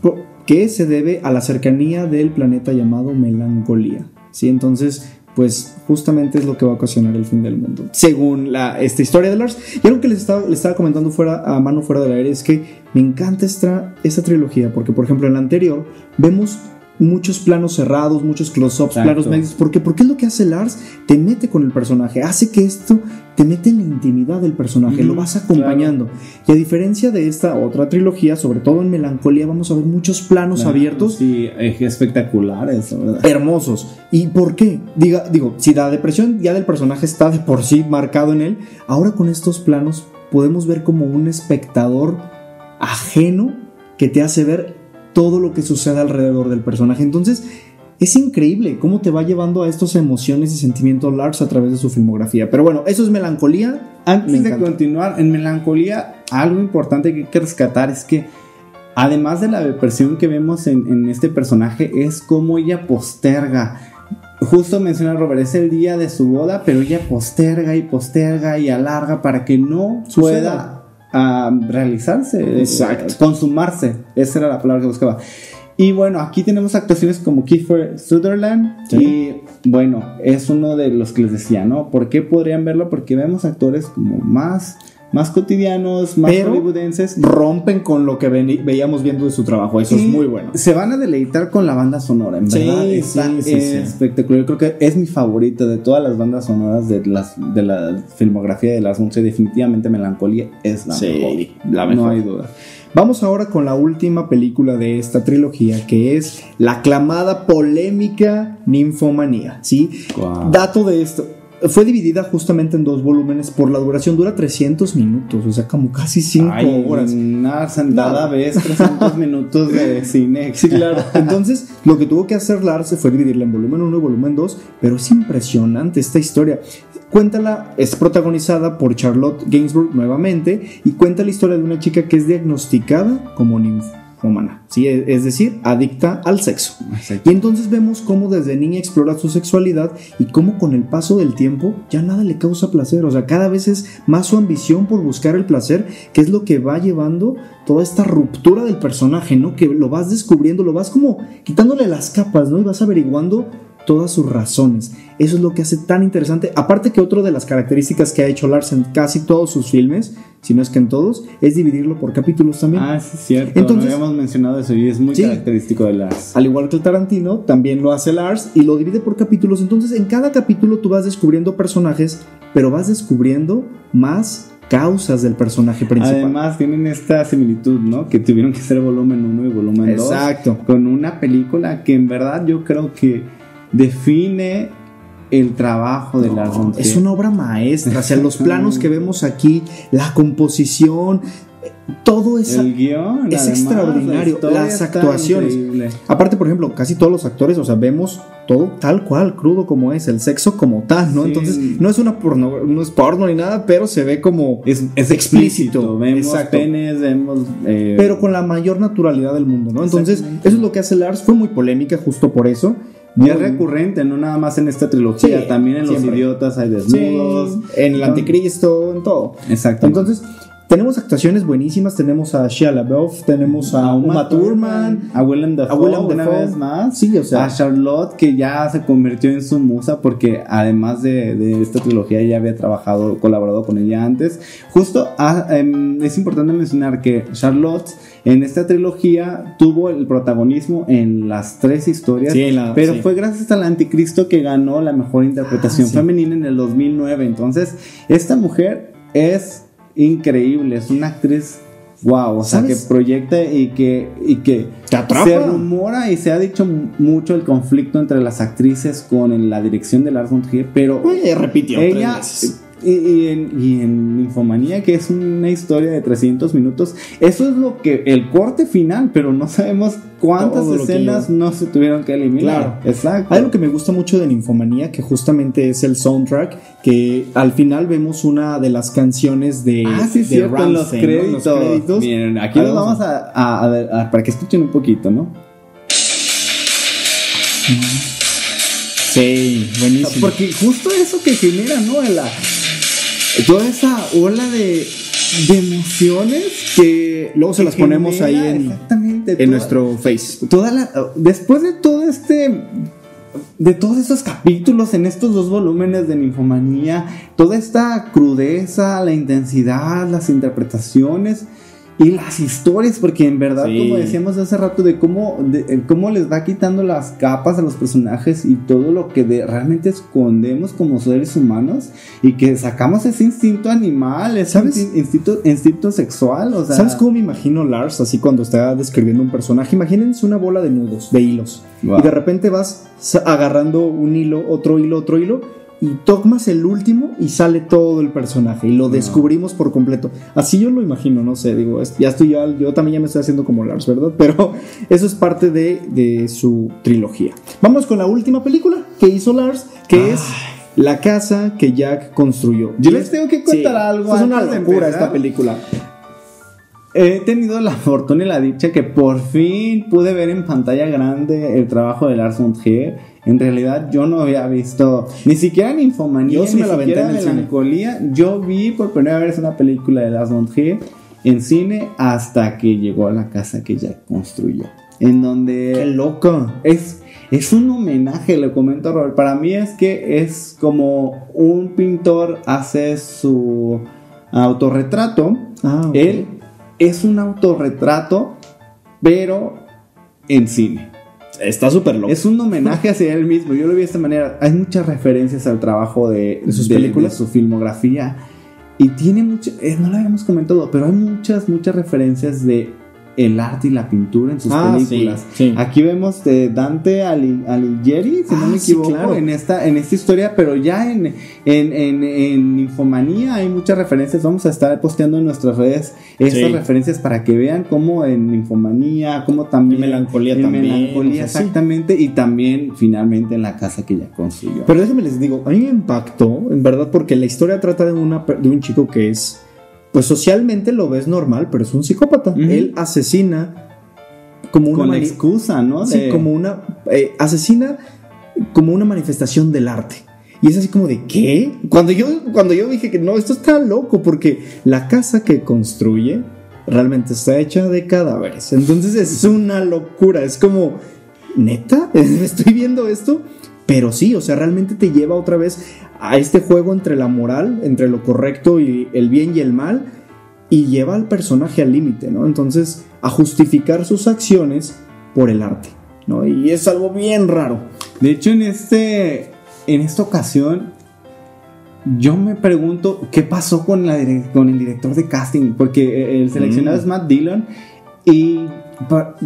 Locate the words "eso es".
52.86-53.10, 89.80-90.02, 155.18-155.42, 210.20-210.60, 267.20-267.56, 344.90-345.14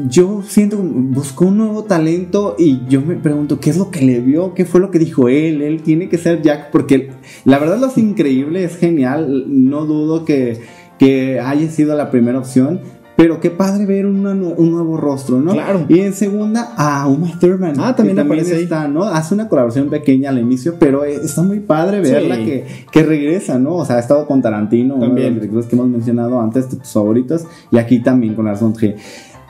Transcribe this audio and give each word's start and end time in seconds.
yo 0.09 0.43
siento 0.47 0.79
buscó 0.79 1.47
un 1.47 1.59
nuevo 1.59 1.85
talento. 1.85 2.57
Y 2.59 2.83
yo 2.89 3.01
me 3.01 3.17
pregunto 3.17 3.61
qué 3.61 3.71
es 3.71 3.77
lo 3.77 3.91
que 3.91 4.03
le 4.03 4.21
vio, 4.21 4.55
qué 4.55 4.65
fue 4.65 4.81
lo 4.81 4.91
que 4.91 4.99
dijo 4.99 5.29
él. 5.29 5.63
Él 5.63 5.83
tiene 5.83 6.09
que 6.09 6.19
ser 6.19 6.43
Jack. 6.43 6.71
Porque 6.71 7.11
la 7.45 7.59
verdad, 7.59 7.79
lo 7.79 7.87
hace 7.87 8.01
increíble, 8.01 8.65
es 8.65 8.77
genial. 8.77 9.45
No 9.49 9.87
dudo 9.87 10.25
que, 10.25 10.61
que 10.99 11.41
haya 11.41 11.71
sido 11.71 11.97
la 11.97 12.11
primera 12.11 12.39
opción. 12.39 12.81
Pero 13.17 13.39
qué 13.39 13.51
padre 13.51 13.87
ver 13.87 14.07
una 14.07 14.33
un 14.33 14.71
nuevo 14.73 14.97
rostro, 14.97 15.41
¿no? 15.41 15.53
Claro. 15.53 15.87
Y 15.89 16.01
en 16.01 16.13
segunda, 16.15 16.73
a 16.77 17.07
Uma 17.07 17.39
Thurman. 17.39 17.75
Ah, 17.79 17.95
también 17.95 18.17
que 18.17 18.23
aparece 18.23 18.57
ahí. 18.57 18.63
está, 18.65 18.89
¿no? 18.89 19.05
Hace 19.05 19.35
una 19.35 19.49
colaboración 19.49 19.89
pequeña 19.89 20.31
al 20.31 20.39
inicio, 20.41 20.75
pero 20.81 21.05
eh, 21.05 21.15
está 21.23 21.43
muy 21.43 21.61
padre 21.61 22.01
verla 22.01 22.35
Sí. 22.37 22.45
que, 22.45 22.67
que 22.91 23.03
regresa, 23.05 23.57
¿no? 23.59 23.77
O 23.77 23.85
sea, 23.85 23.97
ha 23.97 24.01
estado 24.01 24.27
con 24.27 24.43
Tarantino, 24.43 24.95
uno 24.97 25.05
de 25.05 25.09
También. 25.09 25.27
los 25.29 25.35
directores 25.43 25.67
que 25.67 25.77
hemos 25.77 25.89
mencionado 25.89 26.41
antes, 26.41 26.69
de 26.71 26.77
tus 26.79 26.93
favoritos, 26.93 27.45
y 27.71 27.79
aquí 27.79 28.01
también 28.03 28.35
con 28.35 28.47
von 28.47 28.73
Trier. 28.73 28.97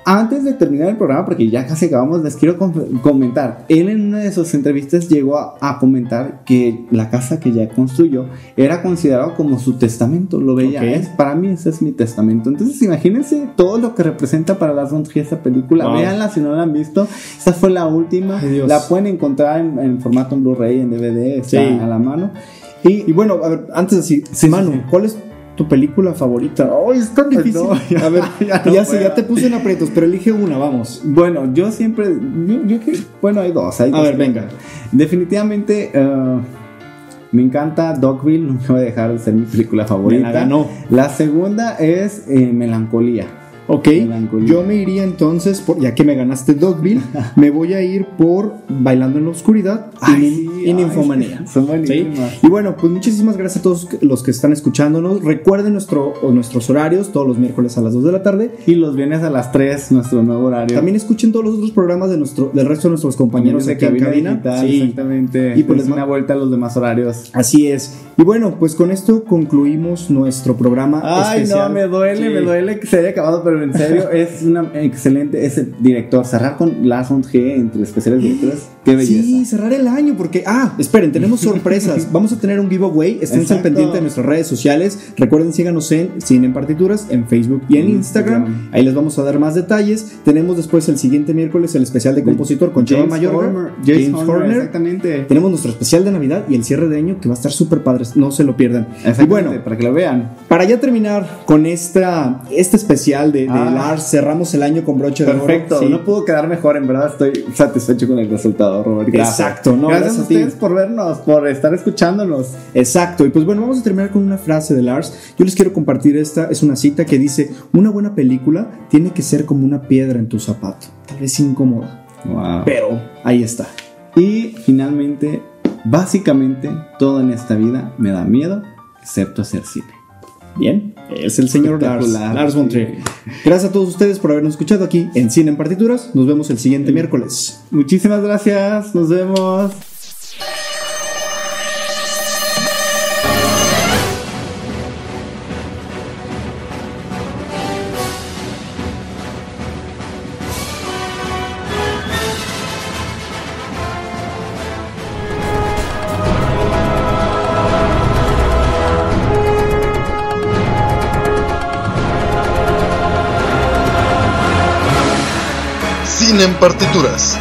Antes 0.07 0.45
de 0.45 0.53
terminar 0.53 0.89
el 0.91 0.97
programa, 0.97 1.25
porque 1.25 1.49
ya 1.49 1.67
casi 1.67 1.87
acabamos, 1.87 2.23
les 2.23 2.37
quiero 2.37 2.59
com- 2.59 2.73
comentar. 3.01 3.65
Él 3.69 3.89
en 3.89 4.09
una 4.09 4.19
de 4.19 4.33
sus 4.33 4.53
entrevistas 4.53 5.09
llegó 5.09 5.39
a, 5.39 5.55
a 5.61 5.79
comentar 5.79 6.43
que 6.45 6.85
la 6.91 7.09
casa 7.09 7.41
que 7.41 7.53
ya 7.53 7.69
construyó 7.71 8.27
era 8.57 8.83
considerado 8.83 9.35
como 9.35 9.59
su 9.59 9.75
testamento. 9.79 10.41
Lo 10.41 10.55
veía, 10.55 10.81
Ok. 10.81 10.87
es, 10.87 11.09
para 11.09 11.35
mí 11.35 11.49
ese 11.49 11.71
es 11.71 11.81
mi 11.81 11.93
testamento. 11.93 12.51
Entonces 12.51 12.83
imagínense 12.83 13.49
todo 13.57 13.79
lo 13.79 13.95
que 13.95 14.03
representa 14.03 14.59
para 14.59 14.75
Lars 14.75 14.91
von 14.93 15.05
Trier 15.05 15.25
esta 15.25 15.43
película. 15.43 15.87
Wow. 15.87 15.97
Véanla 15.97 16.29
si 16.29 16.41
no 16.41 16.55
la 16.55 16.63
han 16.65 16.73
visto. 16.75 17.09
Esta 17.39 17.53
fue 17.55 17.71
la 17.71 17.87
última. 17.87 18.39
Ay. 18.41 18.63
La 18.67 18.81
pueden 18.81 19.07
encontrar 19.07 19.61
en, 19.61 19.79
en 19.79 20.01
formato 20.01 20.35
en 20.35 20.45
Blu-ray, 20.45 20.81
en 20.81 20.91
DVD, 20.91 21.39
está 21.39 21.51
Sí. 21.51 21.79
a 21.81 21.87
la 21.87 21.99
mano. 21.99 22.31
Y, 22.83 23.09
y 23.09 23.13
bueno, 23.13 23.39
a 23.43 23.49
ver, 23.49 23.67
antes 23.75 23.93
de 23.93 23.97
decir, 24.03 24.25
Sí, 24.31 24.49
Manu, 24.49 24.73
sí, 24.73 24.77
sí. 24.79 24.85
¿cuál 24.91 25.05
es 25.07 25.17
tu 25.57 25.69
película 25.69 26.13
favorita? 26.15 26.71
Ay, 26.91 26.99
es 26.99 27.15
tan 27.15 27.29
difícil. 27.31 27.63
No, 27.63 27.75
ya- 27.91 28.07
a 28.07 28.09
ver, 28.09 28.23
ya 28.41 28.63
ya, 28.65 28.73
no 28.81 28.85
sé, 28.85 28.91
puedo. 28.97 29.01
ya 29.03 29.15
te 29.15 29.23
puse 29.23 29.47
en 29.47 29.55
aprietos, 29.55 29.91
pero 29.95 30.07
elige 30.07 30.33
una, 30.33 30.59
vamos. 30.59 31.03
Bueno, 31.05 31.53
yo 31.55 31.71
siempre. 31.71 32.07
Yo, 32.47 32.63
yo 32.67 32.79
bueno, 33.23 33.41
hay 33.41 33.53
dos. 33.53 33.81
Hay 33.81 33.91
A 33.93 33.97
dos. 33.97 34.03
ver, 34.07 34.17
venga. 34.17 34.49
Definitivamente. 34.93 35.91
eh, 35.95 36.39
me 37.33 37.43
encanta 37.43 37.95
Dogville, 37.95 38.47
no 38.47 38.53
me 38.53 38.69
voy 38.69 38.79
a 38.79 38.83
dejar 38.83 39.13
de 39.13 39.19
ser 39.19 39.35
mi 39.35 39.45
película 39.45 39.85
favorita. 39.87 40.29
Me 40.29 40.33
la 40.33 40.41
ganó. 40.41 40.69
La 40.89 41.09
segunda 41.09 41.75
es 41.79 42.27
eh, 42.29 42.53
Melancolía. 42.53 43.27
Ok, 43.67 43.89
yo 44.45 44.62
me 44.62 44.75
iría 44.77 45.05
entonces, 45.05 45.61
por, 45.61 45.81
ya 45.81 45.95
que 45.95 46.05
me 46.05 46.15
ganaste 46.15 46.55
Dogville, 46.55 47.01
me 47.37 47.51
voy 47.51 47.73
a 47.75 47.83
ir 47.83 48.07
por 48.19 48.55
Bailando 48.69 49.19
en 49.19 49.25
la 49.25 49.31
Oscuridad 49.31 49.87
y, 50.03 50.11
Ay, 50.12 50.51
y 50.65 50.67
ay, 50.67 50.75
Ninfomanía. 50.75 51.47
son 51.53 51.67
¿Sí? 51.87 52.09
Y 52.43 52.49
bueno, 52.49 52.77
pues 52.77 52.93
muchísimas 52.93 53.37
gracias 53.37 53.61
a 53.61 53.62
todos 53.62 53.89
los 54.03 54.23
que 54.23 54.31
están 54.33 54.53
escuchándonos. 54.53 55.23
Recuerden 55.25 55.73
nuestro, 55.73 56.12
o 56.23 56.31
nuestros 56.31 56.69
horarios, 56.69 57.11
todos 57.12 57.27
los 57.27 57.39
miércoles 57.39 57.79
a 57.79 57.81
las 57.81 57.95
2 57.95 58.05
de 58.05 58.12
la 58.12 58.23
tarde. 58.23 58.51
Y 58.67 58.75
los 58.75 58.97
viernes 58.97 59.23
a 59.23 59.31
las 59.31 59.51
3, 59.53 59.93
nuestro 59.93 60.23
nuevo 60.23 60.47
horario. 60.47 60.77
También 60.77 60.97
escuchen 60.97 61.33
todos 61.33 61.45
los 61.47 61.55
otros 61.55 61.71
programas 61.71 62.11
de 62.11 62.19
nuestro, 62.19 62.51
del 62.53 62.67
resto 62.67 62.89
de 62.89 62.91
nuestros 62.91 63.17
compañeros 63.17 63.65
de 63.67 63.73
aquí 63.73 63.87
en 63.87 63.99
cabina. 63.99 64.31
digital, 64.33 64.69
Sí. 64.69 64.81
exactamente. 64.81 65.55
Y 65.57 65.62
pues 65.62 65.79
les 65.79 65.87
Es 65.87 65.93
una 65.93 66.05
vuelta 66.05 66.35
a 66.35 66.37
los 66.37 66.51
demás 66.51 66.77
horarios. 66.77 67.31
Así 67.33 67.69
es. 67.69 67.99
Y 68.17 68.23
bueno, 68.23 68.57
pues 68.59 68.75
con 68.75 68.91
esto 68.91 69.25
concluimos 69.25 70.11
nuestro 70.11 70.57
programa 70.57 71.01
Ay, 71.03 71.43
especial. 71.43 71.69
no, 71.69 71.75
me 71.75 71.83
duele, 71.89 72.17
Sí. 72.29 72.35
me 72.35 72.41
duele 72.41 72.79
que 72.79 72.87
se 72.87 72.99
haya 72.99 73.11
acabado, 73.11 73.43
pero 73.43 73.54
pero 73.55 73.65
en 73.65 73.75
serio, 73.75 74.11
es 74.13 74.43
una 74.43 74.71
excelente 74.75 75.45
ese 75.47 75.69
director. 75.79 76.25
Cerrar 76.27 76.57
con 76.57 76.89
Lars 76.89 77.09
von 77.09 77.23
Trier 77.23 77.59
entre 77.59 77.83
especiales 77.83 78.21
directores, 78.23 78.69
qué 78.85 78.97
belleza. 78.97 79.23
Sí, 79.23 79.45
cerrar 79.45 79.73
el 79.73 79.87
año 79.89 80.15
porque 80.17 80.43
ah, 80.47 80.75
esperen, 80.79 81.13
tenemos 81.13 81.41
sorpresas. 81.41 82.09
Vamos 82.13 82.33
a 82.33 82.39
tener 82.39 82.61
un 82.61 82.69
giveaway, 82.69 83.19
estén 83.21 83.45
al 83.51 83.63
pendiente 83.63 83.95
de 83.95 84.01
nuestras 84.03 84.27
redes 84.27 84.47
sociales. 84.47 85.13
Recuerden 85.17 85.53
síganos 85.53 85.91
en 85.93 86.21
Cine 86.21 86.47
en 86.47 86.53
Partituras 86.53 87.07
en 87.11 87.27
Facebook 87.27 87.63
y 87.69 87.79
en 87.79 87.91
Instagram. 87.91 88.45
Instagram. 88.45 88.69
Ahí 88.73 88.83
les 88.83 88.95
vamos 88.95 89.19
a 89.19 89.23
dar 89.23 89.39
más 89.39 89.55
detalles. 89.55 90.17
Tenemos 90.25 90.57
después 90.57 90.89
el 90.89 90.99
siguiente 90.99 91.35
miércoles 91.35 91.75
el 91.75 91.83
especial 91.83 92.15
de 92.15 92.23
compositor 92.23 92.73
con 92.73 92.85
Chava 92.85 93.03
James 93.03 93.11
Mayorga, 93.11 93.39
Horner, 93.39 93.73
James 93.85 94.15
Horner, 94.15 94.57
exactamente. 94.57 95.19
Tenemos 95.29 95.51
nuestro 95.51 95.71
especial 95.71 96.05
de 96.05 96.11
Navidad 96.11 96.45
y 96.49 96.55
el 96.55 96.65
cierre 96.65 96.89
de 96.89 96.99
año 96.99 97.21
que 97.21 97.29
va 97.29 97.35
a 97.35 97.37
estar 97.37 97.53
súper 97.53 97.83
padre, 97.83 98.05
no 98.15 98.31
se 98.31 98.45
lo 98.45 98.57
pierdan. 98.57 98.89
Y 99.21 99.25
bueno, 99.27 99.53
para 99.63 99.77
que 99.77 99.85
lo 99.85 99.93
vean. 99.93 100.33
para 100.49 100.65
ya 100.65 100.81
terminar 100.81 101.43
con 101.47 101.67
esta, 101.67 102.43
este 102.51 102.77
especial 102.77 103.33
de, 103.33 103.43
de 103.45 103.59
Ah. 103.59 103.70
Lars, 103.70 104.11
cerramos 104.11 104.53
el 104.55 104.62
año 104.62 104.84
con 104.84 104.99
broche 104.99 105.24
de 105.24 105.30
oro. 105.32 105.47
Perfecto, 105.47 105.78
Sí. 105.80 105.88
no 105.88 106.05
pudo 106.05 106.24
quedar 106.24 106.47
mejor, 106.49 106.76
en 106.76 106.86
verdad 106.86 107.09
estoy 107.12 107.45
satisfecho 107.55 108.07
con 108.09 108.18
el 108.18 108.28
resultado, 108.28 108.82
Robert. 108.82 109.11
Gracias. 109.11 109.40
Exacto, 109.40 109.76
no, 109.76 109.88
gracias, 109.88 110.01
gracias 110.03 110.18
a 110.18 110.22
ustedes 110.22 110.55
por 110.55 110.74
vernos, 110.74 111.18
por 111.18 111.47
estar 111.49 111.72
escuchándonos. 111.74 112.53
Exacto, 112.74 113.24
y 113.26 113.30
pues 113.30 113.45
bueno, 113.45 113.62
vamos 113.62 113.80
a 113.80 113.82
terminar 113.82 114.11
con 114.11 114.22
una 114.22 114.38
frase 114.38 114.74
de 114.74 114.82
Lars. 114.82 115.34
Yo 115.38 115.45
les 115.45 115.55
quiero 115.55 115.72
compartir 115.72 116.16
esta, 116.16 116.47
es 116.51 116.62
una 116.62 116.76
cita 116.76 117.05
que 117.05 117.18
dice, 117.18 117.51
una 117.72 117.90
buena 117.90 118.14
película 118.14 118.68
tiene 118.88 119.11
que 119.11 119.22
ser 119.22 119.45
como 119.45 119.64
una 119.64 119.82
piedra 119.82 120.18
en 120.18 120.28
tu 120.28 120.38
zapato, 120.38 120.86
tal 121.07 121.18
vez 121.18 121.38
incómoda, 121.40 122.07
Wow. 122.24 122.62
pero 122.64 123.01
ahí 123.24 123.42
está. 123.42 123.66
Y 124.16 124.55
finalmente, 124.64 125.42
básicamente, 125.84 126.70
todo 126.99 127.20
en 127.20 127.30
esta 127.30 127.55
vida 127.55 127.92
me 127.99 128.11
da 128.11 128.24
miedo, 128.24 128.62
excepto 129.03 129.42
hacer 129.42 129.64
cine. 129.64 129.86
Bien, 130.57 130.93
es 131.11 131.39
el 131.39 131.49
señor 131.49 131.83
Lars, 131.83 132.09
Lars 132.09 132.55
von 132.55 132.67
sí. 132.67 132.71
Trier. 132.71 132.99
Gracias 133.45 133.71
a 133.71 133.73
todos 133.73 133.89
ustedes 133.89 134.19
por 134.19 134.31
habernos 134.31 134.55
escuchado 134.55 134.85
aquí 134.85 135.09
en 135.15 135.31
Cine 135.31 135.51
en 135.51 135.57
Partituras. 135.57 136.11
Nos 136.15 136.27
vemos 136.27 136.51
el 136.51 136.59
siguiente 136.59 136.93
miércoles. 136.93 137.61
Muchísimas 137.71 138.23
gracias, 138.23 138.95
nos 138.95 139.09
vemos. 139.09 139.93
En 166.45 166.55
partituras. 166.57 167.38